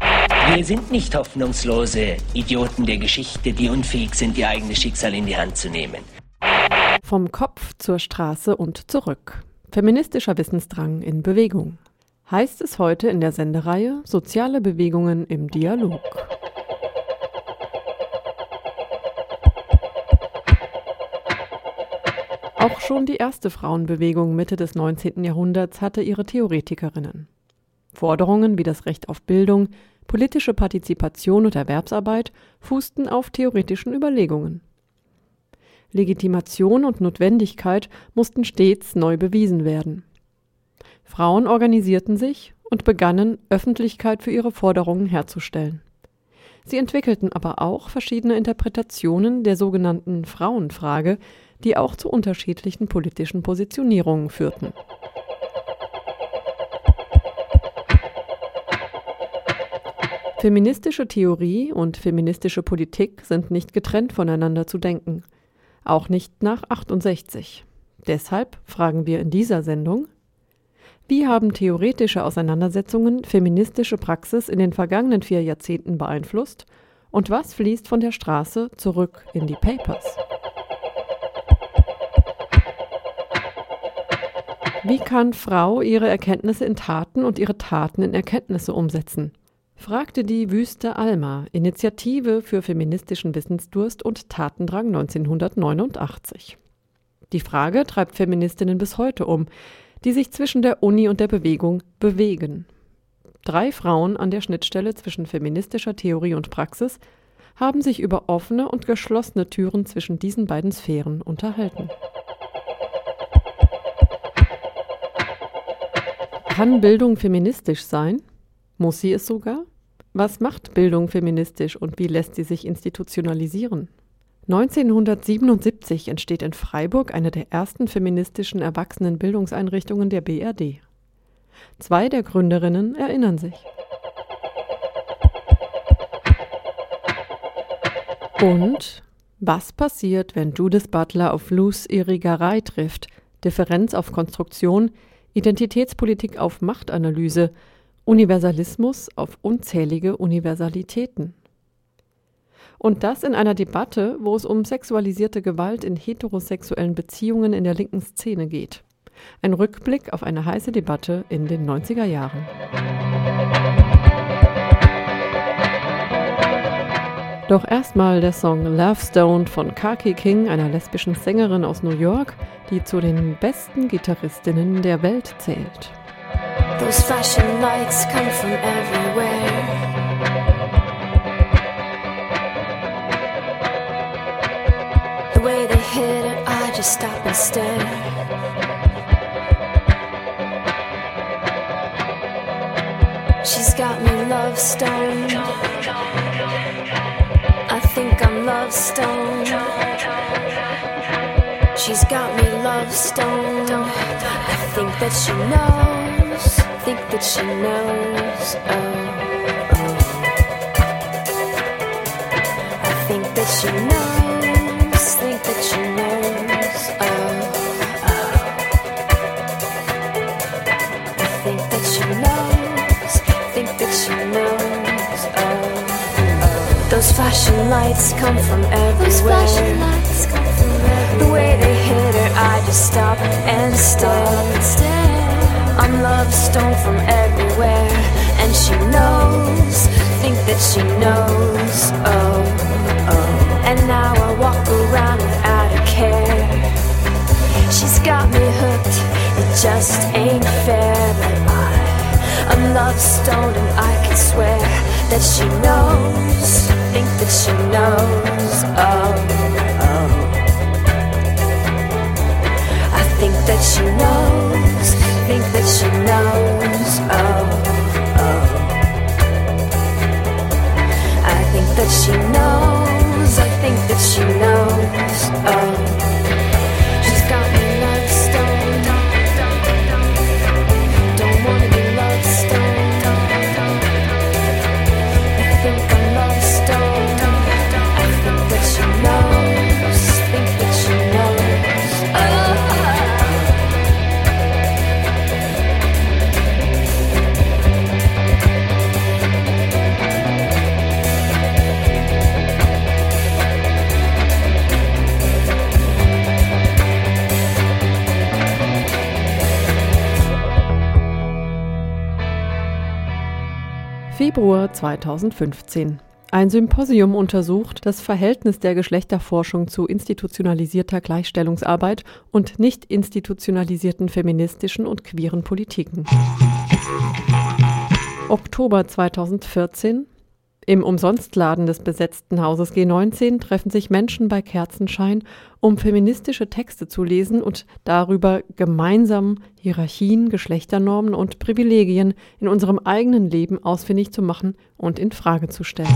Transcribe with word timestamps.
Wir 0.00 0.64
sind 0.64 0.90
nicht 0.90 1.14
hoffnungslose 1.14 2.16
Idioten 2.34 2.86
der 2.86 2.98
Geschichte, 2.98 3.52
die 3.52 3.68
unfähig 3.68 4.14
sind, 4.14 4.38
ihr 4.38 4.48
eigenes 4.48 4.78
Schicksal 4.78 5.14
in 5.14 5.26
die 5.26 5.36
Hand 5.36 5.56
zu 5.56 5.68
nehmen. 5.68 6.02
Vom 7.04 7.30
Kopf 7.30 7.72
zur 7.78 7.98
Straße 7.98 8.56
und 8.56 8.90
zurück. 8.90 9.42
Feministischer 9.72 10.36
Wissensdrang 10.38 11.02
in 11.02 11.22
Bewegung. 11.22 11.78
Heißt 12.30 12.60
es 12.60 12.78
heute 12.78 13.08
in 13.08 13.20
der 13.20 13.32
Sendereihe 13.32 14.02
Soziale 14.04 14.60
Bewegungen 14.60 15.26
im 15.26 15.48
Dialog. 15.48 16.00
Auch 22.56 22.80
schon 22.80 23.06
die 23.06 23.16
erste 23.16 23.50
Frauenbewegung 23.50 24.34
Mitte 24.34 24.56
des 24.56 24.74
19. 24.74 25.24
Jahrhunderts 25.24 25.80
hatte 25.80 26.02
ihre 26.02 26.24
Theoretikerinnen. 26.24 27.28
Forderungen 27.92 28.58
wie 28.58 28.62
das 28.62 28.86
Recht 28.86 29.08
auf 29.08 29.22
Bildung, 29.22 29.68
politische 30.06 30.54
Partizipation 30.54 31.46
und 31.46 31.54
Erwerbsarbeit 31.54 32.32
fußten 32.60 33.08
auf 33.08 33.30
theoretischen 33.30 33.94
Überlegungen. 33.94 34.60
Legitimation 35.92 36.84
und 36.84 37.00
Notwendigkeit 37.00 37.88
mussten 38.14 38.44
stets 38.44 38.94
neu 38.94 39.16
bewiesen 39.16 39.64
werden. 39.64 40.04
Frauen 41.04 41.46
organisierten 41.46 42.16
sich 42.16 42.54
und 42.70 42.84
begannen, 42.84 43.38
Öffentlichkeit 43.48 44.22
für 44.22 44.30
ihre 44.30 44.52
Forderungen 44.52 45.06
herzustellen. 45.06 45.80
Sie 46.64 46.76
entwickelten 46.76 47.32
aber 47.32 47.62
auch 47.62 47.88
verschiedene 47.88 48.36
Interpretationen 48.36 49.42
der 49.42 49.56
sogenannten 49.56 50.26
Frauenfrage, 50.26 51.18
die 51.64 51.78
auch 51.78 51.96
zu 51.96 52.10
unterschiedlichen 52.10 52.88
politischen 52.88 53.42
Positionierungen 53.42 54.28
führten. 54.28 54.74
Feministische 60.40 61.08
Theorie 61.08 61.72
und 61.72 61.96
feministische 61.96 62.62
Politik 62.62 63.22
sind 63.24 63.50
nicht 63.50 63.72
getrennt 63.72 64.12
voneinander 64.12 64.68
zu 64.68 64.78
denken, 64.78 65.24
auch 65.84 66.08
nicht 66.08 66.44
nach 66.44 66.62
68. 66.68 67.64
Deshalb 68.06 68.56
fragen 68.64 69.04
wir 69.04 69.18
in 69.18 69.30
dieser 69.30 69.64
Sendung, 69.64 70.06
wie 71.08 71.26
haben 71.26 71.52
theoretische 71.54 72.22
Auseinandersetzungen 72.22 73.24
feministische 73.24 73.96
Praxis 73.96 74.48
in 74.48 74.60
den 74.60 74.72
vergangenen 74.72 75.22
vier 75.22 75.42
Jahrzehnten 75.42 75.98
beeinflusst 75.98 76.66
und 77.10 77.30
was 77.30 77.52
fließt 77.54 77.88
von 77.88 77.98
der 77.98 78.12
Straße 78.12 78.70
zurück 78.76 79.24
in 79.32 79.48
die 79.48 79.56
Papers? 79.56 80.16
Wie 84.84 84.98
kann 84.98 85.32
Frau 85.32 85.80
ihre 85.80 86.06
Erkenntnisse 86.06 86.64
in 86.64 86.76
Taten 86.76 87.24
und 87.24 87.40
ihre 87.40 87.58
Taten 87.58 88.02
in 88.02 88.14
Erkenntnisse 88.14 88.72
umsetzen? 88.72 89.32
Fragte 89.78 90.24
die 90.24 90.50
Wüste 90.50 90.96
Alma, 90.96 91.46
Initiative 91.52 92.42
für 92.42 92.62
feministischen 92.62 93.34
Wissensdurst 93.34 94.02
und 94.02 94.28
Tatendrang 94.28 94.88
1989. 94.88 96.58
Die 97.32 97.40
Frage 97.40 97.84
treibt 97.84 98.16
Feministinnen 98.16 98.76
bis 98.76 98.98
heute 98.98 99.24
um, 99.24 99.46
die 100.04 100.12
sich 100.12 100.32
zwischen 100.32 100.62
der 100.62 100.82
Uni 100.82 101.08
und 101.08 101.20
der 101.20 101.28
Bewegung 101.28 101.84
bewegen. 102.00 102.66
Drei 103.44 103.70
Frauen 103.70 104.16
an 104.16 104.32
der 104.32 104.40
Schnittstelle 104.40 104.94
zwischen 104.94 105.26
feministischer 105.26 105.94
Theorie 105.94 106.34
und 106.34 106.50
Praxis 106.50 106.98
haben 107.54 107.80
sich 107.80 108.00
über 108.00 108.24
offene 108.28 108.68
und 108.68 108.84
geschlossene 108.84 109.48
Türen 109.48 109.86
zwischen 109.86 110.18
diesen 110.18 110.46
beiden 110.46 110.72
Sphären 110.72 111.22
unterhalten. 111.22 111.88
Kann 116.48 116.80
Bildung 116.80 117.16
feministisch 117.16 117.84
sein? 117.84 118.20
Muss 118.78 119.00
sie 119.00 119.12
es 119.12 119.26
sogar? 119.26 119.64
Was 120.12 120.38
macht 120.38 120.72
Bildung 120.72 121.08
feministisch 121.08 121.76
und 121.76 121.98
wie 121.98 122.06
lässt 122.06 122.36
sie 122.36 122.44
sich 122.44 122.64
institutionalisieren? 122.64 123.88
1977 124.46 126.08
entsteht 126.08 126.42
in 126.42 126.52
Freiburg 126.52 127.12
eine 127.12 127.30
der 127.30 127.52
ersten 127.52 127.88
feministischen 127.88 128.62
Erwachsenenbildungseinrichtungen 128.62 130.08
der 130.08 130.20
BRD. 130.20 130.80
Zwei 131.80 132.08
der 132.08 132.22
Gründerinnen 132.22 132.94
erinnern 132.94 133.36
sich. 133.36 133.54
Und 138.40 139.02
was 139.40 139.72
passiert, 139.72 140.36
wenn 140.36 140.52
Judith 140.52 140.88
Butler 140.88 141.34
auf 141.34 141.50
Luz 141.50 141.84
Irrigarei 141.88 142.60
trifft, 142.60 143.08
Differenz 143.44 143.92
auf 143.92 144.12
Konstruktion, 144.12 144.92
Identitätspolitik 145.34 146.38
auf 146.38 146.60
Machtanalyse, 146.62 147.52
Universalismus 148.08 149.10
auf 149.16 149.36
unzählige 149.42 150.16
Universalitäten. 150.16 151.34
Und 152.78 153.04
das 153.04 153.22
in 153.22 153.34
einer 153.34 153.52
Debatte, 153.52 154.16
wo 154.22 154.34
es 154.34 154.46
um 154.46 154.64
sexualisierte 154.64 155.42
Gewalt 155.42 155.84
in 155.84 155.94
heterosexuellen 155.94 156.94
Beziehungen 156.94 157.52
in 157.52 157.64
der 157.64 157.74
linken 157.74 158.00
Szene 158.00 158.46
geht. 158.46 158.82
Ein 159.42 159.52
Rückblick 159.52 160.14
auf 160.14 160.22
eine 160.22 160.46
heiße 160.46 160.72
Debatte 160.72 161.26
in 161.28 161.48
den 161.48 161.68
90er 161.68 162.04
Jahren. 162.04 162.46
Doch 167.50 167.70
erstmal 167.70 168.22
der 168.22 168.32
Song 168.32 168.64
Love 168.74 169.04
Stone 169.04 169.46
von 169.46 169.74
Kaki 169.74 170.14
King, 170.14 170.48
einer 170.48 170.70
lesbischen 170.70 171.14
Sängerin 171.14 171.62
aus 171.62 171.82
New 171.82 171.98
York, 171.98 172.34
die 172.70 172.82
zu 172.82 173.02
den 173.02 173.36
besten 173.38 173.88
Gitarristinnen 173.88 174.80
der 174.80 175.02
Welt 175.02 175.34
zählt. 175.38 175.92
Those 176.76 177.00
flashing 177.00 177.60
lights 177.60 178.04
come 178.12 178.30
from 178.38 178.52
everywhere. 178.78 179.88
The 185.34 185.40
way 185.40 185.66
they 185.66 185.76
hit 185.76 186.24
it, 186.32 186.38
I 186.46 186.72
just 186.76 186.92
stop 186.92 187.26
and 187.26 187.36
stare. 187.36 188.28
She's 193.44 193.74
got 193.74 194.02
me 194.02 194.24
love 194.26 194.58
stoned. 194.58 195.32
I 197.76 197.80
think 197.94 198.24
I'm 198.26 198.46
love 198.46 198.72
stoned. 198.72 199.48
She's 201.78 202.04
got 202.04 202.36
me 202.36 202.48
love 202.62 202.92
stoned. 202.92 203.70
I 203.70 204.56
think 204.74 204.90
that 205.00 205.12
she 205.12 205.32
knows. 205.32 206.07
Think 206.18 207.00
that 207.10 207.22
she 207.22 207.42
knows. 207.42 208.56
Oh, 208.66 208.80
oh. 209.74 209.96
I 212.82 212.92
think 213.06 213.24
that 213.36 213.48
she 213.56 213.70
knows. 213.90 215.04
Think 215.20 215.38
that 215.42 215.60
she 215.68 215.80
knows. 215.98 216.82
Oh, 217.00 217.14
oh. 218.08 218.32
I 221.18 221.28
think 221.44 221.60
that 221.72 221.84
she 221.92 222.04
knows. 222.24 223.12
Think 223.54 223.70
that 223.80 223.92
she 224.00 224.14
knows. 224.34 225.20
Oh, 225.36 225.48
oh. 226.42 226.90
Those 226.90 227.10
flashing 227.12 227.62
lights 227.68 228.12
come 228.14 228.38
from 228.38 228.62
everywhere. 228.64 229.46
The 231.18 231.28
way 231.30 231.50
they 231.60 231.74
hit 231.74 232.14
her, 232.14 232.30
I 232.34 232.62
just 232.66 232.86
stop 232.86 233.18
and 233.18 233.76
stare. 233.76 235.17
I'm 235.78 236.02
love 236.02 236.34
stone 236.34 236.74
from 236.82 236.96
everywhere, 236.96 237.90
and 238.42 238.50
she 238.54 238.74
knows. 238.90 239.86
Think 240.20 240.34
that 240.46 240.58
she 240.58 240.82
knows. 240.98 241.78
Oh, 242.04 242.42
oh. 243.14 243.62
And 243.64 243.78
now 243.86 244.12
I 244.12 244.34
walk 244.34 244.66
around 244.66 245.18
without 245.18 245.70
a 245.78 245.82
care. 245.86 246.48
She's 247.70 248.00
got 248.00 248.28
me 248.28 248.44
hooked. 248.60 248.96
It 249.40 249.48
just 249.62 250.00
ain't 250.18 250.44
fair 250.66 250.98
that 251.20 251.38
I, 251.46 252.52
I'm 252.52 252.74
love 252.74 252.98
stoned, 252.98 253.56
and 253.56 253.70
I 253.78 253.94
can 254.04 254.16
swear 254.16 254.58
that 255.10 255.22
she 255.22 255.46
knows. 255.62 256.50
Think 256.92 257.08
that 257.20 257.30
she 257.40 257.52
knows. 257.70 258.64
Oh, 258.82 259.14
oh. 259.86 260.08
I 263.00 263.02
think 263.20 263.34
that 263.46 263.62
she 263.62 263.84
knows 264.02 264.67
think 265.28 265.44
that 265.52 265.68
she 265.76 265.88
knows. 266.08 266.90
Oh, 267.12 267.44
oh. 268.24 268.44
I 271.22 271.44
think 271.52 271.68
that 271.76 271.90
she 272.00 272.12
knows. 272.34 273.38
I 273.38 273.48
think 273.60 273.76
that 273.88 274.00
she 274.00 274.24
knows. 274.40 275.20
Oh. 275.44 276.17
Februar 314.18 314.72
2015. 314.72 316.00
Ein 316.32 316.50
Symposium 316.50 317.14
untersucht 317.14 317.86
das 317.86 318.00
Verhältnis 318.00 318.58
der 318.58 318.74
Geschlechterforschung 318.74 319.68
zu 319.68 319.86
institutionalisierter 319.86 321.00
Gleichstellungsarbeit 321.00 322.02
und 322.32 322.58
nicht 322.58 322.86
institutionalisierten 322.86 324.08
feministischen 324.08 324.88
und 324.88 325.04
queeren 325.04 325.44
Politiken. 325.44 326.04
Oktober 328.28 328.88
2014 328.88 330.08
im 330.68 330.84
Umsonstladen 330.84 331.64
des 331.64 331.78
besetzten 331.78 332.42
Hauses 332.42 332.74
G19 332.74 333.40
treffen 333.40 333.70
sich 333.70 333.88
Menschen 333.88 334.28
bei 334.28 334.42
Kerzenschein, 334.42 335.24
um 335.60 335.78
feministische 335.78 336.50
Texte 336.50 336.88
zu 336.88 337.04
lesen 337.04 337.42
und 337.42 337.64
darüber 337.84 338.42
gemeinsam 338.56 339.36
Hierarchien, 339.58 340.28
Geschlechternormen 340.28 341.14
und 341.14 341.38
Privilegien 341.38 342.12
in 342.38 342.48
unserem 342.48 342.78
eigenen 342.80 343.30
Leben 343.30 343.64
ausfindig 343.64 344.12
zu 344.12 344.20
machen 344.20 344.56
und 344.76 344.98
in 344.98 345.10
Frage 345.10 345.48
zu 345.48 345.64
stellen. 345.64 345.88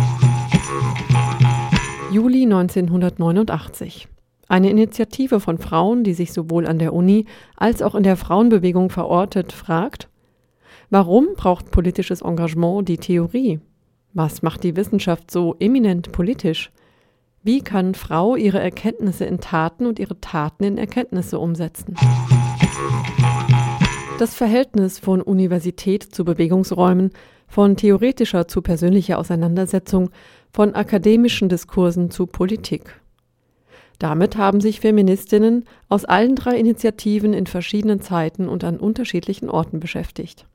Juli 2.11 2.45
1989. 2.45 4.09
Eine 4.49 4.71
Initiative 4.71 5.41
von 5.41 5.59
Frauen, 5.59 6.03
die 6.03 6.15
sich 6.15 6.33
sowohl 6.33 6.67
an 6.67 6.79
der 6.79 6.95
Uni 6.95 7.27
als 7.57 7.83
auch 7.83 7.95
in 7.95 8.05
der 8.05 8.17
Frauenbewegung 8.17 8.89
verortet, 8.89 9.53
fragt, 9.53 10.09
warum 10.89 11.29
braucht 11.37 11.71
politisches 11.71 12.23
Engagement 12.23 12.89
die 12.89 12.97
Theorie? 12.97 13.61
Was 14.15 14.43
macht 14.43 14.63
die 14.63 14.77
Wissenschaft 14.77 15.31
so 15.31 15.57
eminent 15.59 16.13
politisch? 16.13 16.71
Wie 17.43 17.63
kann 17.63 17.95
Frau 17.95 18.37
ihre 18.37 18.61
Erkenntnisse 18.61 19.25
in 19.25 19.41
Taten 19.41 19.87
und 19.87 19.99
ihre 19.99 20.21
Taten 20.21 20.65
in 20.65 20.77
Erkenntnisse 20.77 21.39
umsetzen? 21.39 21.97
Das 24.19 24.35
Verhältnis 24.35 24.99
von 24.99 25.23
Universität 25.23 26.03
zu 26.03 26.27
Bewegungsräumen, 26.27 27.11
von 27.49 27.77
theoretischer 27.77 28.47
zu 28.49 28.61
persönlicher 28.61 29.19
Auseinandersetzung, 29.19 30.11
von 30.53 30.75
akademischen 30.75 31.49
Diskursen 31.49 32.11
zu 32.11 32.27
Politik. 32.27 33.01
Damit 33.99 34.37
haben 34.37 34.61
sich 34.61 34.81
Feministinnen 34.81 35.65
aus 35.89 36.05
allen 36.05 36.37
drei 36.37 36.59
Initiativen 36.59 37.33
in 37.33 37.47
verschiedenen 37.47 38.03
Zeiten 38.03 38.47
und 38.47 38.63
an 38.63 38.79
unterschiedlichen 38.79 39.49
Orten 39.49 39.81
beschäftigt. 39.81 40.47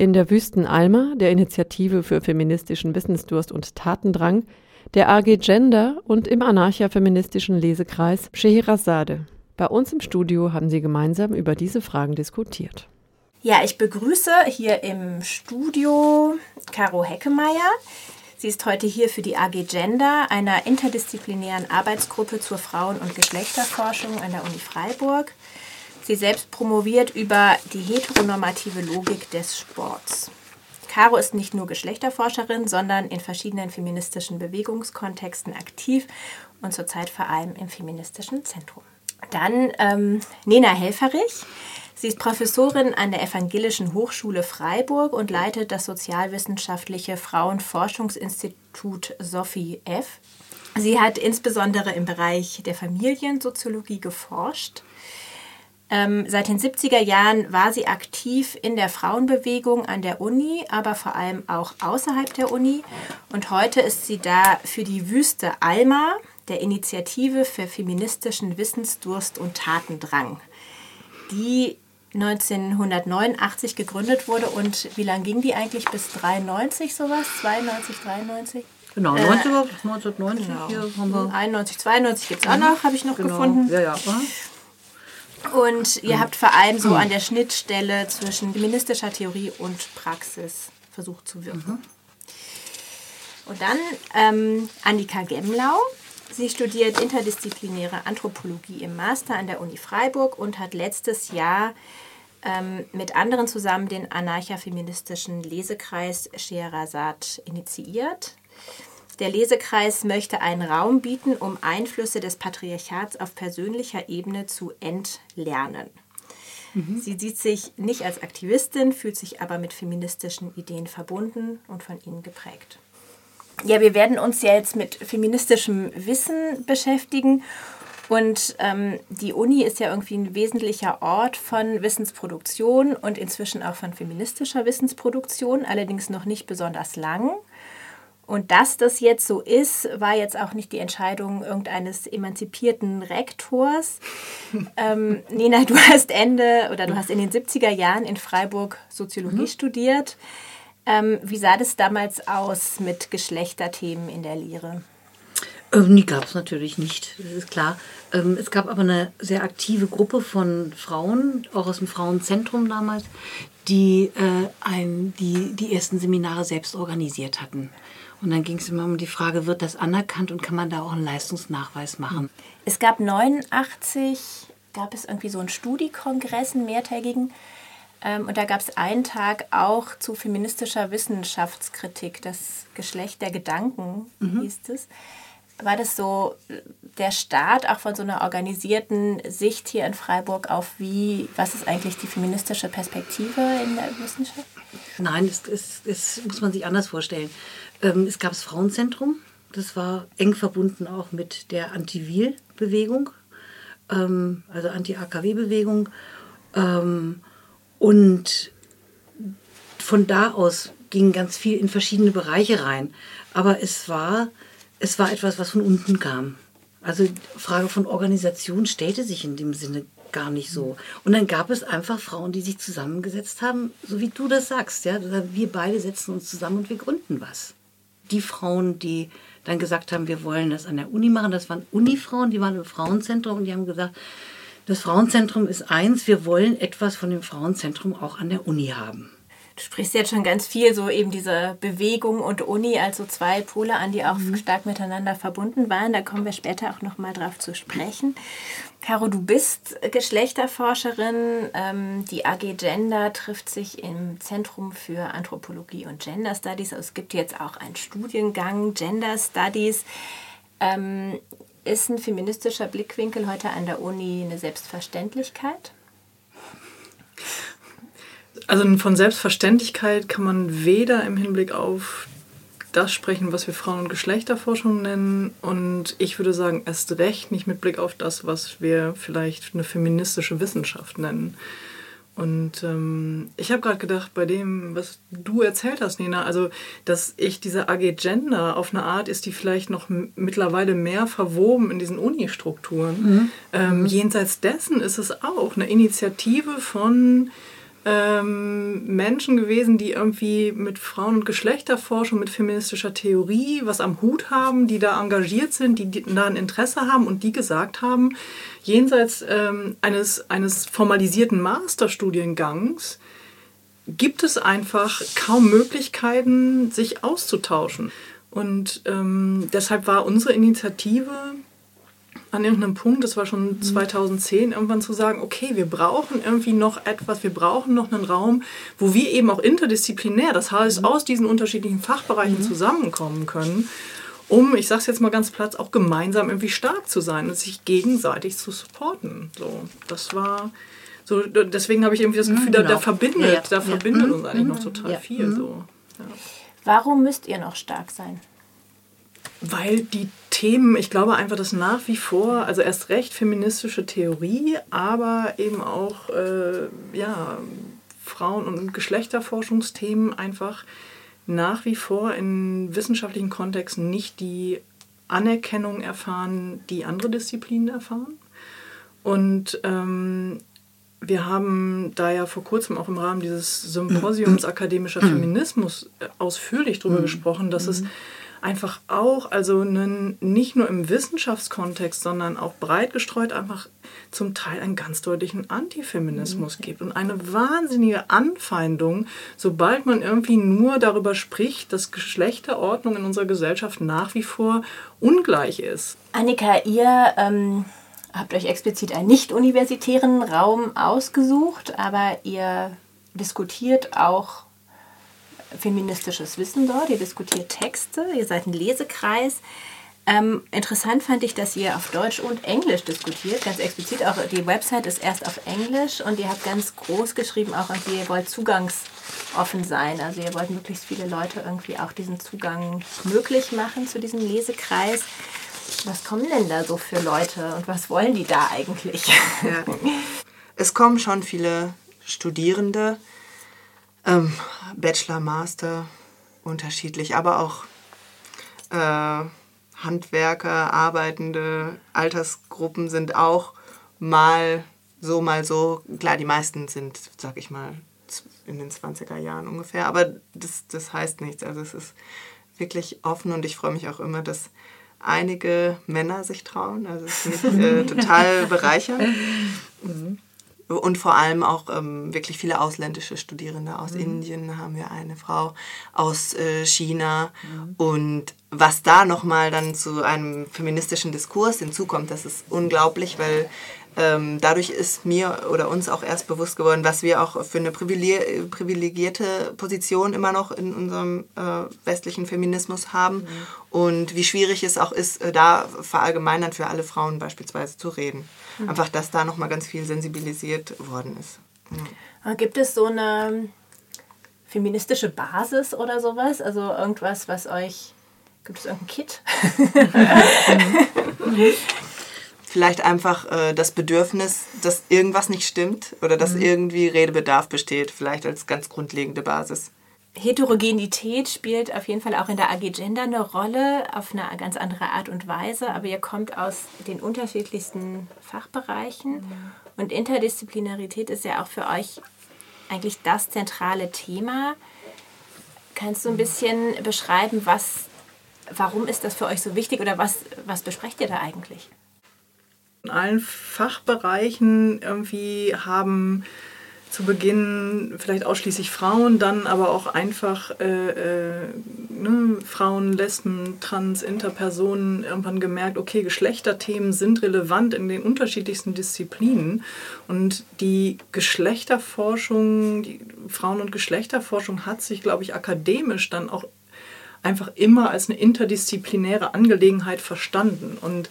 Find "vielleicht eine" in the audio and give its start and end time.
278.96-279.62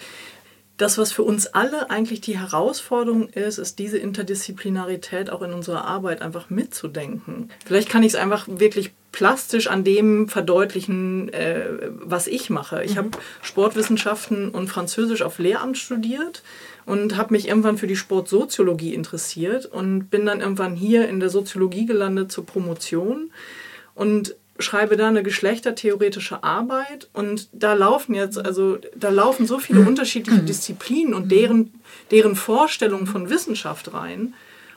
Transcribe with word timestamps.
das, 0.79 0.98
was 0.98 1.12
für 1.12 1.24
uns 1.24 1.48
alle 1.48 1.89
eigentlich 1.89 2.21
die 2.21 2.39
Herausforderung 2.39 3.27
ist, 3.27 3.57
ist 3.57 3.79
diese 3.79 3.98
Interdisziplinarität 3.98 5.29
auch 5.29 5.41
in 5.41 5.51
unserer 5.51 5.83
Arbeit 5.83 6.21
einfach 6.21 6.50
mitzudenken. 6.50 7.51
Vielleicht 7.65 7.89
kann 7.89 8.01
ich 8.01 8.13
es 8.13 8.15
einfach 8.15 8.48
wirklich 8.48 8.91
plastisch 9.12 9.67
an 9.67 9.83
dem 9.83 10.29
verdeutlichen, 10.29 11.33
äh, 11.33 11.89
was 11.91 12.27
ich 12.27 12.50
mache. 12.50 12.81
Ich 12.86 12.93
mhm. 12.93 12.98
habe 12.98 13.09
Sportwissenschaften 13.41 14.50
und 14.50 14.69
Französisch 14.69 15.21
auf 15.21 15.38
Lehramt 15.38 15.77
studiert 15.77 16.43
und 16.86 17.17
habe 17.17 17.33
mich 17.33 17.50
irgendwann 17.50 17.77
für 17.77 17.88
die 17.88 17.98
Sportsoziologie 17.98 18.93
interessiert 18.93 19.65
und 19.65 20.09
bin 20.09 20.25
dann 20.25 20.39
irgendwann 20.39 20.75
hier 20.75 21.09
in 21.09 21.19
der 21.19 21.29
Soziologie 21.29 21.88
gelandet 21.88 22.31
zur 22.31 22.45
Promotion 22.45 23.31
und 23.95 24.36
schreibe 24.60 24.98
da 24.98 25.08
eine 25.08 25.24
geschlechtertheoretische 25.24 26.44
Arbeit 26.44 27.10
und 27.13 27.50
da 27.54 27.74
laufen 27.74 28.13
jetzt, 28.13 28.38
also 28.38 28.78
da 28.96 29.10
laufen 29.10 29.48
so 29.48 29.58
viele 29.60 29.82
unterschiedliche 29.82 30.42
Disziplinen 30.42 31.13
und 31.13 31.32
deren, 31.32 31.74
deren 32.12 32.36
Vorstellungen 32.36 33.08
von 33.08 33.30
Wissenschaft 33.30 33.94
rein 33.94 34.34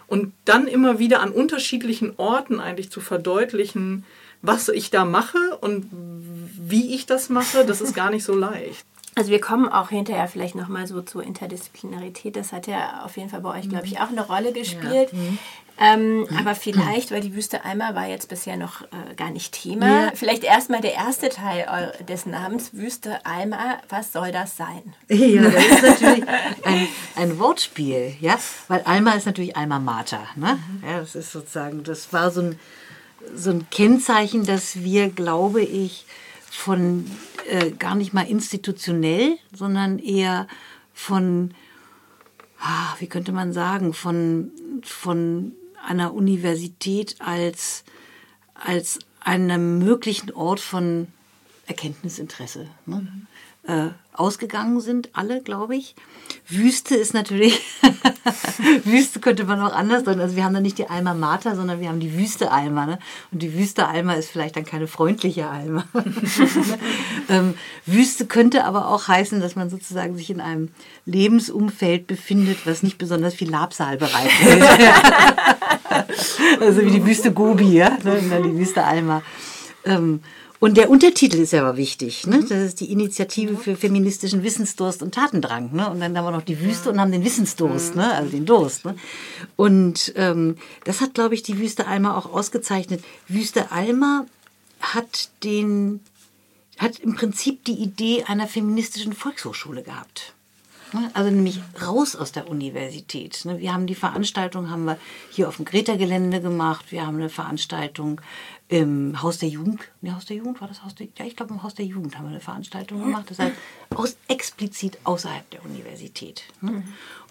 und 0.06 0.32
dann 0.44 0.66
immer 0.66 0.98
wieder 0.98 1.20
an 1.20 1.30
unterschiedlichen 1.30 2.14
Orten 2.16 2.60
eigentlich 2.60 2.90
zu 2.90 3.00
verdeutlichen, 3.00 4.04
was 4.40 4.68
ich 4.68 4.90
da 4.90 5.04
mache 5.04 5.38
und 5.60 5.86
wie 5.90 6.94
ich 6.94 7.06
das 7.06 7.28
mache, 7.28 7.64
das 7.64 7.80
ist 7.80 7.94
gar 7.94 8.10
nicht 8.10 8.24
so 8.24 8.34
leicht. 8.36 8.86
Also 9.14 9.30
wir 9.30 9.40
kommen 9.40 9.68
auch 9.68 9.90
hinterher 9.90 10.26
vielleicht 10.26 10.54
nochmal 10.54 10.86
so 10.86 11.02
zur 11.02 11.22
Interdisziplinarität. 11.22 12.34
Das 12.34 12.52
hat 12.52 12.66
ja 12.66 13.02
auf 13.04 13.16
jeden 13.18 13.28
Fall 13.28 13.42
bei 13.42 13.58
euch, 13.58 13.68
glaube 13.68 13.86
ich, 13.86 14.00
auch 14.00 14.08
eine 14.08 14.26
Rolle 14.26 14.52
gespielt. 14.52 15.12
Ja. 15.12 15.18
Mhm. 15.18 15.38
Ähm, 15.78 16.26
aber 16.38 16.54
vielleicht, 16.54 17.10
weil 17.10 17.22
die 17.22 17.34
Wüste 17.34 17.64
Alma 17.64 17.94
war 17.94 18.06
jetzt 18.06 18.28
bisher 18.28 18.56
noch 18.56 18.82
äh, 18.82 19.14
gar 19.16 19.30
nicht 19.30 19.52
Thema, 19.52 19.86
ja. 19.86 20.12
vielleicht 20.14 20.44
erstmal 20.44 20.80
der 20.80 20.94
erste 20.94 21.28
Teil 21.28 21.92
des 22.08 22.26
Namens 22.26 22.74
Wüste 22.74 23.24
Alma. 23.24 23.78
Was 23.88 24.12
soll 24.12 24.32
das 24.32 24.56
sein? 24.56 24.82
Ja, 25.08 25.42
das 25.42 25.64
ist 25.64 25.82
natürlich 25.82 26.24
ein, 26.64 26.88
ein 27.16 27.38
Wortspiel, 27.38 28.14
ja, 28.20 28.38
weil 28.68 28.82
Alma 28.82 29.12
ist 29.12 29.26
natürlich 29.26 29.56
Alma 29.56 29.78
Mater. 29.78 30.26
Ne? 30.36 30.58
Mhm. 30.80 30.88
Ja, 30.88 31.00
das 31.00 31.14
ist 31.14 31.32
sozusagen, 31.32 31.84
das 31.84 32.12
war 32.12 32.30
so 32.30 32.42
ein, 32.42 32.60
so 33.34 33.50
ein 33.50 33.66
Kennzeichen, 33.70 34.44
dass 34.44 34.82
wir, 34.82 35.08
glaube 35.08 35.62
ich, 35.62 36.06
von 36.52 37.10
äh, 37.48 37.70
gar 37.70 37.94
nicht 37.94 38.12
mal 38.12 38.28
institutionell, 38.28 39.38
sondern 39.54 39.98
eher 39.98 40.46
von, 40.92 41.54
ah, 42.60 42.94
wie 42.98 43.06
könnte 43.06 43.32
man 43.32 43.52
sagen, 43.52 43.94
von, 43.94 44.52
von 44.82 45.52
einer 45.86 46.14
Universität 46.14 47.16
als, 47.20 47.84
als 48.54 48.98
einem 49.20 49.78
möglichen 49.78 50.30
Ort 50.32 50.60
von 50.60 51.08
Erkenntnisinteresse. 51.66 52.68
Ne? 52.86 52.96
Mhm 52.96 53.26
äh, 53.64 53.88
ausgegangen 54.14 54.80
sind, 54.80 55.10
alle, 55.14 55.40
glaube 55.40 55.76
ich. 55.76 55.94
Wüste 56.48 56.94
ist 56.96 57.14
natürlich, 57.14 57.62
Wüste 58.84 59.20
könnte 59.20 59.44
man 59.44 59.60
auch 59.60 59.72
anders 59.72 60.04
sein. 60.04 60.20
Also 60.20 60.36
wir 60.36 60.44
haben 60.44 60.54
dann 60.54 60.62
nicht 60.62 60.78
die 60.78 60.88
Alma 60.88 61.14
Mater, 61.14 61.56
sondern 61.56 61.80
wir 61.80 61.88
haben 61.88 62.00
die 62.00 62.18
Wüste 62.18 62.50
Alma. 62.50 62.86
Ne? 62.86 62.98
Und 63.30 63.42
die 63.42 63.54
Wüste 63.54 63.88
Alma 63.88 64.14
ist 64.14 64.30
vielleicht 64.30 64.56
dann 64.56 64.64
keine 64.64 64.86
freundliche 64.86 65.48
Alma. 65.48 65.84
ähm, 67.28 67.54
Wüste 67.86 68.26
könnte 68.26 68.64
aber 68.64 68.88
auch 68.88 69.08
heißen, 69.08 69.40
dass 69.40 69.56
man 69.56 69.70
sozusagen 69.70 70.16
sich 70.16 70.30
in 70.30 70.40
einem 70.40 70.68
Lebensumfeld 71.06 72.06
befindet, 72.06 72.66
was 72.66 72.82
nicht 72.82 72.98
besonders 72.98 73.34
viel 73.34 73.50
Labsal 73.50 73.96
bereitet. 73.96 74.62
also 76.60 76.82
wie 76.82 76.90
die 76.90 77.06
Wüste 77.06 77.32
Gobi, 77.32 77.74
ja? 77.74 77.96
Ne? 78.04 78.42
die 78.44 78.58
Wüste 78.58 78.84
Alma. 78.84 79.22
Ähm, 79.84 80.20
und 80.62 80.76
der 80.76 80.90
Untertitel 80.90 81.38
ist 81.38 81.52
ja 81.52 81.62
aber 81.62 81.76
wichtig. 81.76 82.24
Ne? 82.24 82.38
Das 82.38 82.52
ist 82.52 82.78
die 82.78 82.92
Initiative 82.92 83.56
für 83.56 83.74
feministischen 83.74 84.44
Wissensdurst 84.44 85.02
und 85.02 85.12
Tatendrang. 85.12 85.74
Ne? 85.74 85.90
Und 85.90 85.98
dann 85.98 86.16
haben 86.16 86.24
wir 86.24 86.30
noch 86.30 86.44
die 86.44 86.60
Wüste 86.60 86.88
und 86.88 87.00
haben 87.00 87.10
den 87.10 87.24
Wissensdurst, 87.24 87.96
ne? 87.96 88.14
also 88.14 88.30
den 88.30 88.46
Durst. 88.46 88.84
Ne? 88.84 88.94
Und 89.56 90.12
ähm, 90.14 90.56
das 90.84 91.00
hat, 91.00 91.14
glaube 91.14 91.34
ich, 91.34 91.42
die 91.42 91.58
Wüste 91.58 91.88
Alma 91.88 92.16
auch 92.16 92.32
ausgezeichnet. 92.32 93.02
Wüste 93.26 93.72
Alma 93.72 94.24
hat 94.78 95.30
den 95.42 95.98
hat 96.78 97.00
im 97.00 97.16
Prinzip 97.16 97.64
die 97.64 97.82
Idee 97.82 98.22
einer 98.28 98.46
feministischen 98.46 99.14
Volkshochschule 99.14 99.82
gehabt. 99.82 100.32
Ne? 100.92 101.10
Also 101.14 101.30
nämlich 101.30 101.60
raus 101.84 102.14
aus 102.14 102.30
der 102.30 102.48
Universität. 102.48 103.44
Ne? 103.46 103.58
Wir 103.58 103.72
haben 103.72 103.88
die 103.88 103.96
Veranstaltung 103.96 104.70
haben 104.70 104.84
wir 104.84 104.98
hier 105.30 105.48
auf 105.48 105.56
dem 105.56 105.64
Greta-Gelände 105.64 106.40
gemacht. 106.40 106.86
Wir 106.90 107.04
haben 107.04 107.16
eine 107.16 107.30
Veranstaltung 107.30 108.20
im 108.72 109.20
Haus 109.20 109.36
der 109.36 109.50
Jugend. 109.50 109.82
Ne, 110.00 110.16
Haus 110.16 110.24
der 110.24 110.38
Jugend 110.38 110.62
war 110.62 110.68
das 110.68 110.82
Haus 110.82 110.94
der 110.94 111.06
Ja, 111.18 111.26
ich 111.26 111.36
glaube 111.36 111.52
im 111.52 111.62
Haus 111.62 111.74
der 111.74 111.84
Jugend 111.84 112.16
haben 112.16 112.24
wir 112.24 112.30
eine 112.30 112.40
Veranstaltung 112.40 113.00
gemacht. 113.00 113.26
Das 113.28 113.38
heißt 113.38 113.54
aus, 113.94 114.16
explizit 114.28 114.98
außerhalb 115.04 115.48
der 115.50 115.62
Universität. 115.66 116.44
Ne? 116.62 116.70
Mhm. 116.70 116.84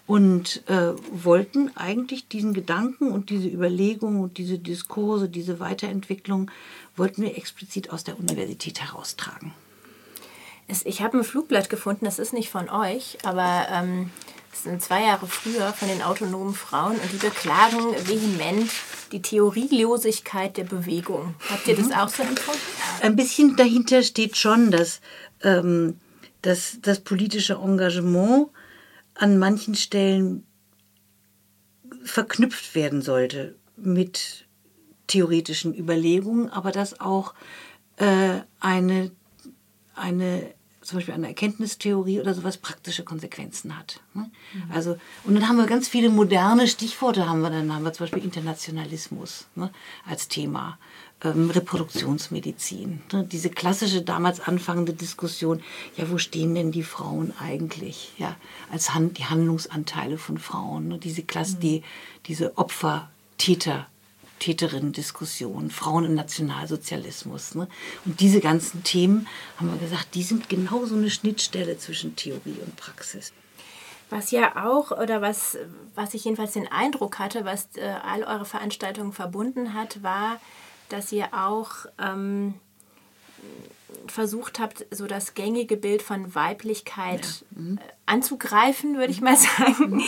Und 0.06 0.62
äh, 0.68 0.92
wollten 1.10 1.76
eigentlich 1.76 2.28
diesen 2.28 2.54
Gedanken 2.54 3.10
und 3.10 3.30
diese 3.30 3.48
Überlegungen 3.48 4.20
und 4.20 4.38
diese 4.38 4.58
Diskurse, 4.58 5.28
diese 5.28 5.58
Weiterentwicklung, 5.58 6.48
wollten 6.96 7.22
wir 7.22 7.36
explizit 7.36 7.90
aus 7.90 8.04
der 8.04 8.20
Universität 8.20 8.80
heraustragen. 8.80 9.52
Ich 10.84 11.02
habe 11.02 11.18
ein 11.18 11.24
Flugblatt 11.24 11.70
gefunden, 11.70 12.04
das 12.04 12.20
ist 12.20 12.32
nicht 12.32 12.50
von 12.50 12.68
euch, 12.70 13.18
aber 13.24 13.66
ähm, 13.70 14.10
das 14.52 14.64
sind 14.64 14.82
zwei 14.82 15.02
Jahre 15.04 15.26
früher 15.26 15.72
von 15.72 15.88
den 15.88 16.02
autonomen 16.02 16.54
Frauen 16.54 16.96
und 16.96 17.12
die 17.12 17.16
beklagen 17.16 17.94
vehement 18.06 18.70
die 19.10 19.22
Theorielosigkeit 19.22 20.58
der 20.58 20.64
Bewegung. 20.64 21.34
Habt 21.50 21.66
ihr 21.66 21.74
das 21.74 21.86
mhm. 21.86 21.92
auch 21.94 22.08
so 22.08 22.22
empfunden? 22.22 22.60
Ein 23.00 23.16
bisschen 23.16 23.56
dahinter 23.56 24.02
steht 24.02 24.36
schon, 24.36 24.70
dass, 24.70 25.00
ähm, 25.42 25.98
dass 26.42 26.78
das 26.82 27.00
politische 27.00 27.54
Engagement 27.54 28.50
an 29.14 29.38
manchen 29.38 29.74
Stellen 29.74 30.46
verknüpft 32.04 32.74
werden 32.74 33.00
sollte 33.00 33.56
mit 33.76 34.46
theoretischen 35.06 35.74
Überlegungen, 35.74 36.50
aber 36.50 36.72
dass 36.72 37.00
auch 37.00 37.32
äh, 37.96 38.40
eine, 38.60 39.10
eine 39.94 40.54
zum 40.82 40.98
Beispiel 40.98 41.14
eine 41.14 41.28
Erkenntnistheorie 41.28 42.20
oder 42.20 42.34
sowas 42.34 42.58
praktische 42.58 43.04
Konsequenzen 43.04 43.78
hat. 43.78 44.00
Ne? 44.14 44.30
Also, 44.72 44.96
und 45.24 45.34
dann 45.34 45.48
haben 45.48 45.56
wir 45.56 45.66
ganz 45.66 45.88
viele 45.88 46.10
moderne 46.10 46.68
Stichworte, 46.68 47.28
haben 47.28 47.40
wir 47.40 47.50
dann 47.50 47.72
haben 47.72 47.84
wir 47.84 47.92
zum 47.92 48.04
Beispiel 48.04 48.24
Internationalismus 48.24 49.46
ne, 49.54 49.70
als 50.06 50.28
Thema, 50.28 50.78
ähm, 51.24 51.50
Reproduktionsmedizin, 51.50 53.00
ne, 53.12 53.24
diese 53.24 53.50
klassische 53.50 54.02
damals 54.02 54.40
anfangende 54.40 54.92
Diskussion, 54.92 55.62
ja, 55.96 56.10
wo 56.10 56.18
stehen 56.18 56.54
denn 56.54 56.72
die 56.72 56.82
Frauen 56.82 57.32
eigentlich, 57.38 58.12
ja, 58.18 58.36
als 58.70 58.94
Hand, 58.94 59.18
die 59.18 59.26
Handlungsanteile 59.26 60.18
von 60.18 60.38
Frauen, 60.38 60.88
ne, 60.88 60.98
diese 60.98 61.22
Klasse, 61.22 61.56
mhm. 61.56 61.60
die, 61.60 61.82
diese 62.26 62.58
Opfer, 62.58 63.10
Täter, 63.38 63.86
Täterinnen-Diskussion, 64.42 65.70
Frauen 65.70 66.04
im 66.04 66.14
Nationalsozialismus. 66.14 67.54
Ne? 67.54 67.68
Und 68.04 68.18
diese 68.18 68.40
ganzen 68.40 68.82
Themen, 68.82 69.28
haben 69.56 69.70
wir 69.70 69.78
gesagt, 69.78 70.16
die 70.16 70.24
sind 70.24 70.48
genau 70.48 70.84
so 70.84 70.96
eine 70.96 71.10
Schnittstelle 71.10 71.78
zwischen 71.78 72.16
Theorie 72.16 72.58
und 72.64 72.74
Praxis. 72.74 73.32
Was 74.10 74.32
ja 74.32 74.66
auch, 74.66 74.90
oder 74.90 75.22
was, 75.22 75.56
was 75.94 76.12
ich 76.14 76.24
jedenfalls 76.24 76.52
den 76.52 76.66
Eindruck 76.66 77.20
hatte, 77.20 77.44
was 77.44 77.68
äh, 77.76 77.82
all 77.82 78.24
eure 78.24 78.44
Veranstaltungen 78.44 79.12
verbunden 79.12 79.74
hat, 79.74 80.02
war, 80.02 80.40
dass 80.88 81.12
ihr 81.12 81.28
auch 81.32 81.86
ähm, 81.98 82.54
versucht 84.08 84.58
habt, 84.58 84.86
so 84.90 85.06
das 85.06 85.34
gängige 85.34 85.76
Bild 85.76 86.02
von 86.02 86.34
Weiblichkeit 86.34 87.44
ja. 87.52 87.62
mhm. 87.62 87.78
anzugreifen, 88.06 88.96
würde 88.96 89.12
ich 89.12 89.20
mal 89.20 89.36
sagen. 89.36 89.90
Mhm. 89.98 90.04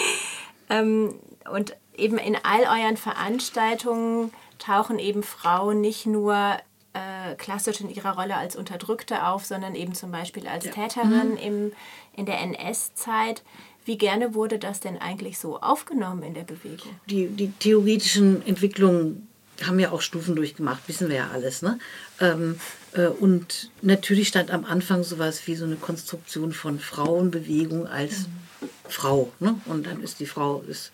ähm, 0.70 1.14
und 1.50 1.76
eben 1.96 2.18
in 2.18 2.36
all 2.42 2.62
euren 2.62 2.96
Veranstaltungen 2.96 4.32
tauchen 4.58 4.98
eben 4.98 5.22
Frauen 5.22 5.80
nicht 5.80 6.06
nur 6.06 6.56
äh, 6.94 7.34
klassisch 7.36 7.80
in 7.80 7.90
ihrer 7.90 8.16
Rolle 8.16 8.36
als 8.36 8.56
Unterdrückte 8.56 9.26
auf, 9.26 9.44
sondern 9.44 9.74
eben 9.74 9.94
zum 9.94 10.10
Beispiel 10.10 10.46
als 10.46 10.64
ja. 10.66 10.72
Täterin 10.72 11.32
mhm. 11.32 11.36
im, 11.36 11.72
in 12.16 12.26
der 12.26 12.40
NS-Zeit. 12.40 13.42
Wie 13.84 13.98
gerne 13.98 14.34
wurde 14.34 14.58
das 14.58 14.80
denn 14.80 14.98
eigentlich 14.98 15.38
so 15.38 15.60
aufgenommen 15.60 16.22
in 16.22 16.34
der 16.34 16.44
Bewegung? 16.44 16.90
Die, 17.10 17.26
die 17.26 17.52
theoretischen 17.52 18.46
Entwicklungen 18.46 19.28
haben 19.62 19.78
ja 19.78 19.92
auch 19.92 20.00
Stufen 20.00 20.34
durchgemacht, 20.36 20.88
wissen 20.88 21.08
wir 21.08 21.16
ja 21.16 21.30
alles. 21.32 21.62
Ne? 21.62 21.78
Ähm, 22.20 22.58
äh, 22.92 23.06
und 23.06 23.70
natürlich 23.82 24.28
stand 24.28 24.50
am 24.50 24.64
Anfang 24.64 25.04
sowas 25.04 25.46
wie 25.46 25.54
so 25.54 25.64
eine 25.64 25.76
Konstruktion 25.76 26.52
von 26.52 26.78
Frauenbewegung 26.78 27.86
als 27.86 28.28
mhm. 28.60 28.68
Frau. 28.88 29.32
Ne? 29.40 29.60
Und 29.66 29.86
dann 29.86 30.02
ist 30.02 30.20
die 30.20 30.26
Frau, 30.26 30.64
ist, 30.68 30.92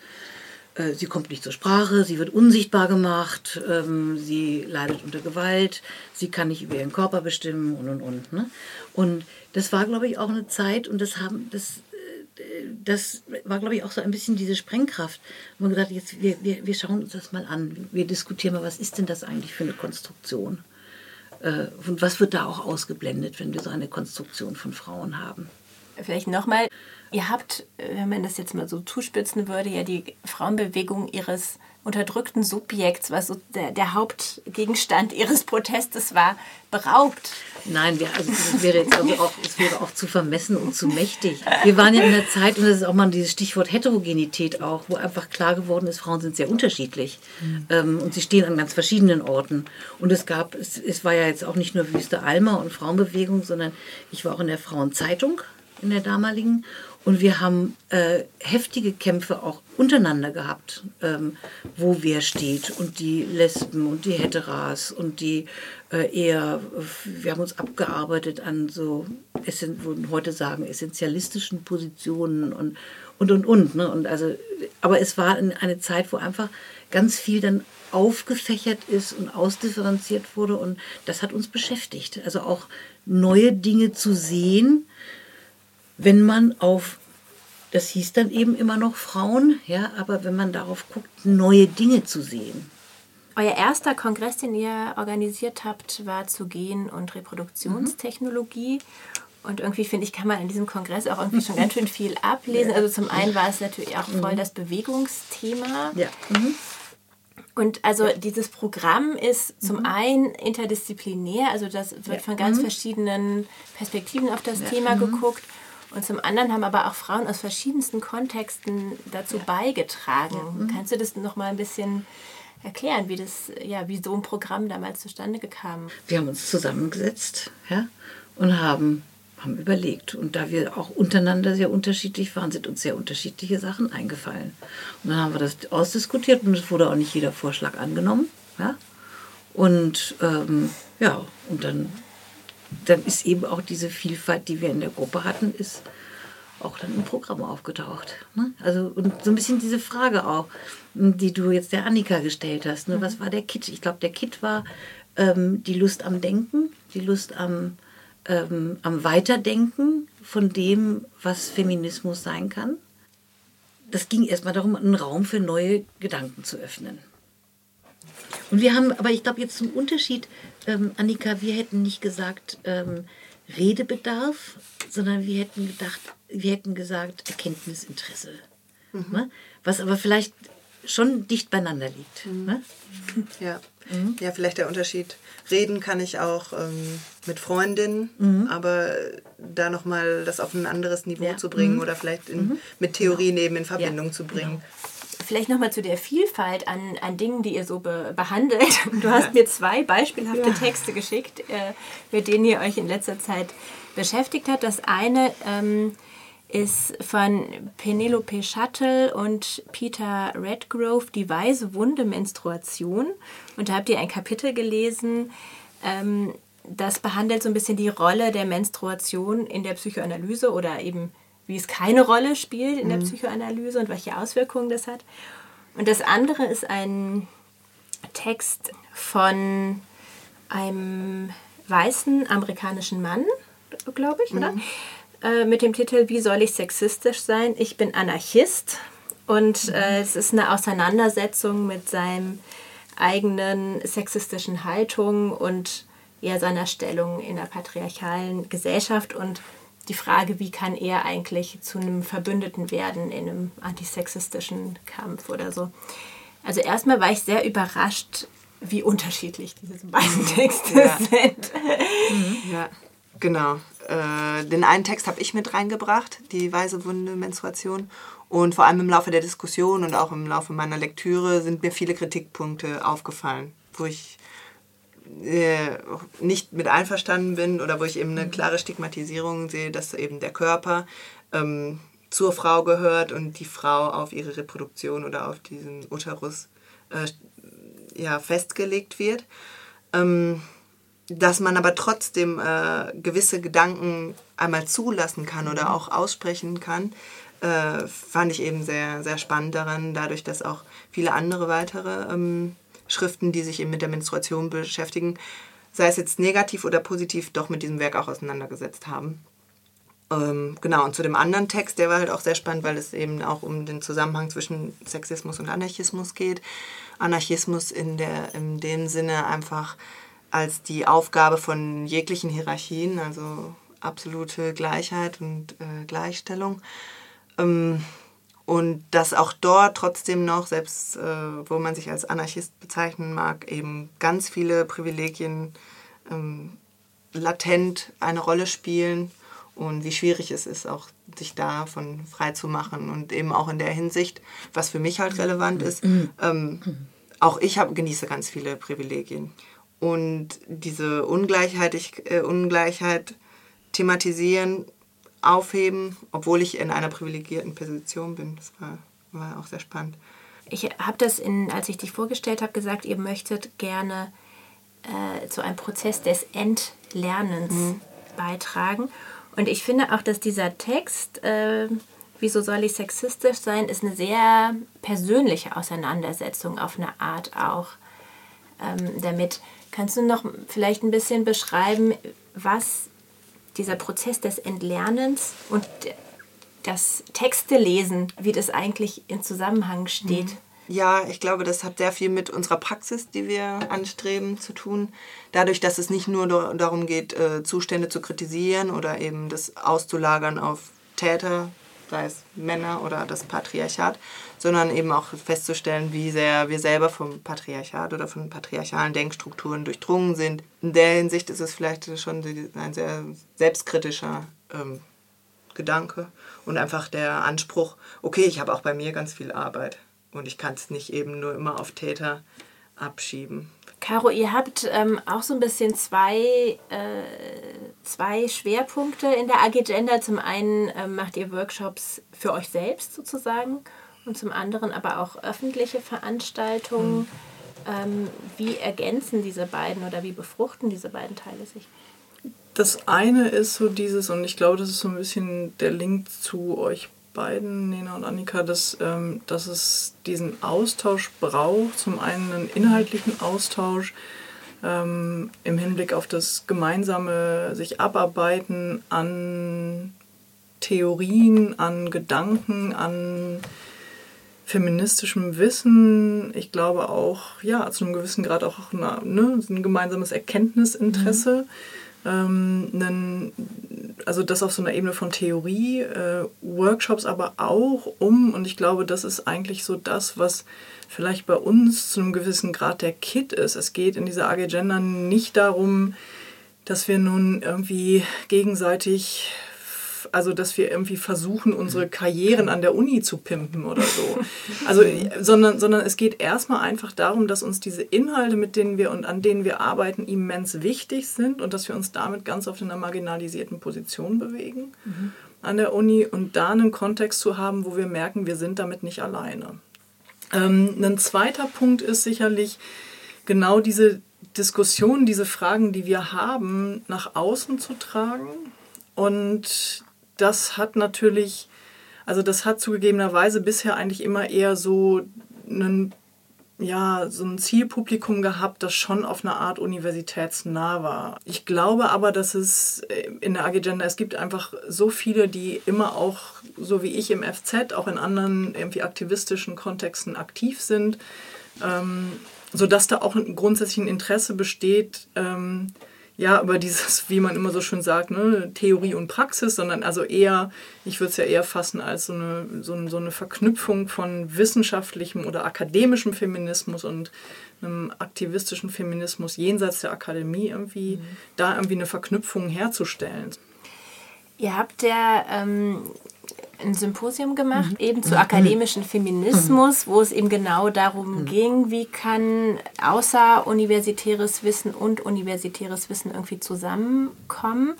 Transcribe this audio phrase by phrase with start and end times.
[0.81, 5.83] äh, sie kommt nicht zur Sprache, sie wird unsichtbar gemacht, ähm, sie leidet unter Gewalt,
[6.15, 8.33] sie kann nicht über ihren Körper bestimmen und und und.
[8.33, 8.51] Ne?
[8.95, 11.81] Und das war, glaube ich, auch eine Zeit, und das haben, das
[12.85, 15.21] das war, glaube ich, auch so ein bisschen diese Sprengkraft.
[15.59, 17.89] Und man gesagt, jetzt, wir, wir, wir schauen uns das mal an.
[17.93, 20.59] Wir diskutieren mal, was ist denn das eigentlich für eine Konstruktion?
[21.41, 25.49] Äh, und was wird da auch ausgeblendet, wenn wir so eine Konstruktion von Frauen haben?
[26.03, 26.69] Vielleicht nochmal,
[27.11, 32.43] ihr habt, wenn man das jetzt mal so zuspitzen würde, ja die Frauenbewegung ihres unterdrückten
[32.43, 36.37] Subjekts, was so der, der Hauptgegenstand ihres Protestes war,
[36.71, 37.33] beraubt.
[37.65, 40.89] Nein, wir, also das wäre jetzt also auch, es wäre auch zu vermessen und zu
[40.89, 41.41] mächtig.
[41.65, 44.85] Wir waren ja in der Zeit, und das ist auch mal dieses Stichwort Heterogenität auch,
[44.89, 47.19] wo einfach klar geworden ist, Frauen sind sehr unterschiedlich.
[47.41, 47.67] Mhm.
[47.71, 49.65] Ähm, und sie stehen an ganz verschiedenen Orten.
[49.99, 53.43] Und es gab, es, es war ja jetzt auch nicht nur Wüste Alma und Frauenbewegung,
[53.43, 53.73] sondern
[54.13, 55.41] ich war auch in der Frauenzeitung
[55.83, 56.65] in der damaligen.
[57.05, 61.37] Und wir haben äh, heftige Kämpfe auch untereinander gehabt, ähm,
[61.77, 62.71] wo wer steht.
[62.79, 65.47] Und die Lesben und die Heteras und die
[65.93, 66.61] äh, eher,
[67.05, 72.77] wir haben uns abgearbeitet an so, würden heute sagen, essentialistischen Positionen und
[73.19, 73.75] und und und.
[73.75, 73.91] Ne?
[73.91, 74.35] und also,
[74.81, 76.49] aber es war eine Zeit, wo einfach
[76.91, 82.21] ganz viel dann aufgefächert ist und ausdifferenziert wurde und das hat uns beschäftigt.
[82.25, 82.67] Also auch
[83.07, 84.87] neue Dinge zu sehen,
[86.03, 86.99] wenn man auf,
[87.71, 92.05] das hieß dann eben immer noch Frauen, ja, aber wenn man darauf guckt, neue Dinge
[92.05, 92.71] zu sehen.
[93.37, 98.79] Euer erster Kongress, den ihr organisiert habt, war zu Gen- und Reproduktionstechnologie.
[98.79, 98.81] Mhm.
[99.43, 102.15] Und irgendwie finde ich, kann man in diesem Kongress auch irgendwie schon ganz schön viel
[102.23, 102.73] ablesen.
[102.73, 104.37] Also zum einen war es natürlich auch voll mhm.
[104.37, 105.93] das Bewegungsthema.
[105.95, 106.09] Ja.
[106.29, 106.55] Mhm.
[107.55, 109.87] Und also dieses Programm ist zum mhm.
[109.87, 112.19] einen interdisziplinär, also das wird ja.
[112.19, 112.63] von ganz mhm.
[112.63, 114.67] verschiedenen Perspektiven auf das ja.
[114.67, 115.01] Thema mhm.
[115.01, 115.43] geguckt.
[115.93, 119.43] Und zum anderen haben aber auch Frauen aus verschiedensten Kontexten dazu ja.
[119.45, 120.39] beigetragen.
[120.59, 120.69] Mhm.
[120.69, 122.07] Kannst du das noch mal ein bisschen
[122.63, 125.91] erklären, wie das, ja, wie so ein Programm damals zustande kam?
[126.07, 127.87] Wir haben uns zusammengesetzt, ja,
[128.37, 129.03] und haben
[129.41, 130.15] haben überlegt.
[130.15, 134.55] Und da wir auch untereinander sehr unterschiedlich waren, sind uns sehr unterschiedliche Sachen eingefallen.
[135.03, 138.29] Und dann haben wir das ausdiskutiert und es wurde auch nicht jeder Vorschlag angenommen.
[138.59, 138.77] Ja?
[139.55, 141.91] Und ähm, ja, und dann
[142.85, 145.83] dann ist eben auch diese Vielfalt, die wir in der Gruppe hatten, ist
[146.61, 148.15] auch dann im Programm aufgetaucht.
[148.35, 148.53] Ne?
[148.61, 150.47] Also und so ein bisschen diese Frage auch,
[150.95, 152.89] die du jetzt der Annika gestellt hast.
[152.89, 153.01] Ne?
[153.01, 153.69] Was war der Kit?
[153.69, 154.65] Ich glaube, der Kit war
[155.17, 157.77] ähm, die Lust am Denken, die Lust am,
[158.27, 162.77] ähm, am Weiterdenken von dem, was Feminismus sein kann.
[163.91, 166.99] Das ging erstmal darum, einen Raum für neue Gedanken zu öffnen.
[168.51, 170.29] Und wir haben, aber ich glaube jetzt zum Unterschied,
[170.67, 173.05] ähm, Annika, wir hätten nicht gesagt ähm,
[173.57, 178.33] Redebedarf, sondern wir hätten gedacht, wir hätten gesagt Erkenntnisinteresse.
[178.93, 179.07] Mhm.
[179.11, 179.31] Ne?
[179.65, 180.33] Was aber vielleicht
[180.85, 182.27] schon dicht beieinander liegt.
[182.27, 182.45] Mhm.
[182.45, 182.63] Ne?
[183.41, 183.61] Ja.
[183.91, 184.17] Mhm.
[184.21, 185.17] ja, vielleicht der Unterschied.
[185.51, 188.47] Reden kann ich auch ähm, mit Freundinnen, mhm.
[188.49, 188.95] aber
[189.39, 191.37] da nochmal das auf ein anderes Niveau ja.
[191.37, 191.81] zu bringen mhm.
[191.81, 192.59] oder vielleicht in, mhm.
[192.79, 193.47] mit Theorien genau.
[193.47, 194.13] eben in Verbindung ja.
[194.13, 194.59] zu bringen.
[194.59, 195.00] Genau
[195.31, 198.81] vielleicht nochmal zu der Vielfalt an, an Dingen, die ihr so be behandelt.
[199.01, 200.55] Du hast mir zwei beispielhafte ja.
[200.55, 201.73] Texte geschickt, äh,
[202.11, 203.47] mit denen ihr euch in letzter Zeit
[203.95, 204.65] beschäftigt habt.
[204.65, 205.95] Das eine ähm,
[206.49, 213.07] ist von Penelope Shuttle und Peter Redgrove, Die weise Wunde Menstruation.
[213.57, 215.31] Und da habt ihr ein Kapitel gelesen,
[215.85, 221.13] ähm, das behandelt so ein bisschen die Rolle der Menstruation in der Psychoanalyse oder eben
[221.51, 223.03] wie es keine Rolle spielt in der mhm.
[223.03, 225.05] Psychoanalyse und welche Auswirkungen das hat.
[225.75, 227.27] Und das andere ist ein
[228.13, 229.83] Text von
[230.49, 231.31] einem
[231.67, 233.25] weißen amerikanischen Mann,
[233.97, 234.53] glaube ich, oder?
[234.53, 234.63] Mhm.
[235.23, 237.55] Äh, mit dem Titel Wie soll ich sexistisch sein?
[237.59, 238.79] Ich bin Anarchist.
[239.27, 239.75] Und mhm.
[239.75, 242.39] äh, es ist eine Auseinandersetzung mit seinem
[242.97, 245.85] eigenen sexistischen Haltung und
[246.21, 249.41] ja, seiner Stellung in der patriarchalen Gesellschaft und
[249.89, 255.53] die Frage, wie kann er eigentlich zu einem Verbündeten werden in einem antisexistischen Kampf oder
[255.53, 255.71] so.
[256.43, 258.27] Also erstmal war ich sehr überrascht,
[258.61, 260.97] wie unterschiedlich diese beiden Texte ja.
[260.99, 261.53] sind.
[262.11, 262.37] Mhm.
[262.53, 262.69] Ja,
[263.19, 263.57] genau.
[263.89, 267.91] Äh, den einen Text habe ich mit reingebracht, die Weise Wunde Menstruation.
[268.29, 271.73] Und vor allem im Laufe der Diskussion und auch im Laufe meiner Lektüre sind mir
[271.73, 274.19] viele Kritikpunkte aufgefallen, wo ich
[275.23, 275.79] äh,
[276.21, 278.31] nicht mit einverstanden bin oder wo ich eben eine mhm.
[278.31, 280.87] klare Stigmatisierung sehe, dass eben der Körper
[281.33, 286.49] ähm, zur Frau gehört und die Frau auf ihre Reproduktion oder auf diesen Uterus
[286.91, 287.07] äh,
[288.01, 289.25] ja, festgelegt wird.
[289.93, 290.43] Ähm,
[291.09, 296.93] dass man aber trotzdem äh, gewisse Gedanken einmal zulassen kann oder auch aussprechen kann,
[297.41, 302.55] äh, fand ich eben sehr, sehr spannend daran, dadurch, dass auch viele andere weitere ähm,
[302.91, 305.19] Schriften, die sich eben mit der Menstruation beschäftigen,
[305.73, 309.21] sei es jetzt negativ oder positiv, doch mit diesem Werk auch auseinandergesetzt haben.
[310.11, 312.93] Ähm, genau, und zu dem anderen Text, der war halt auch sehr spannend, weil es
[312.93, 316.43] eben auch um den Zusammenhang zwischen Sexismus und Anarchismus geht.
[316.99, 319.77] Anarchismus in, der, in dem Sinne einfach
[320.33, 326.61] als die Aufgabe von jeglichen Hierarchien, also absolute Gleichheit und äh, Gleichstellung.
[327.39, 327.85] Ähm,
[328.51, 331.01] und dass auch dort trotzdem noch, selbst äh,
[331.49, 335.53] wo man sich als Anarchist bezeichnen mag, eben ganz viele Privilegien
[336.11, 336.55] ähm,
[337.13, 339.13] latent eine Rolle spielen
[339.55, 342.91] und wie schwierig es ist, auch sich davon frei zu machen.
[342.91, 344.21] Und eben auch in der Hinsicht,
[344.53, 346.11] was für mich halt relevant ist, mhm.
[346.21, 346.61] ähm,
[347.21, 349.31] auch ich hab, genieße ganz viele Privilegien
[349.79, 353.15] und diese Ungleichheit, ich, äh, Ungleichheit
[353.71, 354.65] thematisieren,
[355.23, 358.37] aufheben, obwohl ich in einer privilegierten Position bin.
[358.37, 358.79] Das war,
[359.13, 359.97] war auch sehr spannend.
[360.49, 364.13] Ich habe das, in, als ich dich vorgestellt habe, gesagt, ihr möchtet gerne
[364.83, 367.81] äh, zu einem Prozess des Entlernens mhm.
[368.17, 368.89] beitragen.
[369.37, 371.69] Und ich finde auch, dass dieser Text, äh,
[372.21, 377.69] Wieso soll ich sexistisch sein, ist eine sehr persönliche Auseinandersetzung auf eine Art auch
[378.63, 379.41] ähm, damit.
[379.71, 381.95] Kannst du noch vielleicht ein bisschen beschreiben,
[382.35, 382.90] was
[383.57, 385.67] dieser Prozess des Entlernens und
[386.63, 390.27] das Textelesen, wie das eigentlich in Zusammenhang steht?
[390.27, 390.39] Mhm.
[390.69, 394.93] Ja, ich glaube, das hat sehr viel mit unserer Praxis, die wir anstreben, zu tun.
[395.33, 400.39] Dadurch, dass es nicht nur darum geht, äh, Zustände zu kritisieren oder eben das auszulagern
[400.39, 401.51] auf Täter,
[401.91, 403.99] sei es Männer oder das Patriarchat,
[404.41, 410.17] sondern eben auch festzustellen, wie sehr wir selber vom Patriarchat oder von patriarchalen Denkstrukturen durchdrungen
[410.17, 410.43] sind.
[410.63, 412.25] In der Hinsicht ist es vielleicht schon
[412.55, 413.05] ein sehr
[413.37, 414.81] selbstkritischer ähm,
[415.53, 416.09] Gedanke
[416.47, 419.79] und einfach der Anspruch, okay, ich habe auch bei mir ganz viel Arbeit
[420.13, 422.23] und ich kann es nicht eben nur immer auf Täter
[422.77, 423.51] abschieben.
[423.81, 427.03] Caro, ihr habt ähm, auch so ein bisschen zwei, äh,
[427.83, 430.01] zwei Schwerpunkte in der Agenda.
[430.01, 433.65] Zum einen ähm, macht ihr Workshops für euch selbst sozusagen
[434.07, 437.01] und zum anderen aber auch öffentliche Veranstaltungen.
[437.01, 437.07] Mhm.
[437.67, 438.09] Ähm,
[438.39, 441.69] wie ergänzen diese beiden oder wie befruchten diese beiden Teile sich?
[442.55, 446.09] Das eine ist so dieses, und ich glaube, das ist so ein bisschen der Link
[446.11, 451.79] zu euch beiden, Nena und Annika, dass, ähm, dass es diesen Austausch braucht.
[451.79, 453.95] Zum einen einen inhaltlichen Austausch
[454.63, 459.95] ähm, im Hinblick auf das gemeinsame sich abarbeiten an
[460.61, 463.41] Theorien, an Gedanken, an
[464.51, 466.33] feministischem Wissen.
[466.35, 471.43] Ich glaube auch, ja, zu einem gewissen Grad auch eine, ne, ein gemeinsames Erkenntnisinteresse.
[471.43, 473.33] Mhm ähm, einen,
[474.07, 478.57] also das auf so einer Ebene von Theorie, äh, Workshops aber auch um, und ich
[478.57, 480.45] glaube, das ist eigentlich so das, was
[480.89, 483.55] vielleicht bei uns zu einem gewissen Grad der Kit ist.
[483.55, 485.95] Es geht in dieser AG Gender nicht darum,
[486.65, 489.33] dass wir nun irgendwie gegenseitig
[490.13, 494.19] also dass wir irgendwie versuchen, unsere Karrieren an der Uni zu pimpen oder so.
[494.67, 494.83] Also,
[495.21, 499.07] sondern, sondern es geht erstmal einfach darum, dass uns diese Inhalte, mit denen wir und
[499.07, 502.71] an denen wir arbeiten, immens wichtig sind und dass wir uns damit ganz oft in
[502.71, 505.13] einer marginalisierten Position bewegen mhm.
[505.43, 508.83] an der Uni und da einen Kontext zu haben, wo wir merken, wir sind damit
[508.83, 509.59] nicht alleine.
[510.33, 512.59] Ähm, ein zweiter Punkt ist sicherlich
[513.27, 514.01] genau diese
[514.37, 518.29] Diskussion, diese Fragen, die wir haben, nach außen zu tragen
[518.95, 519.85] und
[520.21, 521.49] das hat natürlich,
[522.07, 525.03] also das hat zugegebenerweise bisher eigentlich immer eher so
[525.49, 525.95] einen
[526.61, 531.19] ja, so ein Zielpublikum gehabt, das schon auf eine Art universitätsnah war.
[531.25, 535.61] Ich glaube aber, dass es äh, in der Agenda, es gibt einfach so viele, die
[535.67, 536.21] immer auch,
[536.59, 540.99] so wie ich im FZ, auch in anderen irgendwie aktivistischen Kontexten aktiv sind,
[541.65, 542.13] ähm,
[542.53, 545.69] sodass da auch ein grundsätzlich Interesse besteht, ähm,
[546.21, 550.03] ja, über dieses, wie man immer so schön sagt, ne, Theorie und Praxis, sondern also
[550.03, 550.51] eher,
[550.85, 555.25] ich würde es ja eher fassen als so eine, so, so eine Verknüpfung von wissenschaftlichem
[555.25, 557.11] oder akademischem Feminismus und
[557.63, 561.17] einem aktivistischen Feminismus jenseits der Akademie irgendwie, mhm.
[561.37, 563.31] da irgendwie eine Verknüpfung herzustellen.
[564.37, 565.85] Ihr habt ja ähm,
[566.65, 567.77] ein Symposium gemacht, mhm.
[567.79, 571.25] eben zu akademischem Feminismus, wo es eben genau darum mhm.
[571.25, 577.75] ging, wie kann außeruniversitäres Wissen und universitäres Wissen irgendwie zusammenkommen.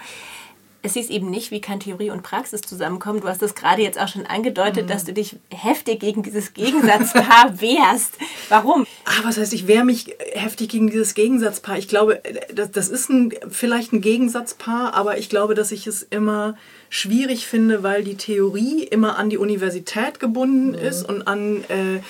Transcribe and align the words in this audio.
es 0.83 0.97
ist 0.97 1.11
eben 1.11 1.29
nicht, 1.29 1.51
wie 1.51 1.61
kann 1.61 1.81
Theorie 1.81 2.11
und 2.11 2.23
Praxis 2.23 2.63
zusammenkommen. 2.63 3.21
Du 3.21 3.29
hast 3.29 3.43
das 3.43 3.55
gerade 3.55 3.83
jetzt 3.83 4.01
auch 4.01 4.09
schon 4.09 4.25
angedeutet, 4.25 4.85
mhm. 4.85 4.89
dass 4.89 5.05
du 5.05 5.13
dich 5.13 5.37
heftig 5.51 6.01
gegen 6.01 6.23
dieses 6.23 6.55
Gegensatzpaar 6.55 7.61
wehrst. 7.61 8.15
Warum? 8.49 8.87
Ah, 9.05 9.21
was 9.25 9.37
heißt, 9.37 9.53
ich 9.53 9.67
wehre 9.67 9.85
mich 9.85 10.15
heftig 10.33 10.71
gegen 10.71 10.89
dieses 10.89 11.15
Gegensatzpaar? 11.15 11.77
Ich 11.77 11.89
glaube, 11.89 12.23
das, 12.55 12.71
das 12.71 12.89
ist 12.89 13.11
ein, 13.11 13.35
vielleicht 13.51 13.93
ein 13.93 14.01
Gegensatzpaar, 14.01 14.95
aber 14.95 15.19
ich 15.19 15.29
glaube, 15.29 15.55
dass 15.55 15.71
ich 15.71 15.87
es 15.87 16.03
immer 16.03 16.57
schwierig 16.91 17.47
finde, 17.47 17.83
weil 17.83 18.05
die 18.05 18.17
Theorie 18.17 18.83
immer 18.83 19.17
an 19.17 19.31
die 19.31 19.39
Universität 19.39 20.21
gebunden 20.21 20.73
mhm. 20.73 20.75
ist 20.75 21.09
und 21.09 21.27
an 21.27 21.65
äh, 21.69 22.01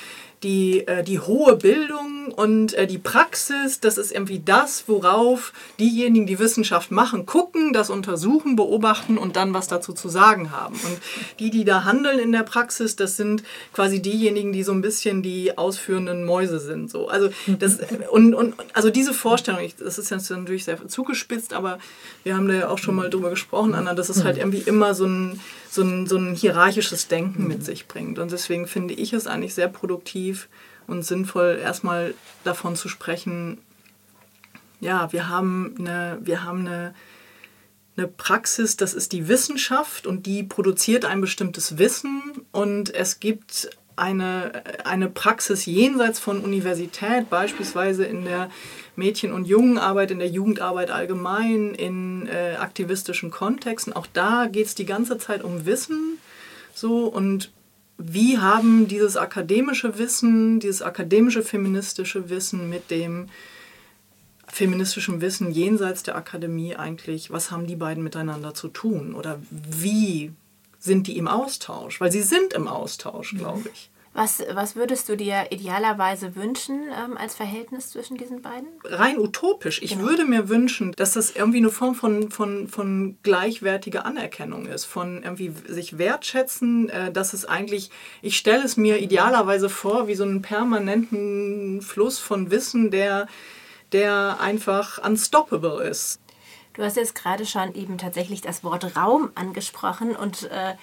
die, 0.43 0.87
äh, 0.87 1.03
die 1.03 1.21
hohe 1.21 1.57
Bildung 1.57 2.33
und 2.35 2.73
äh, 2.75 2.87
die 2.87 2.99
Praxis, 2.99 3.81
das 3.81 3.99
ist 3.99 4.11
irgendwie 4.11 4.41
das, 4.43 4.85
worauf 4.87 5.53
diejenigen, 5.79 6.27
die 6.27 6.39
Wissenschaft 6.39 6.91
machen, 6.91 7.27
gucken, 7.27 7.73
das 7.75 7.91
untersuchen, 7.91 8.57
beobachten 8.57 9.19
und 9.19 9.37
dann 9.37 9.53
was 9.53 9.69
dazu 9.69 9.93
zu 9.93 10.09
sagen 10.09 10.51
haben. 10.51 10.75
Und 10.75 10.99
die, 11.39 11.51
die 11.51 11.65
da 11.65 11.85
handeln 11.85 12.19
in 12.19 12.33
der 12.33 12.43
Praxis, 12.43 12.97
das 12.97 13.17
sind 13.17 13.43
quasi 13.75 14.01
diejenigen, 14.01 14.53
die 14.53 14.63
so 14.63 14.73
ein 14.73 14.81
bisschen 14.81 15.23
die 15.23 15.59
ausführenden 15.59 16.25
Mäuse 16.25 16.59
sind. 16.59 16.91
So. 16.91 17.09
Also, 17.09 17.29
das, 17.47 17.79
und, 18.11 18.35
und, 18.35 18.55
also 18.73 18.89
diese 18.91 19.13
Vorstellung, 19.13 19.61
ich, 19.61 19.77
das 19.77 19.99
ist 19.99 20.11
jetzt 20.11 20.31
natürlich 20.31 20.65
sehr 20.65 20.89
zugespitzt, 20.89 21.53
aber 21.53 21.79
wir 22.25 22.35
haben 22.35 22.49
da 22.49 22.55
ja 22.55 22.69
auch 22.69 22.79
schon 22.79 22.95
mal 22.95 23.11
drüber 23.11 23.29
gesprochen, 23.29 23.75
Anna, 23.75 23.93
dass 23.95 24.09
es 24.09 24.25
halt 24.25 24.39
irgendwie 24.39 24.63
immer 24.65 24.95
so 24.95 25.05
ein 25.05 25.41
so 25.71 25.83
ein, 25.83 26.07
so 26.07 26.17
ein 26.17 26.35
hierarchisches 26.35 27.09
Denken 27.09 27.47
mit 27.47 27.65
sich 27.65 27.87
bringt. 27.87 28.19
Und 28.19 28.33
deswegen 28.33 28.67
finde 28.67 28.95
ich 28.95 29.13
es 29.13 29.27
eigentlich 29.27 29.55
sehr 29.55 29.69
produktiv 29.69 30.49
und 30.87 31.05
sinnvoll, 31.05 31.61
erstmal 31.63 32.15
davon 32.43 32.75
zu 32.75 32.89
sprechen, 32.89 33.59
ja, 34.81 35.13
wir 35.13 35.29
haben 35.29 35.75
eine, 35.79 36.19
wir 36.23 36.43
haben 36.43 36.67
eine, 36.67 36.95
eine 37.97 38.09
Praxis, 38.09 38.77
das 38.77 38.95
ist 38.95 39.13
die 39.13 39.29
Wissenschaft 39.29 40.07
und 40.07 40.27
die 40.27 40.43
produziert 40.43 41.05
ein 41.05 41.21
bestimmtes 41.21 41.79
Wissen 41.79 42.23
und 42.51 42.93
es 42.95 43.21
gibt 43.21 43.71
eine, 43.97 44.63
eine 44.85 45.11
Praxis 45.11 45.67
jenseits 45.67 46.19
von 46.19 46.41
Universität, 46.41 47.29
beispielsweise 47.29 48.05
in 48.05 48.25
der 48.25 48.51
Mädchen- 48.97 49.33
und 49.33 49.47
Jungenarbeit, 49.47 50.11
in 50.11 50.19
der 50.19 50.29
Jugendarbeit 50.29 50.91
allgemein, 50.91 51.75
in 51.75 52.27
äh, 52.27 52.57
aktivistischen 52.59 53.31
Kontexten. 53.31 53.93
Auch 53.93 54.07
da 54.13 54.47
geht 54.47 54.67
es 54.67 54.75
die 54.75 54.87
ganze 54.87 55.19
Zeit 55.19 55.43
um 55.43 55.67
Wissen. 55.67 56.19
So 56.75 57.07
und 57.07 57.51
wie 57.99 58.39
haben 58.39 58.89
dieses 58.89 59.17
akademische 59.17 59.99
Wissen, 59.99 60.59
dieses 60.61 60.81
akademische 60.81 61.43
feministische 61.43 62.31
Wissen 62.31 62.71
mit 62.71 62.91
dem 62.91 63.29
feministischen 64.47 65.21
Wissen 65.21 65.53
jenseits 65.53 66.03
der 66.03 66.17
Akademie 66.17 66.75
eigentlich, 66.77 67.31
was 67.31 67.51
haben 67.51 67.67
die 67.67 67.77
beiden 67.77 68.03
miteinander 68.03 68.55
zu 68.55 68.69
tun? 68.69 69.15
Oder 69.15 69.39
wie 69.51 70.33
sind 70.79 71.07
die 71.07 71.19
im 71.19 71.29
Austausch? 71.29 72.01
Weil 72.01 72.11
sie 72.11 72.23
sind 72.23 72.53
im 72.55 72.67
Austausch, 72.67 73.37
glaube 73.37 73.69
ich. 73.73 73.91
Was, 74.13 74.43
was 74.53 74.75
würdest 74.75 75.09
du 75.09 75.17
dir 75.17 75.47
idealerweise 75.51 76.35
wünschen 76.35 76.89
ähm, 76.89 77.17
als 77.17 77.37
Verhältnis 77.37 77.91
zwischen 77.91 78.17
diesen 78.17 78.43
beiden? 78.43 78.67
Rein 78.83 79.21
utopisch. 79.21 79.81
Ich 79.83 79.93
genau. 79.93 80.09
würde 80.09 80.25
mir 80.25 80.49
wünschen, 80.49 80.93
dass 80.97 81.13
das 81.13 81.31
irgendwie 81.31 81.59
eine 81.59 81.71
Form 81.71 81.95
von, 81.95 82.29
von, 82.29 82.67
von 82.67 83.19
gleichwertiger 83.23 84.05
Anerkennung 84.05 84.67
ist, 84.67 84.85
von 84.85 85.23
irgendwie 85.23 85.55
sich 85.69 85.97
wertschätzen, 85.97 86.89
äh, 86.89 87.13
dass 87.13 87.35
es 87.35 87.45
eigentlich, 87.45 87.91
ich 88.21 88.37
stelle 88.37 88.65
es 88.65 88.77
mir 88.77 88.99
idealerweise 88.99 89.69
vor, 89.69 90.09
wie 90.09 90.17
so 90.17 90.25
einen 90.25 90.43
permanenten 90.43 91.81
Fluss 91.81 92.19
von 92.19 92.51
Wissen, 92.51 92.91
der, 92.91 93.29
der 93.93 94.39
einfach 94.41 94.99
unstoppable 95.07 95.85
ist. 95.85 96.21
Du 96.73 96.83
hast 96.83 96.97
jetzt 96.97 97.15
gerade 97.15 97.47
schon 97.47 97.75
eben 97.75 97.99
tatsächlich 97.99 98.41
das 98.41 98.63
Wort 98.65 98.97
Raum 98.97 99.31
angesprochen 99.35 100.15
und 100.15 100.45
äh, 100.51 100.75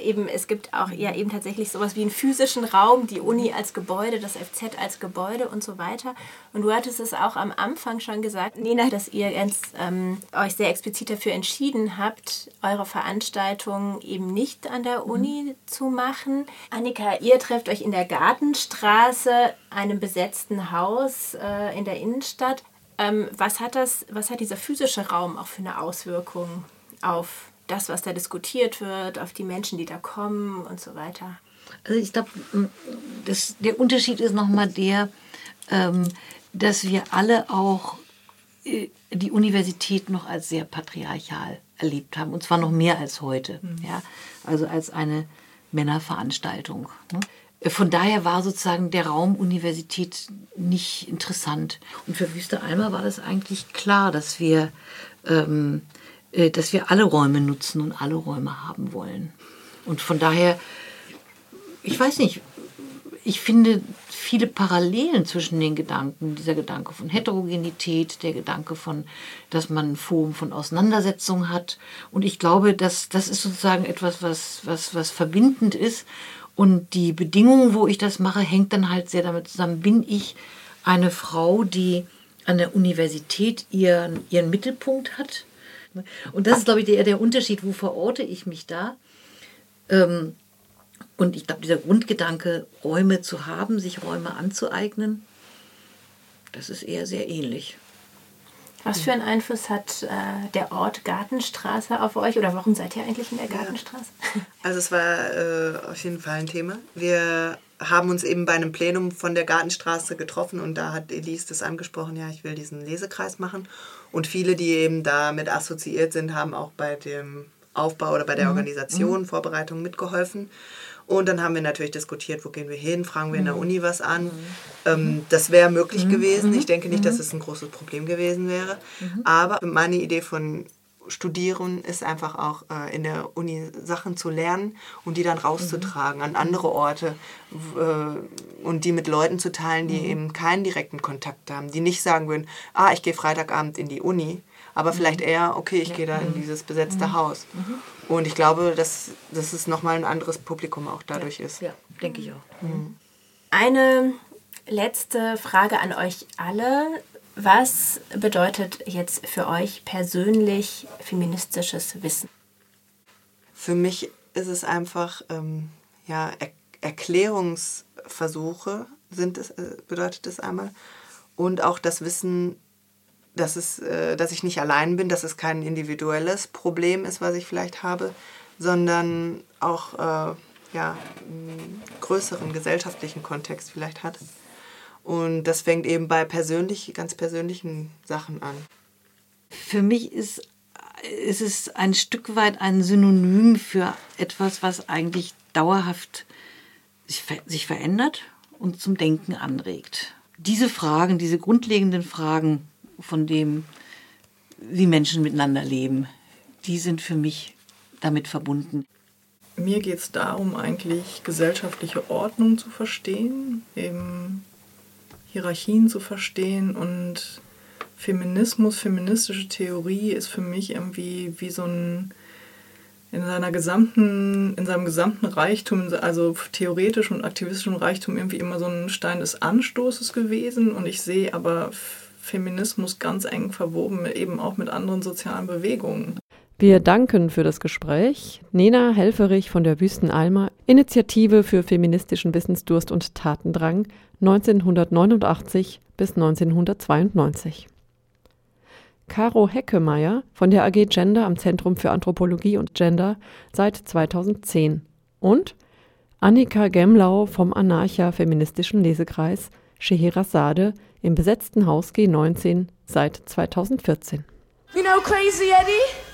eben, 0.00 0.28
es 0.28 0.46
gibt 0.46 0.72
auch 0.74 0.90
ja 0.90 1.14
eben 1.14 1.30
tatsächlich 1.30 1.70
sowas 1.70 1.96
wie 1.96 2.02
einen 2.02 2.10
physischen 2.10 2.64
Raum, 2.64 3.06
die 3.06 3.20
Uni 3.20 3.52
als 3.52 3.74
Gebäude, 3.74 4.20
das 4.20 4.32
FZ 4.36 4.78
als 4.78 5.00
Gebäude 5.00 5.48
und 5.48 5.62
so 5.62 5.78
weiter. 5.78 6.14
Und 6.52 6.62
du 6.62 6.72
hattest 6.72 7.00
es 7.00 7.14
auch 7.14 7.36
am 7.36 7.52
Anfang 7.56 8.00
schon 8.00 8.22
gesagt, 8.22 8.58
Nina, 8.58 8.90
dass 8.90 9.08
ihr 9.08 9.30
ganz, 9.32 9.60
ähm, 9.78 10.18
euch 10.32 10.54
sehr 10.54 10.70
explizit 10.70 11.10
dafür 11.10 11.32
entschieden 11.32 11.98
habt, 11.98 12.50
eure 12.62 12.86
Veranstaltungen 12.86 14.00
eben 14.02 14.32
nicht 14.32 14.70
an 14.70 14.82
der 14.82 15.06
Uni 15.06 15.44
mhm. 15.48 15.54
zu 15.66 15.86
machen. 15.86 16.46
Annika, 16.70 17.18
ihr 17.20 17.38
trefft 17.38 17.68
euch 17.68 17.82
in 17.82 17.90
der 17.90 18.04
Gartenstraße, 18.04 19.54
einem 19.70 20.00
besetzten 20.00 20.70
Haus 20.72 21.34
äh, 21.34 21.78
in 21.78 21.84
der 21.84 21.98
Innenstadt. 21.98 22.62
Ähm, 22.98 23.28
was 23.36 23.60
hat 23.60 23.76
das, 23.76 24.06
was 24.10 24.30
hat 24.30 24.40
dieser 24.40 24.56
physische 24.56 25.08
Raum 25.08 25.38
auch 25.38 25.46
für 25.46 25.60
eine 25.60 25.80
Auswirkung 25.80 26.64
auf 27.00 27.52
das, 27.68 27.88
was 27.88 28.02
da 28.02 28.12
diskutiert 28.12 28.80
wird, 28.80 29.18
auf 29.18 29.32
die 29.32 29.44
Menschen, 29.44 29.78
die 29.78 29.84
da 29.84 29.98
kommen 29.98 30.66
und 30.66 30.80
so 30.80 30.94
weiter? 30.94 31.38
Also 31.84 32.00
ich 32.00 32.12
glaube, 32.12 32.30
der 33.60 33.78
Unterschied 33.78 34.20
ist 34.20 34.34
nochmal 34.34 34.68
der, 34.68 35.08
ähm, 35.70 36.08
dass 36.52 36.84
wir 36.84 37.04
alle 37.10 37.48
auch 37.50 37.98
äh, 38.64 38.88
die 39.10 39.30
Universität 39.30 40.10
noch 40.10 40.26
als 40.26 40.48
sehr 40.48 40.64
patriarchal 40.64 41.58
erlebt 41.78 42.16
haben. 42.16 42.32
Und 42.32 42.42
zwar 42.42 42.58
noch 42.58 42.70
mehr 42.70 42.98
als 42.98 43.20
heute. 43.20 43.60
Mhm. 43.62 43.84
Ja? 43.84 44.02
Also 44.44 44.66
als 44.66 44.90
eine 44.90 45.26
Männerveranstaltung. 45.72 46.88
Ne? 47.12 47.20
Von 47.70 47.90
daher 47.90 48.24
war 48.24 48.42
sozusagen 48.42 48.90
der 48.90 49.06
Raum 49.06 49.34
Universität 49.34 50.28
nicht 50.56 51.08
interessant. 51.08 51.80
Und 52.06 52.16
für 52.16 52.32
Wüste 52.34 52.62
Alma 52.62 52.92
war 52.92 53.02
das 53.02 53.18
eigentlich 53.18 53.72
klar, 53.72 54.12
dass 54.12 54.38
wir 54.38 54.70
ähm, 55.26 55.82
äh, 55.94 55.97
dass 56.38 56.72
wir 56.72 56.90
alle 56.90 57.04
Räume 57.04 57.40
nutzen 57.40 57.80
und 57.80 58.00
alle 58.00 58.14
Räume 58.14 58.66
haben 58.66 58.92
wollen. 58.92 59.32
Und 59.84 60.00
von 60.00 60.18
daher, 60.18 60.58
ich 61.82 61.98
weiß 61.98 62.18
nicht, 62.18 62.40
ich 63.24 63.40
finde 63.40 63.82
viele 64.08 64.46
Parallelen 64.46 65.26
zwischen 65.26 65.60
den 65.60 65.74
Gedanken, 65.74 66.34
dieser 66.34 66.54
Gedanke 66.54 66.92
von 66.94 67.08
Heterogenität, 67.08 68.22
der 68.22 68.32
Gedanke 68.32 68.74
von, 68.74 69.04
dass 69.50 69.68
man 69.68 69.92
ein 69.92 69.96
Forum 69.96 70.32
von 70.32 70.52
Auseinandersetzung 70.52 71.48
hat. 71.48 71.78
Und 72.10 72.24
ich 72.24 72.38
glaube, 72.38 72.74
dass 72.74 73.08
das 73.08 73.28
ist 73.28 73.42
sozusagen 73.42 73.84
etwas, 73.84 74.22
was, 74.22 74.60
was, 74.64 74.94
was 74.94 75.10
verbindend 75.10 75.74
ist. 75.74 76.06
Und 76.54 76.94
die 76.94 77.12
Bedingungen, 77.12 77.74
wo 77.74 77.86
ich 77.86 77.98
das 77.98 78.18
mache, 78.18 78.40
hängt 78.40 78.72
dann 78.72 78.90
halt 78.90 79.10
sehr 79.10 79.22
damit 79.22 79.48
zusammen. 79.48 79.80
Bin 79.80 80.04
ich 80.06 80.34
eine 80.82 81.10
Frau, 81.10 81.64
die 81.64 82.06
an 82.46 82.58
der 82.58 82.74
Universität 82.74 83.66
ihren, 83.70 84.20
ihren 84.30 84.50
Mittelpunkt 84.50 85.18
hat? 85.18 85.44
Und 86.32 86.46
das 86.46 86.58
ist, 86.58 86.64
glaube 86.64 86.80
ich, 86.80 86.86
der, 86.86 87.04
der 87.04 87.20
Unterschied, 87.20 87.64
wo 87.64 87.72
verorte 87.72 88.22
ich 88.22 88.46
mich 88.46 88.66
da. 88.66 88.96
Ähm, 89.88 90.36
und 91.16 91.36
ich 91.36 91.46
glaube, 91.46 91.62
dieser 91.62 91.76
Grundgedanke, 91.76 92.66
Räume 92.84 93.20
zu 93.20 93.46
haben, 93.46 93.80
sich 93.80 94.02
Räume 94.02 94.34
anzueignen, 94.34 95.24
das 96.52 96.70
ist 96.70 96.82
eher 96.82 97.06
sehr 97.06 97.28
ähnlich. 97.28 97.76
Was 98.84 99.00
für 99.00 99.12
einen 99.12 99.22
Einfluss 99.22 99.68
hat 99.68 100.04
äh, 100.04 100.48
der 100.54 100.72
Ort 100.72 101.04
Gartenstraße 101.04 102.00
auf 102.00 102.16
euch 102.16 102.38
oder 102.38 102.54
warum 102.54 102.74
seid 102.74 102.96
ihr 102.96 103.02
eigentlich 103.02 103.32
in 103.32 103.38
der 103.38 103.48
Gartenstraße? 103.48 104.06
Also 104.62 104.78
es 104.78 104.92
war 104.92 105.34
äh, 105.34 105.76
auf 105.90 106.02
jeden 106.04 106.20
Fall 106.20 106.38
ein 106.38 106.46
Thema. 106.46 106.78
Wir 106.94 107.58
haben 107.80 108.10
uns 108.10 108.24
eben 108.24 108.44
bei 108.44 108.54
einem 108.54 108.72
Plenum 108.72 109.10
von 109.10 109.34
der 109.34 109.44
Gartenstraße 109.44 110.16
getroffen 110.16 110.60
und 110.60 110.74
da 110.74 110.92
hat 110.92 111.12
Elise 111.12 111.46
das 111.48 111.62
angesprochen, 111.62 112.16
ja, 112.16 112.28
ich 112.28 112.44
will 112.44 112.54
diesen 112.54 112.84
Lesekreis 112.84 113.38
machen. 113.38 113.68
Und 114.10 114.26
viele, 114.26 114.56
die 114.56 114.70
eben 114.70 115.02
damit 115.02 115.48
assoziiert 115.48 116.12
sind, 116.12 116.34
haben 116.34 116.54
auch 116.54 116.72
bei 116.76 116.96
dem 116.96 117.46
Aufbau 117.74 118.14
oder 118.14 118.24
bei 118.24 118.34
der 118.34 118.46
mhm. 118.46 118.50
Organisation, 118.50 119.20
mhm. 119.20 119.26
Vorbereitung 119.26 119.82
mitgeholfen. 119.82 120.50
Und 121.06 121.26
dann 121.26 121.42
haben 121.42 121.54
wir 121.54 121.62
natürlich 121.62 121.92
diskutiert, 121.92 122.44
wo 122.44 122.50
gehen 122.50 122.68
wir 122.68 122.76
hin, 122.76 123.04
fragen 123.04 123.32
wir 123.32 123.38
in 123.38 123.46
der 123.46 123.54
mhm. 123.54 123.60
Uni 123.60 123.82
was 123.82 124.02
an. 124.02 124.24
Mhm. 124.24 124.30
Ähm, 124.84 125.26
das 125.30 125.50
wäre 125.50 125.70
möglich 125.70 126.04
mhm. 126.04 126.10
gewesen. 126.10 126.54
Ich 126.54 126.66
denke 126.66 126.88
nicht, 126.88 127.04
dass 127.04 127.18
es 127.18 127.32
ein 127.32 127.38
großes 127.38 127.70
Problem 127.70 128.04
gewesen 128.04 128.48
wäre. 128.48 128.76
Aber 129.24 129.58
meine 129.64 129.96
Idee 129.96 130.20
von 130.20 130.66
Studieren 131.08 131.82
ist 131.82 132.02
einfach 132.02 132.36
auch 132.36 132.64
äh, 132.70 132.94
in 132.94 133.02
der 133.02 133.36
Uni 133.36 133.70
Sachen 133.84 134.16
zu 134.16 134.30
lernen 134.30 134.76
und 135.04 135.16
die 135.16 135.22
dann 135.22 135.38
rauszutragen 135.38 136.18
mhm. 136.18 136.24
an 136.24 136.36
andere 136.36 136.70
Orte 136.70 137.14
äh, 137.76 138.64
und 138.64 138.84
die 138.84 138.92
mit 138.92 139.08
Leuten 139.08 139.38
zu 139.38 139.50
teilen, 139.52 139.88
die 139.88 139.98
mhm. 139.98 140.04
eben 140.04 140.32
keinen 140.32 140.64
direkten 140.64 141.02
Kontakt 141.02 141.50
haben, 141.50 141.70
die 141.70 141.80
nicht 141.80 142.02
sagen 142.02 142.28
würden, 142.28 142.48
ah, 142.74 142.92
ich 142.92 143.02
gehe 143.02 143.14
Freitagabend 143.14 143.78
in 143.78 143.88
die 143.88 144.00
Uni, 144.00 144.42
aber 144.74 144.92
vielleicht 144.92 145.20
mhm. 145.20 145.26
eher, 145.26 145.56
okay, 145.56 145.80
ich 145.80 145.88
ja. 145.90 145.96
gehe 145.96 146.06
da 146.06 146.18
in 146.18 146.30
mhm. 146.30 146.34
dieses 146.34 146.62
besetzte 146.62 147.08
mhm. 147.08 147.12
Haus. 147.12 147.46
Mhm. 147.52 147.74
Und 148.08 148.26
ich 148.26 148.34
glaube, 148.34 148.74
dass, 148.76 149.10
dass 149.30 149.52
es 149.52 149.66
nochmal 149.66 149.96
ein 149.96 150.04
anderes 150.04 150.38
Publikum 150.38 150.88
auch 150.88 151.02
dadurch 151.02 151.38
ja. 151.38 151.46
ist. 151.46 151.60
Ja, 151.60 151.74
denke 152.00 152.20
ich 152.20 152.32
auch. 152.32 152.36
Eine 153.50 154.12
letzte 154.66 155.36
Frage 155.36 155.80
an 155.80 155.92
euch 155.92 156.26
alle. 156.36 157.02
Was 157.40 158.00
bedeutet 158.16 158.82
jetzt 158.86 159.24
für 159.24 159.46
euch 159.46 159.84
persönlich 159.84 160.88
feministisches 160.98 162.02
Wissen? 162.02 162.28
Für 163.54 163.76
mich 163.76 164.10
ist 164.34 164.48
es 164.48 164.64
einfach, 164.64 165.22
ähm, 165.28 165.68
ja, 166.08 166.32
er 166.40 166.50
Erklärungsversuche 166.80 168.86
sind 169.10 169.38
es, 169.38 169.50
äh, 169.50 169.76
bedeutet 169.88 170.26
es 170.26 170.38
einmal. 170.38 170.70
Und 171.34 171.62
auch 171.62 171.78
das 171.78 172.02
Wissen 172.02 172.56
dass, 173.36 173.56
es, 173.56 173.78
äh, 173.78 174.16
dass 174.16 174.32
ich 174.32 174.42
nicht 174.42 174.60
allein 174.60 174.96
bin, 174.96 175.08
dass 175.08 175.22
es 175.22 175.36
kein 175.36 175.62
individuelles 175.62 176.48
Problem 176.48 177.04
ist, 177.04 177.20
was 177.20 177.34
ich 177.34 177.46
vielleicht 177.46 177.82
habe, 177.82 178.14
sondern 178.58 179.44
auch 179.60 179.94
äh, 179.94 180.34
ja, 180.72 180.98
einen 181.20 181.82
größeren 182.00 182.52
gesellschaftlichen 182.52 183.22
Kontext 183.22 183.70
vielleicht 183.70 184.02
hat. 184.02 184.18
Und 185.08 185.44
das 185.44 185.62
fängt 185.62 185.86
eben 185.86 186.06
bei 186.06 186.26
persönlich, 186.26 186.92
ganz 186.92 187.14
persönlichen 187.14 187.90
Sachen 188.04 188.42
an. 188.42 188.54
Für 189.48 189.80
mich 189.80 190.12
ist, 190.12 190.46
ist 191.24 191.40
es 191.40 191.70
ein 191.70 191.94
Stück 191.94 192.36
weit 192.36 192.60
ein 192.60 192.82
Synonym 192.82 193.56
für 193.56 193.94
etwas, 194.18 194.62
was 194.62 194.90
eigentlich 194.90 195.32
dauerhaft 195.54 196.26
sich, 197.06 197.24
sich 197.46 197.66
verändert 197.66 198.24
und 198.58 198.82
zum 198.82 198.98
Denken 198.98 199.34
anregt. 199.34 200.14
Diese 200.36 200.68
Fragen, 200.68 201.16
diese 201.16 201.38
grundlegenden 201.38 202.02
Fragen 202.02 202.68
von 203.00 203.26
dem, 203.26 203.64
wie 204.58 204.86
Menschen 204.86 205.22
miteinander 205.22 205.64
leben, 205.64 206.06
die 206.66 206.78
sind 206.78 207.00
für 207.00 207.14
mich 207.14 207.56
damit 208.02 208.28
verbunden. 208.28 208.84
Mir 209.56 209.80
geht 209.80 210.00
es 210.00 210.12
darum, 210.12 210.54
eigentlich 210.54 211.22
gesellschaftliche 211.24 212.10
Ordnung 212.10 212.58
zu 212.58 212.68
verstehen, 212.68 213.62
eben 213.74 214.44
Hierarchien 215.38 215.88
zu 215.88 216.00
verstehen 216.00 216.74
und 216.74 217.40
Feminismus, 217.96 218.80
feministische 218.80 219.48
Theorie 219.48 220.10
ist 220.10 220.26
für 220.26 220.40
mich 220.40 220.70
irgendwie 220.70 221.32
wie 221.38 221.50
so 221.50 221.62
ein 221.62 222.12
in 223.12 223.24
seiner 223.24 223.52
gesamten, 223.52 224.54
in 224.56 224.66
seinem 224.66 224.84
gesamten 224.84 225.26
Reichtum, 225.26 225.94
also 225.94 226.36
theoretisch 226.52 227.10
und 227.10 227.24
aktivistischem 227.24 227.76
Reichtum 227.76 228.16
irgendwie 228.16 228.38
immer 228.38 228.58
so 228.58 228.66
ein 228.66 228.88
Stein 228.88 229.20
des 229.20 229.40
Anstoßes 229.40 230.12
gewesen 230.12 230.72
und 230.72 230.86
ich 230.86 231.00
sehe 231.00 231.32
aber 231.32 231.70
Feminismus 232.20 232.98
ganz 232.98 233.24
eng 233.24 233.52
verwoben, 233.52 234.06
eben 234.06 234.40
auch 234.40 234.56
mit 234.56 234.68
anderen 234.68 235.02
sozialen 235.02 235.46
Bewegungen. 235.46 236.18
Wir 236.60 236.80
danken 236.80 237.30
für 237.30 237.44
das 237.44 237.60
Gespräch. 237.60 238.40
Nena 238.50 238.90
Helferich 238.90 239.48
von 239.48 239.62
der 239.62 239.80
Wüsten 239.80 240.10
Alma, 240.10 240.50
Initiative 240.66 241.44
für 241.44 241.62
feministischen 241.62 242.34
Wissensdurst 242.34 242.90
und 242.90 243.14
Tatendrang 243.14 243.86
1989 244.20 245.80
bis 245.96 246.16
1992. 246.16 247.68
Caro 249.06 249.48
Heckemeyer 249.48 250.24
von 250.34 250.50
der 250.50 250.64
AG 250.64 250.86
Gender 250.88 251.26
am 251.26 251.38
Zentrum 251.38 251.76
für 251.76 251.92
Anthropologie 251.92 252.56
und 252.56 252.74
Gender 252.74 253.18
seit 253.52 253.76
2010 253.76 254.82
und 255.20 255.54
Annika 256.18 256.66
Gemlau 256.66 257.26
vom 257.26 257.54
Anarcha 257.54 258.10
Feministischen 258.10 258.82
Lesekreis 258.82 259.50
Scheherazade 259.78 260.74
im 261.02 261.14
besetzten 261.14 261.66
Haus 261.66 261.94
G19 261.94 262.66
seit 262.84 263.14
2014. 263.26 264.24
You 264.74 264.82
know 264.82 265.00
Crazy 265.00 265.52
Eddie? 265.52 266.07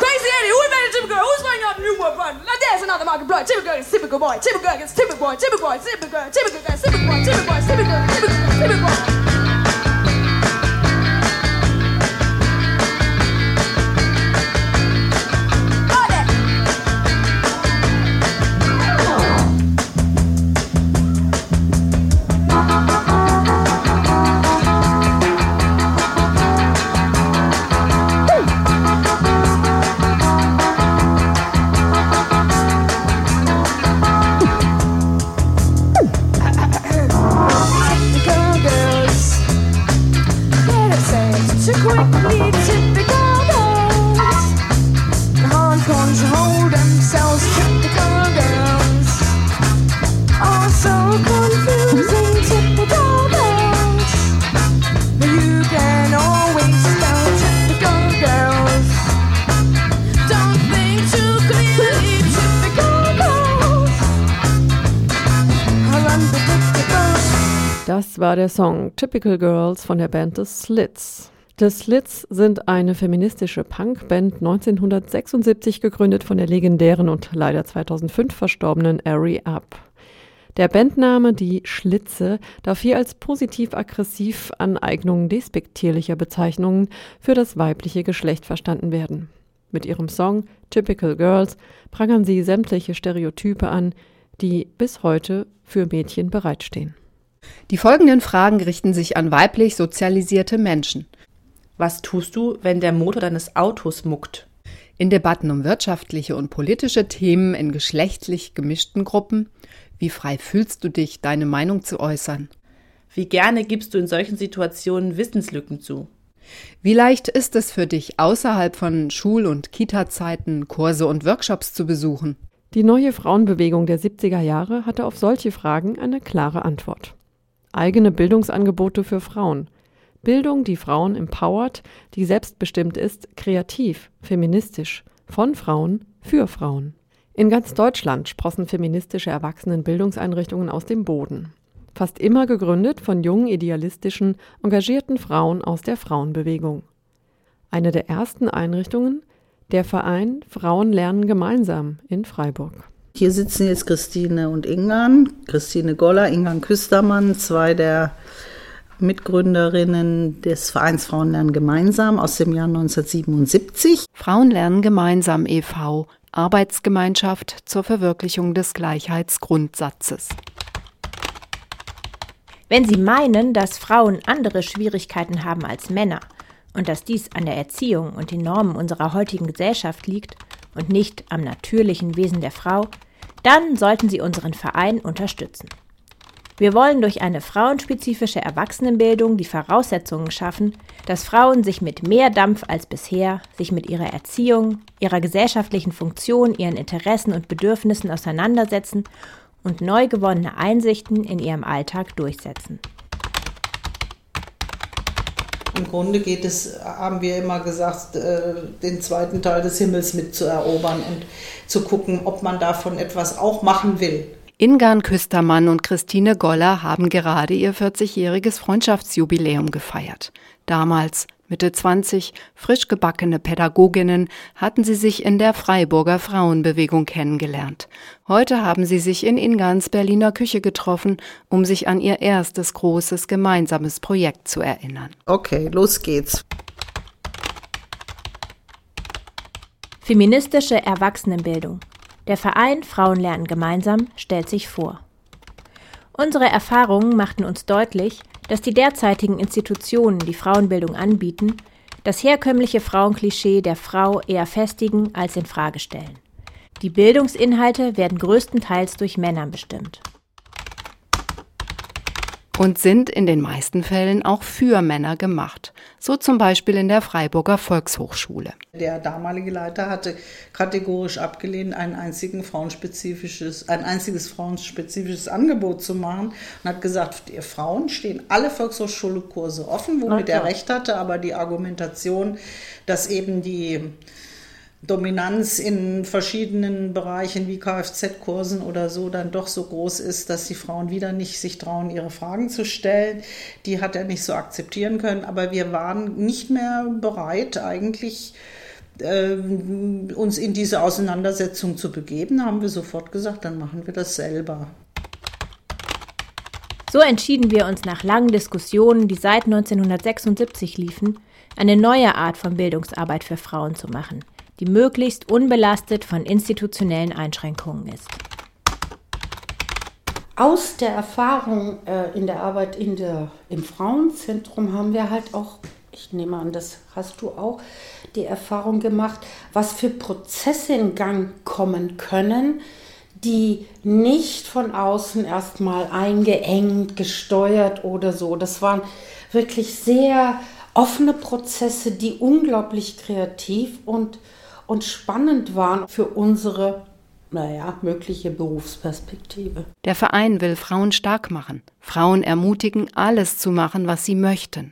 Crazy 0.00 0.28
Eddie, 0.40 0.48
who 0.48 0.58
invented 0.64 0.92
typical 0.96 1.16
Girl? 1.16 1.24
Who's 1.28 1.42
buying 1.44 1.62
out 1.68 1.76
the 1.76 1.84
new 1.84 1.96
one 2.00 2.16
run? 2.16 2.34
Now 2.40 2.56
there's 2.56 2.82
another 2.82 3.04
market 3.04 3.28
blood. 3.28 3.44
Typical 3.46 3.68
Girl 3.68 3.78
is 3.78 3.90
typical 3.90 4.18
Boy. 4.18 4.40
Typical 4.40 4.64
Girl 4.64 4.78
gets 4.80 4.96
typical 4.96 5.20
Boy. 5.20 5.36
Typical 5.36 5.60
Boy, 5.60 5.76
typical 5.76 6.08
Girl, 6.08 6.30
Typical 6.32 6.56
Girl 6.56 6.64
against 6.64 6.84
Timber 6.84 7.04
Boy. 7.04 7.20
Typical 7.20 7.46
Boy, 7.52 7.60
typical 7.60 7.84
Girl, 7.84 8.06
Typical 8.08 8.32
Girl, 8.32 8.58
Timber 8.64 8.80
Boy. 8.80 9.09
War 68.30 68.36
der 68.36 68.48
Song 68.48 68.94
Typical 68.94 69.38
Girls 69.38 69.84
von 69.84 69.98
der 69.98 70.06
Band 70.06 70.36
The 70.36 70.44
Slits. 70.44 71.32
The 71.58 71.68
Slits 71.68 72.28
sind 72.30 72.68
eine 72.68 72.94
feministische 72.94 73.64
Punkband 73.64 74.34
1976 74.34 75.80
gegründet 75.80 76.22
von 76.22 76.36
der 76.36 76.46
legendären 76.46 77.08
und 77.08 77.30
leider 77.32 77.64
2005 77.64 78.32
verstorbenen 78.32 79.04
Ari 79.04 79.40
Up. 79.42 79.80
Der 80.56 80.68
Bandname 80.68 81.32
Die 81.32 81.62
Schlitze 81.64 82.38
darf 82.62 82.78
hier 82.78 82.98
als 82.98 83.14
positiv-aggressiv 83.14 84.52
Aneignung 84.58 85.28
despektierlicher 85.28 86.14
Bezeichnungen 86.14 86.88
für 87.18 87.34
das 87.34 87.56
weibliche 87.56 88.04
Geschlecht 88.04 88.46
verstanden 88.46 88.92
werden. 88.92 89.28
Mit 89.72 89.84
ihrem 89.84 90.08
Song 90.08 90.44
Typical 90.70 91.16
Girls 91.16 91.56
prangern 91.90 92.24
sie 92.24 92.44
sämtliche 92.44 92.94
Stereotype 92.94 93.66
an, 93.68 93.92
die 94.40 94.68
bis 94.78 95.02
heute 95.02 95.48
für 95.64 95.86
Mädchen 95.86 96.30
bereitstehen. 96.30 96.94
Die 97.70 97.76
folgenden 97.76 98.20
Fragen 98.20 98.60
richten 98.60 98.94
sich 98.94 99.16
an 99.16 99.30
weiblich 99.30 99.76
sozialisierte 99.76 100.58
Menschen. 100.58 101.06
Was 101.78 102.02
tust 102.02 102.34
du, 102.34 102.58
wenn 102.62 102.80
der 102.80 102.90
Motor 102.90 103.20
deines 103.20 103.54
Autos 103.54 104.04
muckt? 104.04 104.48
In 104.98 105.08
Debatten 105.08 105.52
um 105.52 105.62
wirtschaftliche 105.62 106.34
und 106.34 106.50
politische 106.50 107.06
Themen 107.06 107.54
in 107.54 107.70
geschlechtlich 107.70 108.54
gemischten 108.54 109.04
Gruppen, 109.04 109.48
wie 109.98 110.10
frei 110.10 110.36
fühlst 110.36 110.82
du 110.82 110.88
dich, 110.88 111.20
deine 111.20 111.46
Meinung 111.46 111.84
zu 111.84 112.00
äußern? 112.00 112.48
Wie 113.14 113.26
gerne 113.26 113.62
gibst 113.62 113.94
du 113.94 113.98
in 113.98 114.08
solchen 114.08 114.36
Situationen 114.36 115.16
Wissenslücken 115.16 115.80
zu? 115.80 116.08
Wie 116.82 116.94
leicht 116.94 117.28
ist 117.28 117.54
es 117.54 117.70
für 117.70 117.86
dich, 117.86 118.18
außerhalb 118.18 118.74
von 118.74 119.12
Schul- 119.12 119.46
und 119.46 119.70
Kita-Zeiten 119.70 120.66
Kurse 120.66 121.06
und 121.06 121.24
Workshops 121.24 121.72
zu 121.72 121.86
besuchen? 121.86 122.34
Die 122.74 122.82
neue 122.82 123.12
Frauenbewegung 123.12 123.86
der 123.86 124.00
70er 124.00 124.40
Jahre 124.40 124.86
hatte 124.86 125.04
auf 125.04 125.16
solche 125.16 125.52
Fragen 125.52 126.00
eine 126.00 126.20
klare 126.20 126.64
Antwort. 126.64 127.14
Eigene 127.72 128.10
Bildungsangebote 128.10 129.04
für 129.04 129.20
Frauen. 129.20 129.68
Bildung, 130.22 130.64
die 130.64 130.76
Frauen 130.76 131.16
empowert, 131.16 131.82
die 132.14 132.24
selbstbestimmt 132.24 132.96
ist, 132.96 133.36
kreativ, 133.36 134.10
feministisch, 134.22 135.04
von 135.26 135.54
Frauen, 135.54 136.04
für 136.20 136.46
Frauen. 136.46 136.94
In 137.32 137.48
ganz 137.48 137.72
Deutschland 137.74 138.28
sprossen 138.28 138.66
feministische 138.66 139.30
Erwachsenenbildungseinrichtungen 139.30 140.68
aus 140.68 140.84
dem 140.84 141.04
Boden. 141.04 141.52
Fast 141.94 142.18
immer 142.18 142.46
gegründet 142.46 143.00
von 143.00 143.22
jungen, 143.22 143.46
idealistischen, 143.46 144.36
engagierten 144.62 145.16
Frauen 145.16 145.62
aus 145.62 145.82
der 145.82 145.96
Frauenbewegung. 145.96 146.82
Eine 147.70 147.92
der 147.92 148.08
ersten 148.08 148.48
Einrichtungen, 148.48 149.22
der 149.70 149.84
Verein 149.84 150.40
Frauen 150.48 150.92
lernen 150.92 151.26
gemeinsam 151.26 152.00
in 152.08 152.24
Freiburg. 152.24 152.90
Hier 153.14 153.32
sitzen 153.32 153.66
jetzt 153.66 153.86
Christine 153.86 154.48
und 154.48 154.66
Ingan, 154.66 155.32
Christine 155.46 155.94
Goller, 155.94 156.28
Ingan 156.28 156.60
Küstermann, 156.60 157.34
zwei 157.34 157.74
der 157.74 158.12
Mitgründerinnen 158.98 160.42
des 160.42 160.70
Vereins 160.70 161.06
Frauen 161.06 161.32
lernen 161.32 161.52
gemeinsam 161.52 162.18
aus 162.18 162.36
dem 162.36 162.54
Jahr 162.54 162.66
1977. 162.66 164.04
Frauen 164.12 164.50
lernen 164.50 164.82
gemeinsam 164.82 165.46
e.V., 165.46 166.06
Arbeitsgemeinschaft 166.32 167.56
zur 167.64 167.82
Verwirklichung 167.82 168.54
des 168.54 168.72
Gleichheitsgrundsatzes. 168.74 170.28
Wenn 172.68 172.84
Sie 172.84 172.98
meinen, 172.98 173.52
dass 173.52 173.78
Frauen 173.78 174.20
andere 174.26 174.62
Schwierigkeiten 174.62 175.44
haben 175.44 175.64
als 175.64 175.90
Männer 175.90 176.20
und 176.72 176.88
dass 176.88 177.02
dies 177.02 177.28
an 177.34 177.46
der 177.46 177.56
Erziehung 177.56 178.12
und 178.12 178.30
den 178.30 178.42
Normen 178.42 178.76
unserer 178.76 179.12
heutigen 179.12 179.48
Gesellschaft 179.48 180.06
liegt 180.06 180.36
und 180.74 180.88
nicht 180.88 181.24
am 181.30 181.42
natürlichen 181.42 182.16
Wesen 182.16 182.40
der 182.40 182.50
Frau, 182.50 182.88
dann 183.42 183.76
sollten 183.76 184.08
Sie 184.08 184.20
unseren 184.20 184.54
Verein 184.54 184.98
unterstützen. 184.98 185.68
Wir 186.60 186.74
wollen 186.74 187.00
durch 187.00 187.22
eine 187.22 187.40
frauenspezifische 187.40 188.42
Erwachsenenbildung 188.42 189.38
die 189.38 189.46
Voraussetzungen 189.46 190.30
schaffen, 190.30 190.76
dass 191.06 191.24
Frauen 191.24 191.64
sich 191.64 191.80
mit 191.80 192.06
mehr 192.06 192.28
Dampf 192.28 192.64
als 192.68 192.84
bisher 192.84 193.40
sich 193.56 193.72
mit 193.72 193.88
ihrer 193.88 194.12
Erziehung, 194.12 194.80
ihrer 195.00 195.22
gesellschaftlichen 195.22 195.90
Funktion, 195.90 196.54
ihren 196.54 196.76
Interessen 196.76 197.32
und 197.32 197.48
Bedürfnissen 197.48 198.10
auseinandersetzen 198.10 199.04
und 199.62 199.80
neu 199.80 200.06
gewonnene 200.06 200.58
Einsichten 200.58 201.24
in 201.24 201.38
ihrem 201.38 201.64
Alltag 201.64 202.14
durchsetzen. 202.16 202.78
Im 205.76 205.88
Grunde 205.88 206.20
geht 206.20 206.44
es, 206.44 206.78
haben 206.84 207.20
wir 207.20 207.36
immer 207.36 207.60
gesagt, 207.60 208.16
äh, 208.16 208.54
den 208.82 209.00
zweiten 209.00 209.42
Teil 209.42 209.62
des 209.62 209.78
Himmels 209.78 210.14
mitzuerobern 210.14 210.96
und 210.96 211.26
zu 211.66 211.82
gucken, 211.82 212.22
ob 212.24 212.42
man 212.42 212.58
davon 212.58 212.98
etwas 212.98 213.38
auch 213.38 213.62
machen 213.62 214.00
will. 214.00 214.26
Ingan 214.58 215.02
Küstermann 215.02 215.68
und 215.68 215.82
Christine 215.82 216.36
Goller 216.36 216.82
haben 216.82 217.08
gerade 217.08 217.54
ihr 217.54 217.74
40-jähriges 217.74 218.58
Freundschaftsjubiläum 218.58 219.70
gefeiert. 219.70 220.32
Damals, 220.66 221.26
Mitte 221.50 221.72
20, 221.72 222.32
frisch 222.54 222.86
gebackene 222.86 223.40
Pädagoginnen, 223.40 224.28
hatten 224.54 224.84
sie 224.84 224.94
sich 224.94 225.24
in 225.24 225.36
der 225.40 225.52
Freiburger 225.52 226.20
Frauenbewegung 226.20 227.06
kennengelernt. 227.06 227.88
Heute 228.28 228.64
haben 228.64 228.86
sie 228.86 229.00
sich 229.00 229.26
in 229.26 229.36
Ingans 229.36 229.88
Berliner 229.88 230.30
Küche 230.30 230.60
getroffen, 230.60 231.16
um 231.48 231.64
sich 231.64 231.88
an 231.88 232.00
ihr 232.00 232.20
erstes 232.22 232.72
großes 232.72 233.26
gemeinsames 233.26 233.98
Projekt 233.98 234.46
zu 234.46 234.60
erinnern. 234.60 235.10
Okay, 235.26 235.68
los 235.72 236.02
geht's. 236.02 236.44
Feministische 240.00 240.80
Erwachsenenbildung. 240.80 241.80
Der 242.28 242.36
Verein 242.36 242.84
Frauen 242.84 243.18
lernen 243.18 243.48
gemeinsam 243.48 244.06
stellt 244.14 244.48
sich 244.48 244.68
vor. 244.68 245.00
Unsere 246.12 246.44
Erfahrungen 246.44 247.16
machten 247.16 247.44
uns 247.44 247.66
deutlich, 247.66 248.20
dass 248.50 248.60
die 248.60 248.74
derzeitigen 248.74 249.38
Institutionen, 249.38 250.18
die 250.18 250.34
Frauenbildung 250.34 250.96
anbieten, 250.96 251.56
das 252.02 252.24
herkömmliche 252.24 252.80
Frauenklischee 252.80 253.60
der 253.60 253.76
Frau 253.76 254.20
eher 254.26 254.44
festigen 254.44 255.14
als 255.14 255.36
in 255.36 255.46
Frage 255.46 255.78
stellen. 255.78 256.18
Die 256.82 256.90
Bildungsinhalte 256.90 257.96
werden 257.96 258.18
größtenteils 258.18 258.96
durch 258.96 259.16
Männer 259.16 259.46
bestimmt 259.46 260.00
und 262.60 262.76
sind 262.76 263.08
in 263.08 263.24
den 263.24 263.40
meisten 263.40 263.82
Fällen 263.82 264.22
auch 264.22 264.42
für 264.42 264.82
Männer 264.82 265.16
gemacht. 265.16 265.72
So 265.98 266.18
zum 266.18 266.36
Beispiel 266.36 266.76
in 266.76 266.88
der 266.88 267.00
Freiburger 267.00 267.56
Volkshochschule. 267.56 268.52
Der 268.74 268.98
damalige 268.98 269.50
Leiter 269.50 269.88
hatte 269.88 270.14
kategorisch 270.52 271.16
abgelehnt, 271.16 271.72
ein, 271.72 271.94
einzigen 271.94 272.44
frauenspezifisches, 272.44 273.70
ein 273.70 273.82
einziges 273.82 274.28
frauenspezifisches 274.28 275.26
Angebot 275.26 275.82
zu 275.82 275.94
machen 275.94 276.34
und 276.62 276.68
hat 276.68 276.82
gesagt, 276.82 277.30
ihr 277.30 277.42
Frauen 277.42 277.88
stehen 277.88 278.24
alle 278.28 278.50
Volkshochschulkurse 278.50 279.66
offen, 279.66 280.02
womit 280.02 280.28
er 280.28 280.44
recht 280.44 280.68
hatte, 280.68 280.98
aber 280.98 281.16
die 281.16 281.32
Argumentation, 281.32 282.36
dass 282.84 283.06
eben 283.06 283.40
die 283.40 283.90
Dominanz 284.82 285.58
in 285.58 286.06
verschiedenen 286.06 286.94
Bereichen 286.94 287.46
wie 287.46 287.58
Kfz-Kursen 287.58 288.62
oder 288.62 288.88
so 288.88 289.10
dann 289.10 289.30
doch 289.30 289.46
so 289.46 289.64
groß 289.64 290.00
ist, 290.00 290.30
dass 290.30 290.46
die 290.46 290.54
Frauen 290.54 290.88
wieder 290.88 291.12
nicht 291.12 291.38
sich 291.38 291.58
trauen, 291.58 291.90
ihre 291.90 292.08
Fragen 292.08 292.48
zu 292.48 292.64
stellen. 292.64 293.22
Die 293.66 293.82
hat 293.82 293.94
er 293.94 294.04
nicht 294.04 294.24
so 294.24 294.32
akzeptieren 294.32 294.96
können. 294.96 295.24
Aber 295.24 295.52
wir 295.52 295.70
waren 295.72 296.16
nicht 296.16 296.48
mehr 296.48 296.86
bereit, 296.98 297.58
eigentlich 297.58 298.32
äh, 299.00 299.34
uns 300.14 300.38
in 300.38 300.54
diese 300.54 300.80
Auseinandersetzung 300.80 301.76
zu 301.76 301.92
begeben. 301.92 302.38
Da 302.38 302.46
haben 302.46 302.62
wir 302.62 302.70
sofort 302.70 303.12
gesagt, 303.12 303.44
dann 303.44 303.58
machen 303.58 303.86
wir 303.86 303.92
das 303.92 304.16
selber. 304.16 304.66
So 306.90 307.00
entschieden 307.00 307.50
wir 307.50 307.66
uns 307.66 307.84
nach 307.84 308.02
langen 308.02 308.28
Diskussionen, 308.28 309.08
die 309.08 309.14
seit 309.14 309.44
1976 309.44 310.78
liefen, 310.78 311.18
eine 311.56 311.76
neue 311.76 312.14
Art 312.14 312.38
von 312.38 312.56
Bildungsarbeit 312.56 313.24
für 313.24 313.36
Frauen 313.36 313.74
zu 313.74 313.86
machen– 313.86 314.24
die 314.60 314.66
möglichst 314.66 315.30
unbelastet 315.30 316.04
von 316.04 316.24
institutionellen 316.24 317.12
Einschränkungen 317.12 317.88
ist. 317.88 318.06
Aus 320.36 320.76
der 320.76 320.90
Erfahrung 320.90 321.78
äh, 321.86 322.16
in 322.16 322.26
der 322.26 322.42
Arbeit 322.42 322.76
in 322.76 322.96
der, 322.96 323.30
im 323.48 323.64
Frauenzentrum 323.64 324.72
haben 324.72 324.92
wir 324.92 325.10
halt 325.10 325.34
auch, 325.34 325.58
ich 325.92 326.12
nehme 326.12 326.36
an, 326.36 326.52
das 326.52 326.78
hast 326.94 327.20
du 327.20 327.28
auch, 327.30 327.60
die 328.14 328.24
Erfahrung 328.24 328.80
gemacht, 328.80 329.20
was 329.52 329.72
für 329.72 329.90
Prozesse 329.90 330.74
in 330.74 330.94
Gang 330.94 331.44
kommen 331.44 331.96
können, 331.96 332.60
die 333.22 333.66
nicht 333.82 334.46
von 334.46 334.74
außen 334.74 335.24
erstmal 335.24 335.88
eingeengt, 335.90 336.96
gesteuert 336.96 337.84
oder 337.84 338.12
so. 338.12 338.36
Das 338.36 338.62
waren 338.62 338.80
wirklich 339.32 339.74
sehr 339.74 340.40
offene 340.72 341.12
Prozesse, 341.12 341.92
die 341.92 342.14
unglaublich 342.14 342.96
kreativ 342.96 343.78
und 343.84 344.18
und 344.70 344.84
spannend 344.84 345.56
waren 345.56 345.88
für 345.88 346.04
unsere 346.04 346.86
naja, 347.32 347.76
mögliche 347.82 348.30
Berufsperspektive. 348.30 349.64
Der 349.84 349.96
Verein 349.96 350.40
will 350.40 350.54
Frauen 350.54 350.92
stark 350.92 351.32
machen, 351.32 351.62
Frauen 351.80 352.22
ermutigen, 352.22 352.88
alles 352.94 353.36
zu 353.36 353.50
machen, 353.50 353.88
was 353.88 354.04
sie 354.04 354.14
möchten. 354.14 354.70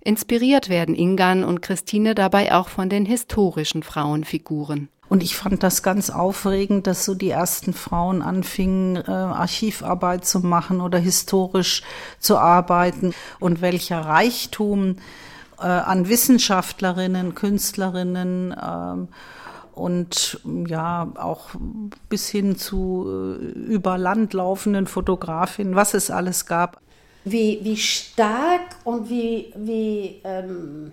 Inspiriert 0.00 0.68
werden 0.68 0.96
Ingan 0.96 1.44
und 1.44 1.62
Christine 1.62 2.16
dabei 2.16 2.54
auch 2.54 2.68
von 2.68 2.88
den 2.88 3.06
historischen 3.06 3.84
Frauenfiguren. 3.84 4.88
Und 5.08 5.22
ich 5.22 5.36
fand 5.36 5.62
das 5.62 5.84
ganz 5.84 6.10
aufregend, 6.10 6.88
dass 6.88 7.04
so 7.04 7.14
die 7.14 7.30
ersten 7.30 7.72
Frauen 7.72 8.22
anfingen, 8.22 8.96
äh, 8.96 9.10
Archivarbeit 9.10 10.24
zu 10.24 10.40
machen 10.40 10.80
oder 10.80 10.98
historisch 10.98 11.82
zu 12.18 12.36
arbeiten 12.38 13.14
und 13.38 13.60
welcher 13.60 14.00
Reichtum 14.00 14.96
äh, 15.58 15.64
an 15.64 16.08
Wissenschaftlerinnen, 16.08 17.34
Künstlerinnen, 17.34 18.52
äh, 18.52 19.06
und 19.76 20.40
ja 20.66 21.12
auch 21.16 21.50
bis 22.08 22.28
hin 22.28 22.56
zu 22.56 23.38
äh, 23.38 23.44
über 23.44 23.98
Land 23.98 24.32
laufenden 24.32 24.86
Fotografinnen, 24.86 25.76
was 25.76 25.92
es 25.92 26.10
alles 26.10 26.46
gab. 26.46 26.80
Wie, 27.24 27.60
wie 27.62 27.76
stark 27.76 28.76
und 28.84 29.10
wie, 29.10 29.52
wie 29.54 30.22
ähm, 30.24 30.92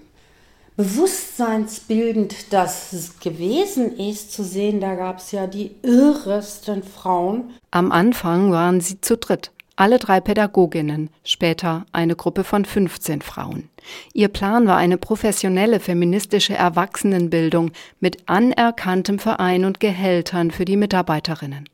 bewusstseinsbildend 0.76 2.52
das 2.52 3.14
gewesen 3.22 3.98
ist, 3.98 4.34
zu 4.34 4.44
sehen, 4.44 4.82
da 4.82 4.96
gab 4.96 5.20
es 5.20 5.32
ja 5.32 5.48
die 5.48 5.72
irresten 5.82 6.84
Frauen. 6.84 7.52
Am 7.72 7.92
Anfang 7.92 8.52
waren 8.52 8.82
sie 8.82 9.00
zu 9.00 9.16
dritt. 9.16 9.52
Alle 9.76 9.98
drei 9.98 10.22
Pädagoginnen, 10.22 11.10
später 11.24 11.86
eine 11.92 12.16
Gruppe 12.16 12.44
von 12.44 12.64
15 12.64 13.24
Frauen. 13.24 13.70
Ihr 14.14 14.28
Plan 14.28 14.68
war 14.68 14.78
eine 14.78 15.00
professionelle 15.00 15.80
feministische 15.80 16.54
Erwachsenenbildung 16.54 17.72
mit 18.00 18.30
anerkanntem 18.30 19.18
Verein 19.18 19.66
und 19.66 19.80
Gehältern 19.80 20.52
für 20.52 20.66
die 20.66 20.78
Mitarbeiterinnen. 20.78 21.68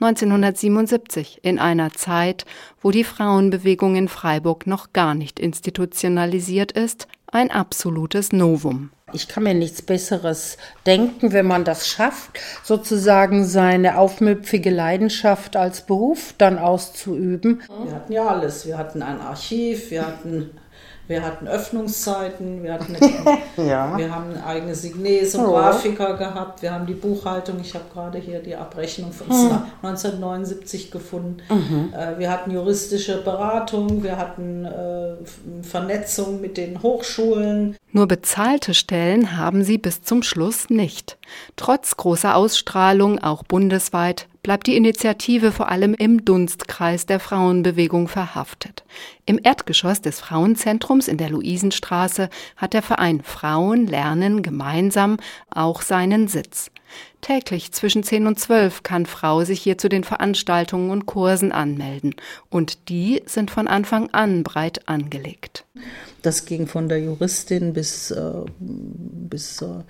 1977, 0.00 1.40
in 1.42 1.58
einer 1.58 1.92
Zeit, 1.94 2.44
wo 2.82 2.90
die 2.90 3.04
Frauenbewegung 3.04 3.96
in 3.96 4.08
Freiburg 4.08 4.66
noch 4.66 4.92
gar 4.92 5.14
nicht 5.14 5.40
institutionalisiert 5.40 6.72
ist, 6.72 7.08
ein 7.26 7.50
absolutes 7.50 8.30
Novum. 8.32 8.90
Ich 9.12 9.28
kann 9.28 9.42
mir 9.42 9.54
nichts 9.54 9.82
Besseres 9.82 10.56
denken, 10.86 11.32
wenn 11.32 11.46
man 11.46 11.64
das 11.64 11.88
schafft, 11.88 12.38
sozusagen 12.62 13.44
seine 13.44 13.98
aufmüpfige 13.98 14.70
Leidenschaft 14.70 15.56
als 15.56 15.82
Beruf 15.82 16.34
dann 16.38 16.58
auszuüben. 16.58 17.62
Wir 17.84 17.94
hatten 17.94 18.12
ja 18.12 18.26
alles. 18.26 18.66
Wir 18.66 18.76
hatten 18.78 19.02
ein 19.02 19.20
Archiv, 19.20 19.90
wir 19.90 20.06
hatten 20.06 20.50
wir 21.08 21.24
hatten 21.24 21.48
Öffnungszeiten, 21.48 22.62
wir, 22.62 22.74
hatten 22.74 22.96
eine, 23.56 23.68
ja. 23.68 23.96
wir 23.96 24.14
haben 24.14 24.30
ein 24.30 24.44
eigenes 24.44 24.82
Signet, 24.82 25.30
so 25.30 25.40
oh. 25.40 25.52
Grafiker 25.52 26.16
gehabt, 26.16 26.62
wir 26.62 26.72
haben 26.72 26.86
die 26.86 26.94
Buchhaltung, 26.94 27.56
ich 27.60 27.74
habe 27.74 27.84
gerade 27.92 28.18
hier 28.18 28.40
die 28.40 28.54
Abrechnung 28.54 29.12
von 29.12 29.26
hm. 29.28 29.62
1979 29.82 30.90
gefunden. 30.90 31.38
Mhm. 31.48 31.94
Äh, 31.96 32.18
wir 32.18 32.30
hatten 32.30 32.50
juristische 32.50 33.22
Beratung, 33.22 34.02
wir 34.02 34.18
hatten 34.18 34.66
äh, 34.66 35.14
Vernetzung 35.62 36.40
mit 36.40 36.56
den 36.56 36.82
Hochschulen. 36.82 37.76
Nur 37.90 38.06
bezahlte 38.06 38.74
Stellen 38.74 39.36
haben 39.36 39.64
sie 39.64 39.78
bis 39.78 40.02
zum 40.02 40.22
Schluss 40.22 40.68
nicht. 40.68 41.16
Trotz 41.56 41.96
großer 41.96 42.36
Ausstrahlung, 42.36 43.18
auch 43.18 43.42
bundesweit, 43.42 44.28
bleibt 44.48 44.66
die 44.66 44.76
Initiative 44.78 45.52
vor 45.52 45.68
allem 45.68 45.92
im 45.92 46.24
Dunstkreis 46.24 47.04
der 47.04 47.20
Frauenbewegung 47.20 48.08
verhaftet. 48.08 48.82
Im 49.26 49.38
Erdgeschoss 49.42 50.00
des 50.00 50.20
Frauenzentrums 50.20 51.06
in 51.06 51.18
der 51.18 51.28
Luisenstraße 51.28 52.30
hat 52.56 52.72
der 52.72 52.80
Verein 52.80 53.20
Frauen 53.22 53.86
lernen 53.86 54.42
gemeinsam 54.42 55.18
auch 55.50 55.82
seinen 55.82 56.28
Sitz. 56.28 56.70
Täglich 57.20 57.72
zwischen 57.72 58.02
10 58.02 58.26
und 58.26 58.38
12 58.38 58.82
kann 58.82 59.04
Frau 59.04 59.44
sich 59.44 59.60
hier 59.60 59.76
zu 59.76 59.90
den 59.90 60.02
Veranstaltungen 60.02 60.92
und 60.92 61.04
Kursen 61.04 61.52
anmelden. 61.52 62.14
Und 62.48 62.88
die 62.88 63.20
sind 63.26 63.50
von 63.50 63.68
Anfang 63.68 64.08
an 64.14 64.44
breit 64.44 64.88
angelegt. 64.88 65.66
Das 66.22 66.46
ging 66.46 66.66
von 66.66 66.88
der 66.88 67.00
Juristin 67.00 67.74
bis, 67.74 68.10
äh, 68.12 68.32
bis 68.58 69.56
zur 69.56 69.84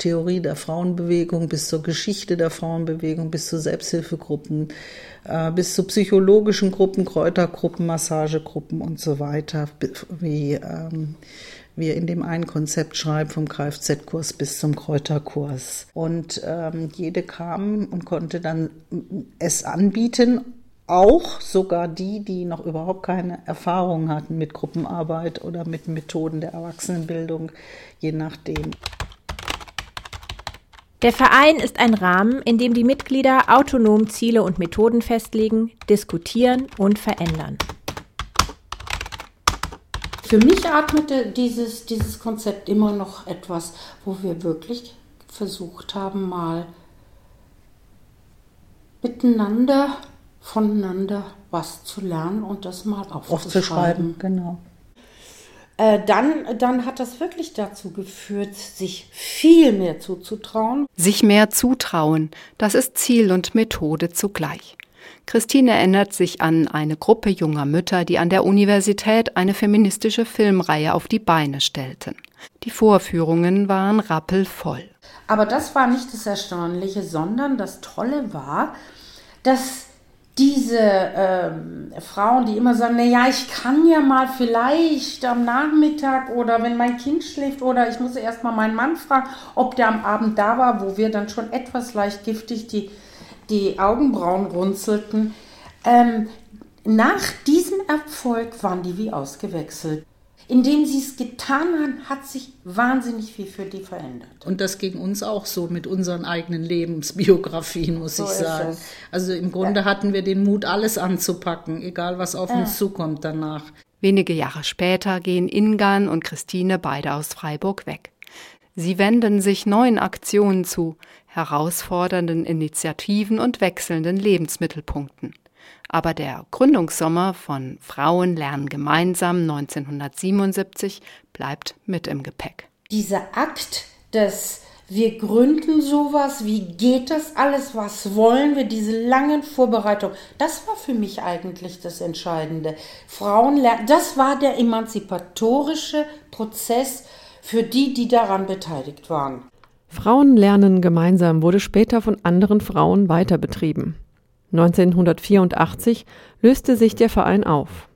Theorie 0.00 0.40
der 0.40 0.56
Frauenbewegung, 0.56 1.48
bis 1.48 1.68
zur 1.68 1.82
Geschichte 1.82 2.36
der 2.36 2.50
Frauenbewegung, 2.50 3.30
bis 3.30 3.48
zu 3.48 3.60
Selbsthilfegruppen, 3.60 4.68
äh, 5.24 5.52
bis 5.52 5.74
zu 5.74 5.84
psychologischen 5.84 6.72
Gruppen, 6.72 7.04
Kräutergruppen, 7.04 7.86
Massagegruppen 7.86 8.80
und 8.80 8.98
so 8.98 9.20
weiter, 9.20 9.68
wie 10.08 10.54
ähm, 10.54 11.14
wir 11.76 11.94
in 11.94 12.06
dem 12.06 12.22
einen 12.22 12.46
Konzept 12.46 12.96
schreiben, 12.96 13.30
vom 13.30 13.48
Kfz-Kurs 13.48 14.32
bis 14.32 14.58
zum 14.58 14.74
Kräuterkurs. 14.74 15.86
Und 15.94 16.40
ähm, 16.44 16.88
jede 16.96 17.22
kam 17.22 17.84
und 17.84 18.04
konnte 18.04 18.40
dann 18.40 18.70
es 19.38 19.64
anbieten 19.64 20.40
auch 20.90 21.40
sogar 21.40 21.86
die, 21.86 22.24
die 22.24 22.44
noch 22.44 22.66
überhaupt 22.66 23.04
keine 23.04 23.38
Erfahrung 23.46 24.08
hatten 24.08 24.38
mit 24.38 24.52
Gruppenarbeit 24.52 25.44
oder 25.44 25.64
mit 25.64 25.86
Methoden 25.86 26.40
der 26.40 26.52
Erwachsenenbildung, 26.52 27.52
je 28.00 28.10
nachdem. 28.10 28.72
Der 31.02 31.14
Verein 31.14 31.56
ist 31.56 31.78
ein 31.78 31.94
Rahmen, 31.94 32.42
in 32.42 32.58
dem 32.58 32.74
die 32.74 32.84
Mitglieder 32.84 33.44
autonom 33.48 34.10
Ziele 34.10 34.42
und 34.42 34.58
Methoden 34.58 35.00
festlegen, 35.00 35.72
diskutieren 35.88 36.66
und 36.76 36.98
verändern. 36.98 37.56
Für 40.22 40.36
mich 40.36 40.66
atmete 40.66 41.26
dieses, 41.26 41.86
dieses 41.86 42.18
Konzept 42.18 42.68
immer 42.68 42.92
noch 42.92 43.26
etwas, 43.26 43.72
wo 44.04 44.18
wir 44.20 44.42
wirklich 44.42 44.94
versucht 45.26 45.94
haben, 45.94 46.28
mal 46.28 46.66
miteinander, 49.02 49.96
voneinander 50.40 51.24
was 51.50 51.82
zu 51.84 52.02
lernen 52.02 52.42
und 52.42 52.66
das 52.66 52.84
mal 52.84 53.06
aufzuschreiben. 53.10 53.32
Aufzuschreiben, 53.32 54.18
genau. 54.18 54.58
Äh, 55.80 56.04
dann, 56.04 56.58
dann 56.58 56.84
hat 56.84 57.00
das 57.00 57.20
wirklich 57.20 57.54
dazu 57.54 57.90
geführt, 57.90 58.54
sich 58.54 59.08
viel 59.12 59.72
mehr 59.72 59.98
zuzutrauen. 59.98 60.84
Sich 60.94 61.22
mehr 61.22 61.48
zutrauen, 61.48 62.30
das 62.58 62.74
ist 62.74 62.98
Ziel 62.98 63.32
und 63.32 63.54
Methode 63.54 64.10
zugleich. 64.10 64.76
Christine 65.24 65.70
erinnert 65.70 66.12
sich 66.12 66.42
an 66.42 66.68
eine 66.68 66.98
Gruppe 66.98 67.30
junger 67.30 67.64
Mütter, 67.64 68.04
die 68.04 68.18
an 68.18 68.28
der 68.28 68.44
Universität 68.44 69.38
eine 69.38 69.54
feministische 69.54 70.26
Filmreihe 70.26 70.92
auf 70.92 71.08
die 71.08 71.18
Beine 71.18 71.62
stellten. 71.62 72.14
Die 72.64 72.70
Vorführungen 72.70 73.70
waren 73.70 74.00
rappelvoll. 74.00 74.84
Aber 75.28 75.46
das 75.46 75.74
war 75.74 75.86
nicht 75.86 76.12
das 76.12 76.26
Erstaunliche, 76.26 77.02
sondern 77.02 77.56
das 77.56 77.80
Tolle 77.80 78.34
war, 78.34 78.74
dass 79.44 79.86
diese 80.40 80.78
ähm, 80.80 81.92
Frauen, 82.00 82.46
die 82.46 82.56
immer 82.56 82.74
sagen, 82.74 82.96
naja, 82.96 83.26
ich 83.28 83.50
kann 83.50 83.86
ja 83.86 84.00
mal 84.00 84.26
vielleicht 84.26 85.24
am 85.26 85.44
Nachmittag 85.44 86.30
oder 86.30 86.62
wenn 86.62 86.78
mein 86.78 86.96
Kind 86.96 87.22
schläft 87.22 87.60
oder 87.60 87.90
ich 87.90 88.00
muss 88.00 88.16
erst 88.16 88.42
mal 88.42 88.52
meinen 88.52 88.74
Mann 88.74 88.96
fragen, 88.96 89.28
ob 89.54 89.76
der 89.76 89.88
am 89.88 90.04
Abend 90.04 90.38
da 90.38 90.56
war, 90.56 90.80
wo 90.80 90.96
wir 90.96 91.10
dann 91.10 91.28
schon 91.28 91.52
etwas 91.52 91.92
leicht 91.92 92.24
giftig 92.24 92.68
die, 92.68 92.90
die 93.50 93.78
Augenbrauen 93.78 94.46
runzelten. 94.46 95.34
Ähm, 95.84 96.28
nach 96.84 97.20
diesem 97.46 97.80
Erfolg 97.86 98.62
waren 98.62 98.82
die 98.82 98.96
wie 98.96 99.12
ausgewechselt. 99.12 100.06
Indem 100.50 100.84
sie 100.84 100.98
es 100.98 101.16
getan 101.16 101.68
haben, 101.80 102.08
hat 102.08 102.26
sich 102.26 102.52
wahnsinnig 102.64 103.32
viel 103.32 103.46
für 103.46 103.64
die 103.66 103.82
verändert. 103.82 104.44
Und 104.44 104.60
das 104.60 104.78
ging 104.78 104.98
uns 104.98 105.22
auch 105.22 105.46
so 105.46 105.68
mit 105.68 105.86
unseren 105.86 106.24
eigenen 106.24 106.64
Lebensbiografien, 106.64 108.00
muss 108.00 108.16
So 108.16 108.24
ich 108.24 108.30
sagen. 108.30 108.70
es. 108.70 108.80
Also 109.12 109.32
im 109.32 109.52
Grunde 109.52 109.84
hatten 109.84 110.12
wir 110.12 110.22
den 110.22 110.42
Mut, 110.42 110.64
alles 110.64 110.98
anzupacken, 110.98 111.82
egal 111.82 112.18
was 112.18 112.34
auf 112.34 112.50
Ja. 112.50 112.56
uns 112.56 112.76
zukommt 112.76 113.24
danach. 113.24 113.62
Wenige 114.00 114.32
Jahre 114.32 114.64
später 114.64 115.20
gehen 115.20 115.48
Ingan 115.48 116.08
und 116.08 116.24
Christine 116.24 116.80
beide 116.80 117.14
aus 117.14 117.28
Freiburg 117.28 117.86
weg. 117.86 118.10
Sie 118.74 118.98
wenden 118.98 119.40
sich 119.40 119.66
neuen 119.66 119.98
Aktionen 120.00 120.64
zu, 120.64 120.96
herausfordernden 121.26 122.44
Initiativen 122.44 123.38
und 123.38 123.60
wechselnden 123.60 124.16
Lebensmittelpunkten. 124.16 125.32
Aber 125.88 126.14
der 126.14 126.46
Gründungssommer 126.50 127.34
von 127.34 127.78
Frauen 127.80 128.36
lernen 128.36 128.68
gemeinsam 128.68 129.42
1977 129.42 131.02
bleibt 131.32 131.74
mit 131.86 132.06
im 132.06 132.22
Gepäck. 132.22 132.68
Dieser 132.90 133.36
Akt 133.36 133.86
des 134.12 134.62
wir 134.92 135.18
gründen 135.18 135.80
sowas, 135.80 136.44
wie 136.44 136.62
geht 136.62 137.12
das 137.12 137.36
alles, 137.36 137.76
was 137.76 138.16
wollen 138.16 138.56
wir, 138.56 138.64
diese 138.64 139.06
langen 139.06 139.44
Vorbereitungen, 139.44 140.16
das 140.36 140.66
war 140.66 140.74
für 140.74 140.94
mich 140.94 141.22
eigentlich 141.22 141.80
das 141.80 142.00
Entscheidende. 142.00 142.74
Frauen 143.06 143.56
lernen, 143.56 143.86
das 143.86 144.16
war 144.16 144.36
der 144.36 144.58
emanzipatorische 144.58 146.06
Prozess 146.32 147.04
für 147.40 147.62
die, 147.62 147.94
die 147.94 148.08
daran 148.08 148.46
beteiligt 148.46 149.08
waren. 149.08 149.44
Frauen 149.86 150.36
lernen 150.36 150.80
gemeinsam 150.80 151.40
wurde 151.40 151.60
später 151.60 152.02
von 152.02 152.16
anderen 152.24 152.60
Frauen 152.60 153.08
weiter 153.08 153.38
betrieben. 153.38 153.94
1984 154.52 156.06
löste 156.42 156.76
sich 156.76 156.94
der 156.94 157.08
Verein 157.08 157.44
auf. 157.44 157.88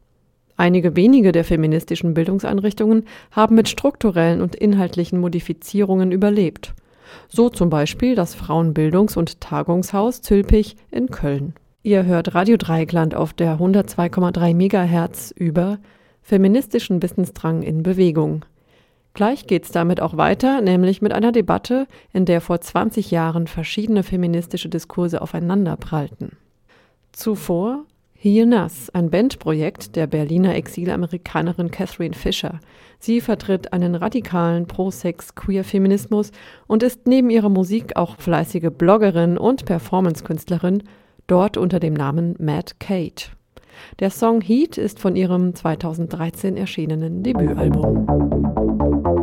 Einige 0.56 0.94
wenige 0.94 1.32
der 1.32 1.44
feministischen 1.44 2.14
Bildungseinrichtungen 2.14 3.06
haben 3.32 3.56
mit 3.56 3.68
strukturellen 3.68 4.40
und 4.40 4.54
inhaltlichen 4.54 5.18
Modifizierungen 5.18 6.12
überlebt. 6.12 6.74
So 7.28 7.48
zum 7.48 7.70
Beispiel 7.70 8.14
das 8.14 8.36
Frauenbildungs- 8.36 9.16
und 9.18 9.40
Tagungshaus 9.40 10.22
Zülpich 10.22 10.76
in 10.90 11.08
Köln. 11.08 11.54
Ihr 11.82 12.04
hört 12.04 12.34
Radio 12.34 12.56
Dreigland 12.56 13.14
auf 13.14 13.32
der 13.32 13.58
102,3 13.58 14.54
Megahertz 14.54 15.32
über 15.36 15.78
feministischen 16.22 17.02
Wissensdrang 17.02 17.62
in 17.62 17.82
Bewegung. 17.82 18.44
Gleich 19.12 19.46
geht's 19.46 19.70
damit 19.70 20.00
auch 20.00 20.16
weiter, 20.16 20.60
nämlich 20.60 21.02
mit 21.02 21.12
einer 21.12 21.30
Debatte, 21.30 21.86
in 22.12 22.24
der 22.24 22.40
vor 22.40 22.60
20 22.60 23.10
Jahren 23.10 23.46
verschiedene 23.46 24.02
feministische 24.02 24.68
Diskurse 24.68 25.20
aufeinanderprallten. 25.20 26.32
Zuvor 27.14 27.84
Hier 28.12 28.44
Nas, 28.44 28.90
ein 28.90 29.08
Bandprojekt 29.08 29.94
der 29.94 30.08
Berliner 30.08 30.56
Exilamerikanerin 30.56 31.70
Catherine 31.70 32.14
Fisher. 32.14 32.58
Sie 32.98 33.20
vertritt 33.20 33.72
einen 33.72 33.94
radikalen 33.94 34.66
Pro-Sex-Queer-Feminismus 34.66 36.32
und 36.66 36.82
ist 36.82 37.06
neben 37.06 37.30
ihrer 37.30 37.50
Musik 37.50 37.96
auch 37.96 38.16
fleißige 38.16 38.70
Bloggerin 38.76 39.38
und 39.38 39.64
Performance-Künstlerin, 39.64 40.82
dort 41.28 41.56
unter 41.56 41.78
dem 41.78 41.94
Namen 41.94 42.34
Mad 42.40 42.72
Kate. 42.80 43.26
Der 44.00 44.10
Song 44.10 44.40
Heat 44.40 44.76
ist 44.76 44.98
von 44.98 45.14
ihrem 45.14 45.54
2013 45.54 46.56
erschienenen 46.56 47.22
Debütalbum. 47.22 49.13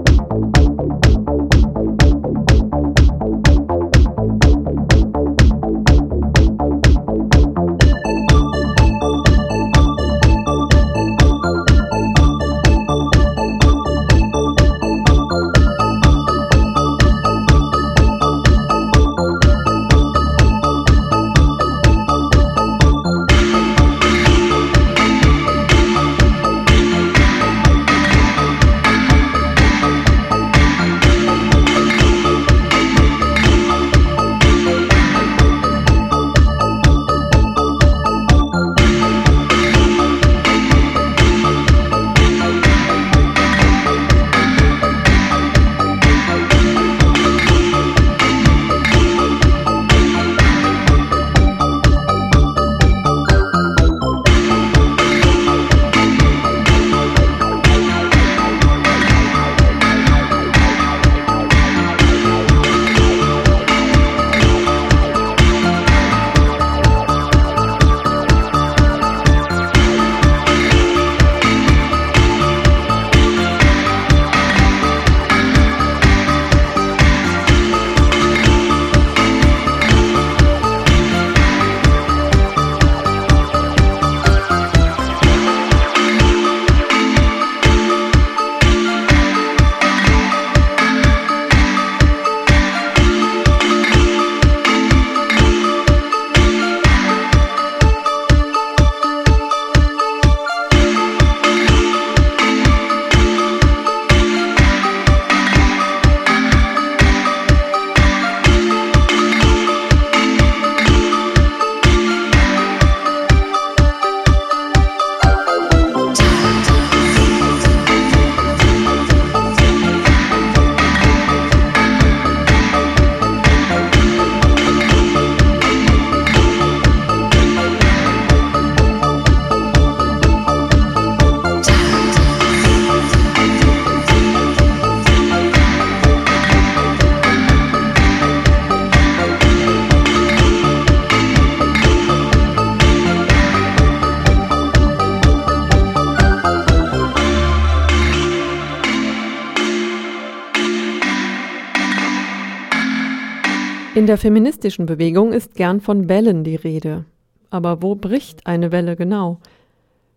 In 154.01 154.07
der 154.07 154.17
feministischen 154.17 154.87
Bewegung 154.87 155.31
ist 155.31 155.53
gern 155.53 155.79
von 155.79 156.09
Wellen 156.09 156.43
die 156.43 156.55
Rede. 156.55 157.05
Aber 157.51 157.83
wo 157.83 157.93
bricht 157.93 158.47
eine 158.47 158.71
Welle 158.71 158.95
genau? 158.95 159.37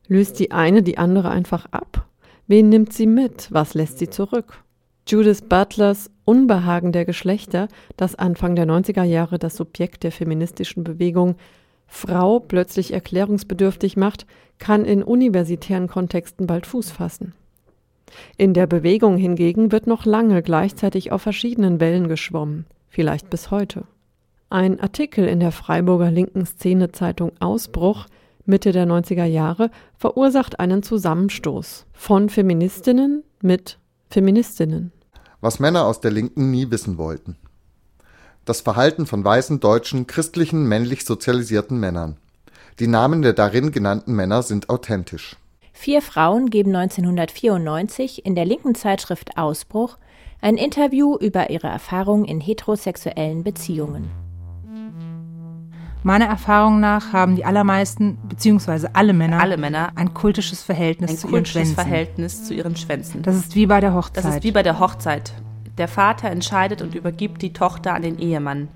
Löst 0.08 0.38
die 0.38 0.52
eine 0.52 0.82
die 0.82 0.96
andere 0.96 1.28
einfach 1.28 1.66
ab? 1.70 2.08
Wen 2.46 2.70
nimmt 2.70 2.94
sie 2.94 3.06
mit? 3.06 3.48
Was 3.50 3.74
lässt 3.74 3.98
sie 3.98 4.08
zurück? 4.08 4.64
Judith 5.06 5.42
Butlers 5.42 6.10
Unbehagen 6.24 6.92
der 6.92 7.04
Geschlechter, 7.04 7.68
das 7.98 8.14
Anfang 8.14 8.56
der 8.56 8.64
90er 8.64 9.02
Jahre 9.02 9.38
das 9.38 9.56
Subjekt 9.56 10.02
der 10.02 10.12
feministischen 10.12 10.82
Bewegung 10.82 11.34
Frau 11.86 12.40
plötzlich 12.40 12.90
erklärungsbedürftig 12.90 13.98
macht, 13.98 14.24
kann 14.58 14.86
in 14.86 15.02
universitären 15.02 15.88
Kontexten 15.88 16.46
bald 16.46 16.64
Fuß 16.64 16.90
fassen. 16.90 17.34
In 18.38 18.54
der 18.54 18.66
Bewegung 18.66 19.18
hingegen 19.18 19.72
wird 19.72 19.86
noch 19.86 20.06
lange 20.06 20.40
gleichzeitig 20.40 21.12
auf 21.12 21.20
verschiedenen 21.20 21.80
Wellen 21.80 22.08
geschwommen, 22.08 22.64
vielleicht 22.94 23.28
bis 23.28 23.50
heute. 23.50 23.84
Ein 24.50 24.80
Artikel 24.80 25.26
in 25.26 25.40
der 25.40 25.52
Freiburger 25.52 26.10
linken 26.10 26.46
Szene-Zeitung 26.46 27.32
Ausbruch 27.40 28.06
Mitte 28.46 28.72
der 28.72 28.86
90er 28.86 29.24
Jahre 29.24 29.70
verursacht 29.96 30.60
einen 30.60 30.82
Zusammenstoß 30.82 31.86
von 31.92 32.28
Feministinnen 32.28 33.24
mit 33.40 33.78
Feministinnen. 34.10 34.92
Was 35.40 35.60
Männer 35.60 35.86
aus 35.86 36.00
der 36.00 36.10
Linken 36.10 36.50
nie 36.50 36.70
wissen 36.70 36.98
wollten. 36.98 37.36
Das 38.44 38.60
Verhalten 38.60 39.06
von 39.06 39.24
weißen, 39.24 39.60
deutschen, 39.60 40.06
christlichen, 40.06 40.68
männlich 40.68 41.04
sozialisierten 41.06 41.80
Männern. 41.80 42.18
Die 42.78 42.86
Namen 42.86 43.22
der 43.22 43.32
darin 43.32 43.72
genannten 43.72 44.14
Männer 44.14 44.42
sind 44.42 44.68
authentisch. 44.68 45.36
Vier 45.72 46.02
Frauen 46.02 46.50
geben 46.50 46.74
1994 46.76 48.24
in 48.26 48.34
der 48.34 48.44
linken 48.44 48.74
Zeitschrift 48.74 49.36
Ausbruch 49.38 49.96
ein 50.44 50.58
Interview 50.58 51.16
über 51.16 51.48
ihre 51.48 51.68
Erfahrungen 51.68 52.26
in 52.26 52.38
heterosexuellen 52.38 53.44
Beziehungen. 53.44 54.10
Meiner 56.02 56.26
Erfahrung 56.26 56.80
nach 56.80 57.14
haben 57.14 57.34
die 57.34 57.46
allermeisten, 57.46 58.18
beziehungsweise 58.28 58.94
alle 58.94 59.14
Männer, 59.14 59.40
alle 59.40 59.56
Männer 59.56 59.92
ein 59.94 60.12
kultisches 60.12 60.62
Verhältnis 60.62 61.12
ein 61.12 61.16
zu 61.16 61.28
kultisches 61.28 61.54
ihren 61.54 61.64
Schwänzen. 61.64 61.74
Verhältnis 61.74 62.44
zu 62.44 62.52
ihren 62.52 62.76
Schwänzen. 62.76 63.22
Das 63.22 63.36
ist 63.36 63.54
wie 63.54 63.64
bei 63.64 63.80
der 63.80 63.94
Hochzeit. 63.94 64.22
Das 64.22 64.34
ist 64.34 64.44
wie 64.44 64.52
bei 64.52 64.62
der 64.62 64.78
Hochzeit. 64.80 65.32
Der 65.78 65.88
Vater 65.88 66.30
entscheidet 66.30 66.82
und 66.82 66.94
übergibt 66.94 67.40
die 67.40 67.54
Tochter 67.54 67.94
an 67.94 68.02
den 68.02 68.18
Ehemann. 68.18 68.68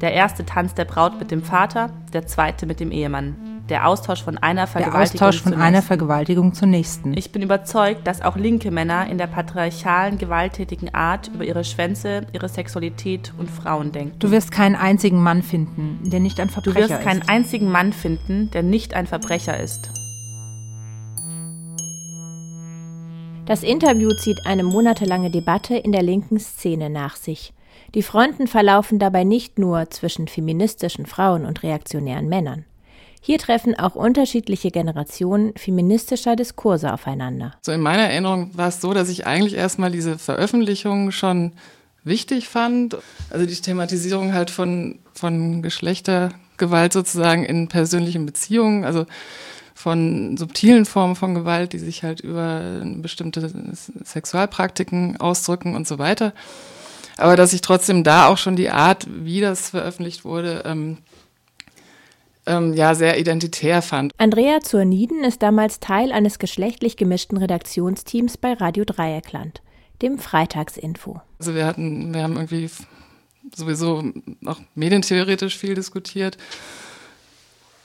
Der 0.00 0.12
erste 0.12 0.46
tanzt 0.46 0.78
der 0.78 0.84
Braut 0.84 1.18
mit 1.18 1.32
dem 1.32 1.42
Vater, 1.42 1.90
der 2.12 2.28
zweite 2.28 2.66
mit 2.66 2.78
dem 2.78 2.92
Ehemann. 2.92 3.34
Der 3.68 3.88
Austausch 3.88 4.22
von 4.22 4.38
einer 4.38 4.62
der 4.62 4.66
Vergewaltigung 4.68 5.02
Austausch 5.02 5.42
von 5.42 5.52
zur 5.52 5.60
einer 5.60 5.70
nächsten. 5.72 5.86
Vergewaltigung 5.88 6.54
zur 6.54 6.68
nächsten. 6.68 7.16
Ich 7.16 7.32
bin 7.32 7.42
überzeugt, 7.42 8.06
dass 8.06 8.22
auch 8.22 8.36
linke 8.36 8.70
Männer 8.70 9.08
in 9.08 9.18
der 9.18 9.26
patriarchalen, 9.26 10.18
gewalttätigen 10.18 10.94
Art 10.94 11.28
über 11.34 11.44
ihre 11.44 11.64
Schwänze, 11.64 12.26
ihre 12.32 12.48
Sexualität 12.48 13.32
und 13.38 13.50
Frauen 13.50 13.90
denken. 13.90 14.16
Du 14.20 14.30
wirst 14.30 14.52
keinen 14.52 14.76
einzigen 14.76 15.20
Mann 15.20 15.42
finden, 15.42 15.98
der 16.04 16.20
nicht 16.20 16.38
ein 16.38 16.46
Du 16.46 16.52
Verbrecher 16.54 16.90
wirst 16.90 17.02
keinen 17.02 17.22
ist. 17.22 17.28
einzigen 17.28 17.68
Mann 17.68 17.92
finden, 17.92 18.50
der 18.52 18.62
nicht 18.62 18.94
ein 18.94 19.08
Verbrecher 19.08 19.58
ist. 19.58 19.90
Das 23.46 23.62
Interview 23.64 24.10
zieht 24.22 24.38
eine 24.46 24.62
monatelange 24.62 25.30
Debatte 25.30 25.76
in 25.76 25.90
der 25.90 26.02
linken 26.02 26.38
Szene 26.38 26.88
nach 26.88 27.16
sich. 27.16 27.52
Die 27.94 28.02
Fronten 28.02 28.46
verlaufen 28.46 28.98
dabei 28.98 29.24
nicht 29.24 29.58
nur 29.58 29.90
zwischen 29.90 30.28
feministischen 30.28 31.06
Frauen 31.06 31.44
und 31.44 31.62
reaktionären 31.62 32.28
Männern. 32.28 32.64
Hier 33.26 33.38
treffen 33.38 33.76
auch 33.76 33.96
unterschiedliche 33.96 34.70
Generationen 34.70 35.52
feministischer 35.56 36.36
Diskurse 36.36 36.92
aufeinander. 36.92 37.54
So 37.60 37.72
in 37.72 37.80
meiner 37.80 38.04
Erinnerung 38.04 38.56
war 38.56 38.68
es 38.68 38.80
so, 38.80 38.94
dass 38.94 39.08
ich 39.08 39.26
eigentlich 39.26 39.54
erstmal 39.54 39.90
diese 39.90 40.16
Veröffentlichung 40.16 41.10
schon 41.10 41.50
wichtig 42.04 42.46
fand. 42.46 42.96
Also 43.30 43.44
die 43.44 43.56
Thematisierung 43.56 44.32
halt 44.32 44.50
von, 44.50 45.00
von 45.12 45.60
Geschlechtergewalt 45.60 46.92
sozusagen 46.92 47.44
in 47.44 47.66
persönlichen 47.66 48.26
Beziehungen, 48.26 48.84
also 48.84 49.06
von 49.74 50.36
subtilen 50.36 50.84
Formen 50.84 51.16
von 51.16 51.34
Gewalt, 51.34 51.72
die 51.72 51.80
sich 51.80 52.04
halt 52.04 52.20
über 52.20 52.80
bestimmte 52.98 53.50
Sexualpraktiken 54.04 55.16
ausdrücken 55.20 55.74
und 55.74 55.88
so 55.88 55.98
weiter. 55.98 56.32
Aber 57.16 57.34
dass 57.34 57.52
ich 57.52 57.60
trotzdem 57.60 58.04
da 58.04 58.28
auch 58.28 58.38
schon 58.38 58.54
die 58.54 58.70
Art, 58.70 59.08
wie 59.10 59.40
das 59.40 59.70
veröffentlicht 59.70 60.24
wurde, 60.24 60.62
ähm, 60.64 60.98
ähm, 62.46 62.74
ja, 62.74 62.94
sehr 62.94 63.18
identitär 63.18 63.82
fand. 63.82 64.12
Andrea 64.18 64.60
Zurniden 64.60 65.24
ist 65.24 65.42
damals 65.42 65.80
Teil 65.80 66.12
eines 66.12 66.38
geschlechtlich 66.38 66.96
gemischten 66.96 67.38
Redaktionsteams 67.38 68.36
bei 68.36 68.52
Radio 68.54 68.84
Dreieckland, 68.84 69.62
dem 70.02 70.18
Freitagsinfo. 70.18 71.20
Also 71.38 71.54
wir 71.54 71.66
hatten, 71.66 72.14
wir 72.14 72.22
haben 72.22 72.36
irgendwie 72.36 72.70
sowieso 73.54 74.04
auch 74.44 74.60
medientheoretisch 74.74 75.56
viel 75.56 75.74
diskutiert 75.74 76.36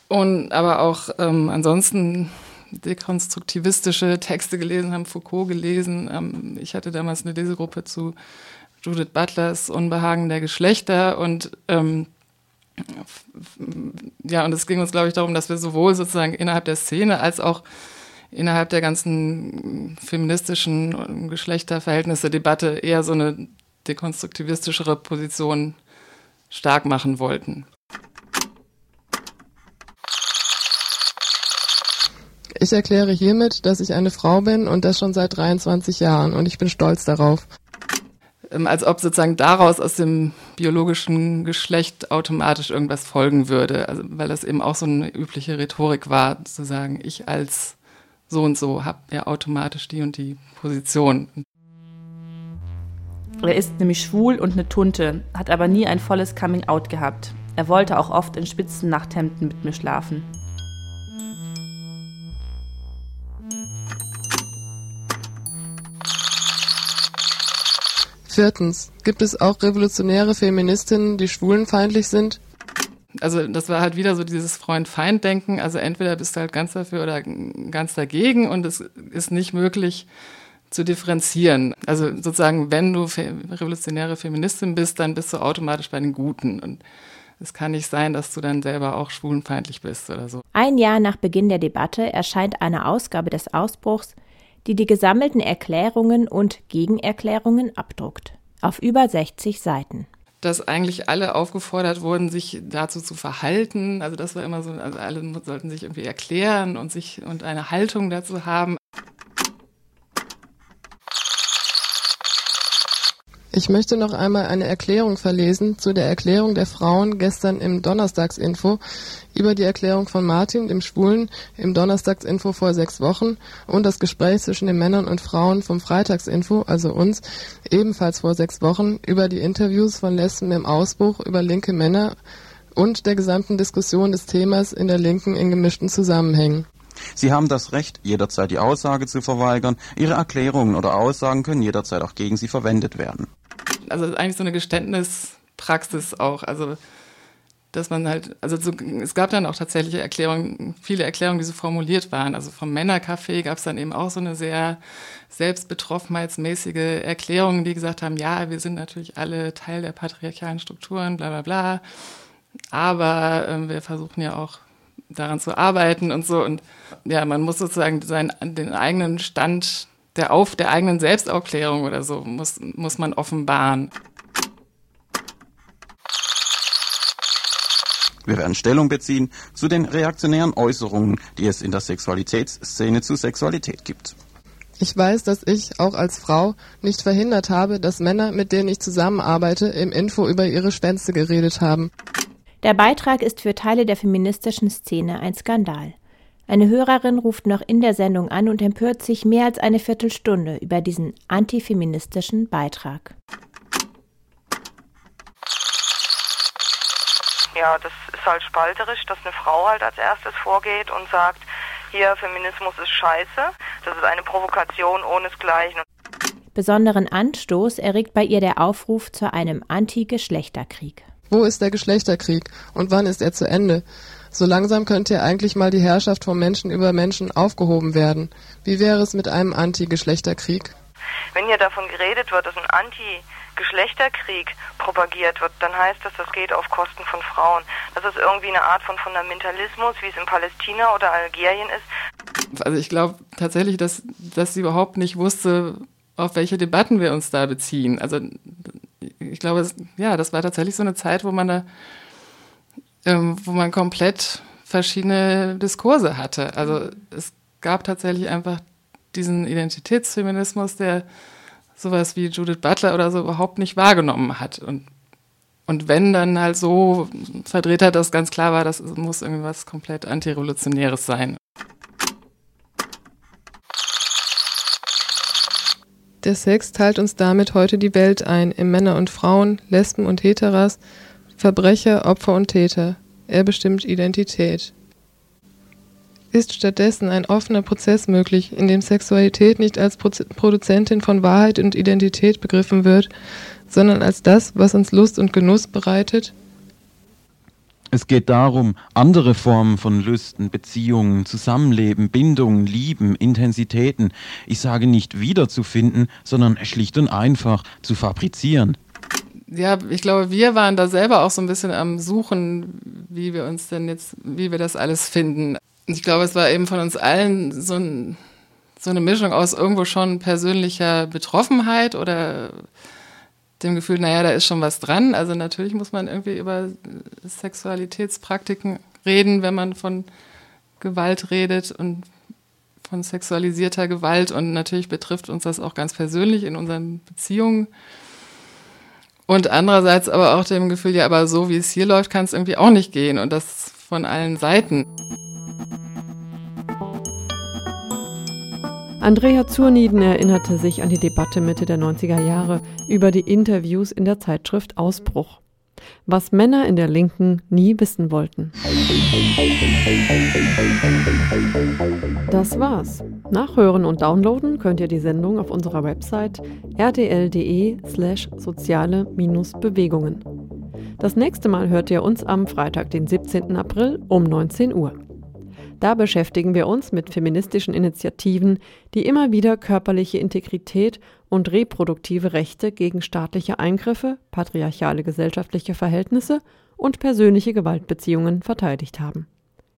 und 0.07 0.51
aber 0.51 0.81
auch 0.81 1.09
ähm, 1.19 1.49
ansonsten 1.49 2.29
dekonstruktivistische 2.71 4.19
Texte 4.19 4.57
gelesen, 4.57 4.93
haben 4.93 5.05
Foucault 5.05 5.49
gelesen. 5.49 6.09
Ähm, 6.11 6.57
ich 6.59 6.75
hatte 6.75 6.91
damals 6.91 7.25
eine 7.25 7.33
Lesegruppe 7.33 7.83
zu 7.83 8.13
Judith 8.83 9.09
Butlers 9.13 9.69
Unbehagen 9.69 10.29
der 10.29 10.41
Geschlechter 10.41 11.17
und 11.17 11.51
ähm, 11.67 12.07
ja, 14.23 14.45
und 14.45 14.53
es 14.53 14.67
ging 14.67 14.79
uns, 14.79 14.91
glaube 14.91 15.07
ich, 15.07 15.13
darum, 15.13 15.33
dass 15.33 15.49
wir 15.49 15.57
sowohl 15.57 15.95
sozusagen 15.95 16.33
innerhalb 16.33 16.65
der 16.65 16.75
Szene 16.75 17.19
als 17.19 17.39
auch 17.39 17.63
innerhalb 18.31 18.69
der 18.69 18.81
ganzen 18.81 19.97
feministischen 20.03 21.29
Geschlechterverhältnisse-Debatte 21.29 22.79
eher 22.81 23.03
so 23.03 23.11
eine 23.11 23.47
dekonstruktivistischere 23.87 24.95
Position 24.95 25.75
stark 26.49 26.85
machen 26.85 27.19
wollten. 27.19 27.65
Ich 32.59 32.71
erkläre 32.71 33.11
hiermit, 33.11 33.65
dass 33.65 33.79
ich 33.79 33.93
eine 33.93 34.11
Frau 34.11 34.41
bin 34.41 34.67
und 34.67 34.85
das 34.85 34.99
schon 34.99 35.13
seit 35.13 35.35
23 35.35 35.99
Jahren 35.99 36.33
und 36.33 36.45
ich 36.45 36.59
bin 36.59 36.69
stolz 36.69 37.05
darauf. 37.05 37.47
Ähm, 38.51 38.67
als 38.67 38.83
ob 38.83 38.99
sozusagen 38.99 39.35
daraus 39.35 39.79
aus 39.79 39.95
dem 39.95 40.33
biologischen 40.61 41.43
Geschlecht 41.43 42.11
automatisch 42.11 42.69
irgendwas 42.69 43.03
folgen 43.03 43.49
würde, 43.49 43.89
also 43.89 44.03
weil 44.05 44.27
das 44.27 44.43
eben 44.43 44.61
auch 44.61 44.75
so 44.75 44.85
eine 44.85 45.09
übliche 45.09 45.57
Rhetorik 45.57 46.07
war, 46.07 46.45
zu 46.45 46.63
sagen, 46.63 46.99
ich 47.01 47.27
als 47.27 47.77
so 48.27 48.43
und 48.43 48.59
so 48.59 48.85
habe 48.85 48.99
ja 49.11 49.25
automatisch 49.25 49.87
die 49.87 50.03
und 50.03 50.17
die 50.17 50.37
Position. 50.61 51.29
Er 53.41 53.55
ist 53.55 53.79
nämlich 53.79 54.01
schwul 54.01 54.35
und 54.35 54.53
eine 54.53 54.69
Tunte, 54.69 55.23
hat 55.33 55.49
aber 55.49 55.67
nie 55.67 55.87
ein 55.87 55.97
volles 55.97 56.35
Coming-out 56.35 56.89
gehabt. 56.89 57.33
Er 57.55 57.67
wollte 57.67 57.97
auch 57.97 58.11
oft 58.11 58.37
in 58.37 58.45
spitzen 58.45 58.87
Nachthemden 58.87 59.47
mit 59.47 59.65
mir 59.65 59.73
schlafen. 59.73 60.21
Viertens, 68.33 68.91
gibt 69.03 69.21
es 69.21 69.39
auch 69.39 69.61
revolutionäre 69.61 70.35
Feministinnen, 70.35 71.17
die 71.17 71.27
schwulenfeindlich 71.27 72.07
sind? 72.07 72.39
Also 73.19 73.45
das 73.45 73.67
war 73.67 73.81
halt 73.81 73.95
wieder 73.95 74.15
so 74.15 74.23
dieses 74.23 74.55
Freund-Feind-Denken. 74.55 75.59
Also 75.59 75.77
entweder 75.79 76.15
bist 76.15 76.35
du 76.35 76.39
halt 76.39 76.53
ganz 76.53 76.73
dafür 76.73 77.03
oder 77.03 77.21
ganz 77.21 77.93
dagegen 77.93 78.49
und 78.49 78.65
es 78.65 78.79
ist 78.79 79.31
nicht 79.31 79.53
möglich 79.53 80.07
zu 80.69 80.85
differenzieren. 80.85 81.75
Also 81.85 82.07
sozusagen, 82.15 82.71
wenn 82.71 82.93
du 82.93 83.07
fe 83.07 83.33
revolutionäre 83.49 84.15
Feministin 84.15 84.75
bist, 84.75 84.99
dann 84.99 85.13
bist 85.13 85.33
du 85.33 85.37
automatisch 85.37 85.89
bei 85.89 85.99
den 85.99 86.13
Guten. 86.13 86.61
Und 86.61 86.81
es 87.41 87.53
kann 87.53 87.71
nicht 87.71 87.87
sein, 87.87 88.13
dass 88.13 88.33
du 88.33 88.39
dann 88.39 88.61
selber 88.61 88.95
auch 88.95 89.09
schwulenfeindlich 89.09 89.81
bist 89.81 90.09
oder 90.09 90.29
so. 90.29 90.41
Ein 90.53 90.77
Jahr 90.77 91.01
nach 91.01 91.17
Beginn 91.17 91.49
der 91.49 91.59
Debatte 91.59 92.13
erscheint 92.13 92.61
eine 92.61 92.85
Ausgabe 92.85 93.29
des 93.29 93.53
Ausbruchs, 93.53 94.15
die 94.67 94.75
die 94.75 94.85
gesammelten 94.85 95.41
Erklärungen 95.41 96.27
und 96.27 96.59
Gegenerklärungen 96.69 97.75
abdruckt. 97.77 98.33
Auf 98.61 98.79
über 98.79 99.07
60 99.07 99.59
Seiten. 99.59 100.07
Dass 100.41 100.67
eigentlich 100.67 101.09
alle 101.09 101.35
aufgefordert 101.35 102.01
wurden, 102.01 102.29
sich 102.29 102.61
dazu 102.63 102.99
zu 102.99 103.13
verhalten. 103.13 104.01
Also 104.01 104.15
das 104.15 104.35
war 104.35 104.43
immer 104.43 104.63
so, 104.63 104.71
also 104.71 104.97
alle 104.97 105.21
sollten 105.43 105.69
sich 105.69 105.83
irgendwie 105.83 106.03
erklären 106.03 106.77
und 106.77 106.91
sich 106.91 107.21
und 107.23 107.43
eine 107.43 107.71
Haltung 107.71 108.09
dazu 108.09 108.45
haben. 108.45 108.77
Ich 113.53 113.67
möchte 113.67 113.97
noch 113.97 114.13
einmal 114.13 114.45
eine 114.45 114.65
Erklärung 114.65 115.17
verlesen 115.17 115.77
zu 115.77 115.91
der 115.91 116.05
Erklärung 116.05 116.55
der 116.55 116.65
Frauen 116.65 117.17
gestern 117.17 117.59
im 117.59 117.81
Donnerstagsinfo 117.81 118.79
über 119.35 119.55
die 119.55 119.63
Erklärung 119.63 120.07
von 120.07 120.23
Martin, 120.23 120.69
dem 120.69 120.79
Schwulen, 120.79 121.29
im 121.57 121.73
Donnerstagsinfo 121.73 122.53
vor 122.53 122.73
sechs 122.73 123.01
Wochen 123.01 123.35
und 123.67 123.85
das 123.85 123.99
Gespräch 123.99 124.43
zwischen 124.43 124.67
den 124.67 124.77
Männern 124.77 125.05
und 125.05 125.19
Frauen 125.19 125.63
vom 125.63 125.81
Freitagsinfo, 125.81 126.61
also 126.61 126.93
uns, 126.93 127.21
ebenfalls 127.69 128.21
vor 128.21 128.35
sechs 128.35 128.61
Wochen 128.61 128.99
über 129.05 129.27
die 129.27 129.39
Interviews 129.39 129.99
von 129.99 130.15
Lesben 130.15 130.53
im 130.53 130.65
Ausbruch 130.65 131.19
über 131.19 131.41
linke 131.41 131.73
Männer 131.73 132.15
und 132.73 133.05
der 133.05 133.15
gesamten 133.15 133.57
Diskussion 133.57 134.13
des 134.13 134.27
Themas 134.27 134.71
in 134.71 134.87
der 134.87 134.97
Linken 134.97 135.35
in 135.35 135.49
gemischten 135.49 135.89
Zusammenhängen. 135.89 136.67
Sie 137.15 137.31
haben 137.31 137.47
das 137.47 137.71
Recht, 137.71 137.99
jederzeit 138.03 138.51
die 138.51 138.59
Aussage 138.59 139.07
zu 139.07 139.21
verweigern. 139.21 139.77
Ihre 139.95 140.13
Erklärungen 140.13 140.75
oder 140.75 140.95
Aussagen 140.95 141.43
können 141.43 141.61
jederzeit 141.61 142.01
auch 142.01 142.15
gegen 142.15 142.37
Sie 142.37 142.47
verwendet 142.47 142.97
werden. 142.97 143.27
Also 143.89 144.13
eigentlich 144.15 144.37
so 144.37 144.43
eine 144.43 145.05
Praxis 145.57 146.13
auch. 146.19 146.43
Also 146.43 146.77
dass 147.71 147.89
man 147.89 148.07
halt, 148.07 148.35
also 148.41 148.57
so, 148.57 148.71
es 149.01 149.15
gab 149.15 149.29
dann 149.29 149.45
auch 149.45 149.55
tatsächlich 149.55 149.95
Erklärungen, 149.95 150.75
viele 150.81 151.03
Erklärungen, 151.03 151.39
die 151.39 151.45
so 151.45 151.53
formuliert 151.53 152.11
waren. 152.11 152.35
Also 152.35 152.51
vom 152.51 152.75
Männercafé 152.75 153.43
gab 153.43 153.57
es 153.57 153.63
dann 153.63 153.77
eben 153.77 153.93
auch 153.93 154.09
so 154.09 154.19
eine 154.19 154.35
sehr 154.35 154.77
selbstbetroffenheitsmäßige 155.29 157.03
Erklärung, 157.03 157.63
die 157.63 157.73
gesagt 157.73 158.01
haben, 158.01 158.17
ja, 158.17 158.49
wir 158.49 158.59
sind 158.59 158.75
natürlich 158.75 159.17
alle 159.17 159.53
Teil 159.53 159.81
der 159.81 159.93
patriarchalen 159.93 160.59
Strukturen, 160.59 161.15
bla 161.15 161.29
bla 161.29 161.41
bla. 161.41 161.81
Aber 162.71 163.47
äh, 163.47 163.69
wir 163.69 163.81
versuchen 163.81 164.21
ja 164.21 164.35
auch 164.35 164.59
daran 165.15 165.39
zu 165.39 165.57
arbeiten 165.57 166.11
und 166.11 166.25
so. 166.25 166.43
Und 166.43 166.61
ja, 167.05 167.25
man 167.25 167.41
muss 167.41 167.57
sozusagen 167.57 168.01
seinen, 168.01 168.31
den 168.41 168.73
eigenen 168.73 169.19
Stand 169.19 169.87
der 170.15 170.33
auf 170.33 170.55
der 170.55 170.69
eigenen 170.69 170.99
Selbstaufklärung 170.99 171.83
oder 171.83 172.03
so 172.03 172.21
muss, 172.21 172.59
muss 172.59 172.97
man 172.97 173.13
offenbaren. 173.13 173.89
Wir 178.25 178.37
werden 178.37 178.53
Stellung 178.53 178.87
beziehen 178.87 179.31
zu 179.53 179.67
den 179.67 179.85
reaktionären 179.85 180.53
Äußerungen, 180.53 181.19
die 181.37 181.47
es 181.47 181.61
in 181.61 181.71
der 181.71 181.81
Sexualitätsszene 181.81 183.01
zu 183.01 183.15
Sexualität 183.15 183.83
gibt. 183.83 184.15
Ich 184.79 184.95
weiß, 184.95 185.23
dass 185.23 185.41
ich, 185.45 185.79
auch 185.79 185.93
als 185.93 186.17
Frau, 186.17 186.55
nicht 186.81 187.01
verhindert 187.01 187.49
habe, 187.49 187.79
dass 187.79 187.99
Männer, 187.99 188.31
mit 188.31 188.51
denen 188.51 188.69
ich 188.69 188.79
zusammenarbeite, 188.79 189.67
im 189.67 189.91
Info 189.91 190.27
über 190.27 190.45
ihre 190.45 190.71
Schwänze 190.71 191.13
geredet 191.13 191.61
haben. 191.61 191.91
Der 192.63 192.75
Beitrag 192.75 193.23
ist 193.23 193.41
für 193.41 193.55
Teile 193.55 193.87
der 193.87 193.97
feministischen 193.97 194.69
Szene 194.69 195.19
ein 195.19 195.33
Skandal. 195.33 195.95
Eine 196.47 196.67
Hörerin 196.67 197.17
ruft 197.17 197.47
noch 197.47 197.61
in 197.65 197.81
der 197.81 197.95
Sendung 197.95 198.29
an 198.29 198.49
und 198.49 198.61
empört 198.61 199.01
sich 199.01 199.25
mehr 199.25 199.45
als 199.45 199.57
eine 199.57 199.79
Viertelstunde 199.79 200.57
über 200.57 200.79
diesen 200.79 201.15
antifeministischen 201.27 202.49
Beitrag. 202.49 203.15
Ja, 207.55 207.79
das 207.79 207.91
ist 208.13 208.25
halt 208.25 208.43
spalterisch, 208.43 209.05
dass 209.07 209.17
eine 209.23 209.33
Frau 209.33 209.67
halt 209.67 209.81
als 209.81 209.97
erstes 209.97 210.35
vorgeht 210.35 210.91
und 210.91 211.09
sagt, 211.09 211.41
hier 211.89 212.15
Feminismus 212.17 212.75
ist 212.77 212.89
scheiße. 212.89 213.55
Das 213.85 213.97
ist 213.97 214.03
eine 214.03 214.21
Provokation 214.21 215.03
ohnesgleichen. 215.03 215.81
Besonderen 216.53 217.11
Anstoß 217.11 217.79
erregt 217.79 218.13
bei 218.13 218.23
ihr 218.23 218.39
der 218.39 218.59
Aufruf 218.59 219.11
zu 219.11 219.33
einem 219.33 219.63
Anti-Geschlechterkrieg. 219.67 221.03
Wo 221.31 221.45
ist 221.45 221.61
der 221.61 221.71
Geschlechterkrieg 221.71 222.51
und 222.73 222.91
wann 222.91 223.05
ist 223.05 223.21
er 223.21 223.31
zu 223.31 223.47
Ende? 223.47 223.83
So 224.31 224.45
langsam 224.45 224.83
könnte 224.83 225.13
ja 225.13 225.23
eigentlich 225.23 225.55
mal 225.55 225.71
die 225.71 225.79
Herrschaft 225.79 226.25
von 226.25 226.37
Menschen 226.37 226.71
über 226.71 226.91
Menschen 226.91 227.31
aufgehoben 227.31 227.93
werden. 227.93 228.29
Wie 228.65 228.81
wäre 228.81 228.99
es 228.99 229.13
mit 229.13 229.29
einem 229.29 229.53
Anti-Geschlechterkrieg? 229.53 230.75
Wenn 231.33 231.45
hier 231.45 231.57
davon 231.57 231.87
geredet 231.87 232.29
wird, 232.33 232.45
dass 232.45 232.57
ein 232.57 232.69
Anti-Geschlechterkrieg 232.69 234.51
propagiert 234.77 235.39
wird, 235.39 235.53
dann 235.61 235.73
heißt 235.73 236.01
das, 236.03 236.11
das 236.17 236.29
geht 236.33 236.51
auf 236.51 236.69
Kosten 236.69 237.03
von 237.05 237.21
Frauen. 237.21 237.63
Das 237.95 238.03
ist 238.03 238.17
irgendwie 238.17 238.49
eine 238.49 238.61
Art 238.61 238.83
von 238.83 238.97
Fundamentalismus, 238.97 239.95
wie 240.01 240.07
es 240.07 240.17
in 240.17 240.25
Palästina 240.25 240.93
oder 240.93 241.13
Algerien 241.13 241.69
ist. 241.69 242.61
Also 242.65 242.77
ich 242.77 242.89
glaube 242.89 243.15
tatsächlich, 243.37 243.77
dass, 243.77 244.03
dass 244.17 244.53
sie 244.53 244.59
überhaupt 244.59 244.97
nicht 244.97 245.15
wusste, 245.15 245.75
auf 246.17 246.35
welche 246.35 246.57
Debatten 246.57 246.99
wir 246.99 247.13
uns 247.13 247.31
da 247.31 247.45
beziehen. 247.45 247.99
Also 248.01 248.19
ich 249.19 249.39
glaube, 249.39 249.67
ja, 249.97 250.17
das 250.17 250.33
war 250.33 250.41
tatsächlich 250.41 250.75
so 250.75 250.83
eine 250.83 250.93
Zeit, 250.93 251.23
wo 251.23 251.31
man 251.31 251.47
da, 251.47 251.65
ähm, 253.05 253.35
wo 253.43 253.51
man 253.51 253.71
komplett 253.71 254.41
verschiedene 254.63 255.55
Diskurse 255.55 256.17
hatte. 256.17 256.55
Also 256.55 256.89
es 257.09 257.33
gab 257.61 257.83
tatsächlich 257.83 258.29
einfach 258.29 258.59
diesen 259.15 259.45
Identitätsfeminismus, 259.45 260.77
der 260.77 261.03
sowas 261.75 262.15
wie 262.15 262.27
Judith 262.27 262.59
Butler 262.61 262.93
oder 262.93 263.11
so 263.11 263.19
überhaupt 263.19 263.57
nicht 263.57 263.75
wahrgenommen 263.75 264.39
hat. 264.39 264.59
Und, 264.59 264.85
und 265.65 265.87
wenn 265.87 266.13
dann 266.13 266.39
halt 266.39 266.57
so 266.57 267.09
verdreht 267.45 267.81
hat, 267.81 267.95
dass 267.95 268.11
ganz 268.11 268.29
klar 268.29 268.53
war, 268.53 268.63
das 268.63 268.81
muss 268.81 269.21
irgendwas 269.21 269.65
komplett 269.65 270.05
antirevolutionäres 270.05 271.05
sein. 271.05 271.37
Der 276.23 276.35
Sex 276.35 276.71
teilt 276.71 276.99
uns 276.99 277.15
damit 277.15 277.55
heute 277.55 277.79
die 277.79 277.95
Welt 277.95 278.27
ein, 278.27 278.51
in 278.51 278.69
Männer 278.69 278.95
und 278.95 279.09
Frauen, 279.09 279.59
Lesben 279.69 280.05
und 280.05 280.23
Heteras, 280.23 280.77
Verbrecher, 281.35 282.05
Opfer 282.05 282.35
und 282.35 282.49
Täter. 282.49 282.95
Er 283.27 283.43
bestimmt 283.43 283.85
Identität. 283.85 284.73
Ist 286.31 286.53
stattdessen 286.53 287.09
ein 287.09 287.25
offener 287.25 287.63
Prozess 287.63 288.07
möglich, 288.07 288.55
in 288.55 288.67
dem 288.67 288.81
Sexualität 288.81 289.57
nicht 289.57 289.79
als 289.79 289.97
Produzentin 289.97 291.01
von 291.01 291.23
Wahrheit 291.23 291.57
und 291.57 291.73
Identität 291.73 292.39
begriffen 292.39 292.83
wird, 292.83 293.09
sondern 293.67 294.03
als 294.03 294.21
das, 294.21 294.53
was 294.55 294.75
uns 294.75 294.91
Lust 294.91 295.17
und 295.17 295.33
Genuss 295.33 295.65
bereitet? 295.65 296.33
Es 297.93 298.07
geht 298.07 298.29
darum, 298.29 298.75
andere 298.93 299.33
Formen 299.33 299.77
von 299.77 300.01
Lüsten, 300.01 300.49
Beziehungen, 300.49 301.25
Zusammenleben, 301.25 302.09
Bindungen, 302.09 302.65
Lieben, 302.65 303.15
Intensitäten, 303.15 304.13
ich 304.47 304.61
sage 304.61 304.87
nicht 304.87 305.19
wiederzufinden, 305.19 306.07
sondern 306.23 306.57
schlicht 306.63 306.97
und 306.97 307.09
einfach 307.09 307.63
zu 307.81 307.93
fabrizieren. 307.93 308.77
Ja, 309.47 309.77
ich 309.89 310.01
glaube, 310.01 310.31
wir 310.31 310.55
waren 310.55 310.77
da 310.77 310.87
selber 310.87 311.23
auch 311.23 311.31
so 311.31 311.41
ein 311.41 311.47
bisschen 311.47 311.71
am 311.71 311.99
Suchen, 311.99 312.79
wie 313.09 313.33
wir 313.33 313.43
uns 313.43 313.67
denn 313.67 313.89
jetzt, 313.89 314.15
wie 314.23 314.51
wir 314.51 314.57
das 314.57 314.77
alles 314.77 315.09
finden. 315.09 315.57
Ich 315.87 316.01
glaube, 316.01 316.23
es 316.23 316.33
war 316.33 316.49
eben 316.49 316.67
von 316.67 316.79
uns 316.79 316.95
allen 316.95 317.51
so, 317.51 317.73
ein, 317.73 318.15
so 318.79 318.89
eine 318.89 319.01
Mischung 319.01 319.33
aus 319.33 319.51
irgendwo 319.51 319.83
schon 319.83 320.19
persönlicher 320.19 321.07
Betroffenheit 321.07 321.95
oder 321.95 322.51
dem 323.63 323.75
Gefühl, 323.75 323.99
naja, 323.99 324.23
da 324.23 324.31
ist 324.31 324.45
schon 324.45 324.61
was 324.61 324.79
dran. 324.79 325.15
Also 325.15 325.35
natürlich 325.35 325.73
muss 325.73 325.91
man 325.91 326.07
irgendwie 326.07 326.37
über 326.37 326.69
Sexualitätspraktiken 327.23 328.79
reden, 329.05 329.41
wenn 329.41 329.55
man 329.55 329.73
von 329.73 330.05
Gewalt 330.79 331.31
redet 331.31 331.71
und 331.71 332.03
von 332.89 333.03
sexualisierter 333.03 333.87
Gewalt. 333.87 334.31
Und 334.31 334.53
natürlich 334.53 334.89
betrifft 334.89 335.29
uns 335.29 335.43
das 335.43 335.59
auch 335.59 335.73
ganz 335.73 335.93
persönlich 335.93 336.43
in 336.43 336.55
unseren 336.55 337.01
Beziehungen. 337.05 337.67
Und 339.27 339.49
andererseits 339.49 340.09
aber 340.09 340.35
auch 340.35 340.43
dem 340.43 340.67
Gefühl, 340.67 340.95
ja, 340.95 341.05
aber 341.05 341.27
so 341.27 341.47
wie 341.47 341.57
es 341.57 341.71
hier 341.71 341.85
läuft, 341.85 342.09
kann 342.09 342.25
es 342.25 342.33
irgendwie 342.33 342.57
auch 342.57 342.71
nicht 342.71 342.91
gehen. 342.91 343.17
Und 343.17 343.31
das 343.31 343.71
von 343.87 344.05
allen 344.05 344.37
Seiten. 344.37 344.85
Andrea 349.01 349.47
Zurnieden 349.47 349.99
erinnerte 350.03 350.59
sich 350.59 350.83
an 350.83 350.89
die 350.89 350.99
Debatte 350.99 351.41
Mitte 351.41 351.65
der 351.65 351.79
90er 351.79 352.23
Jahre 352.23 352.61
über 352.87 353.09
die 353.09 353.21
Interviews 353.21 353.91
in 353.91 354.05
der 354.05 354.19
Zeitschrift 354.19 354.77
Ausbruch. 354.77 355.41
Was 356.05 356.31
Männer 356.31 356.67
in 356.67 356.75
der 356.75 356.87
Linken 356.87 357.41
nie 357.49 357.75
wissen 357.79 358.11
wollten. 358.11 358.51
Das 362.29 362.59
war's. 362.59 363.03
Nachhören 363.31 363.85
und 363.85 364.03
downloaden 364.03 364.59
könnt 364.59 364.79
ihr 364.79 364.87
die 364.87 364.99
Sendung 364.99 365.39
auf 365.39 365.49
unserer 365.49 365.83
Website 365.83 366.39
rdl.de 366.77 367.77
slash 367.87 368.29
soziale-bewegungen. 368.37 370.23
Das 370.99 371.15
nächste 371.15 371.49
Mal 371.49 371.69
hört 371.69 371.89
ihr 371.89 372.03
uns 372.03 372.23
am 372.23 372.45
Freitag, 372.45 372.91
den 372.91 373.07
17. 373.07 373.55
April 373.55 373.99
um 374.09 374.21
19 374.21 374.75
Uhr. 374.75 374.93
Da 375.81 375.95
beschäftigen 375.95 376.53
wir 376.53 376.67
uns 376.67 376.91
mit 376.91 377.11
feministischen 377.11 377.73
Initiativen, 377.73 378.59
die 378.93 379.03
immer 379.03 379.31
wieder 379.31 379.57
körperliche 379.57 380.19
Integrität 380.19 380.99
und 381.27 381.51
reproduktive 381.51 382.33
Rechte 382.33 382.71
gegen 382.71 383.01
staatliche 383.01 383.57
Eingriffe, 383.57 384.19
patriarchale 384.29 385.03
gesellschaftliche 385.03 385.73
Verhältnisse 385.73 386.39
und 386.77 386.99
persönliche 386.99 387.53
Gewaltbeziehungen 387.53 388.43
verteidigt 388.43 388.99
haben 388.99 389.25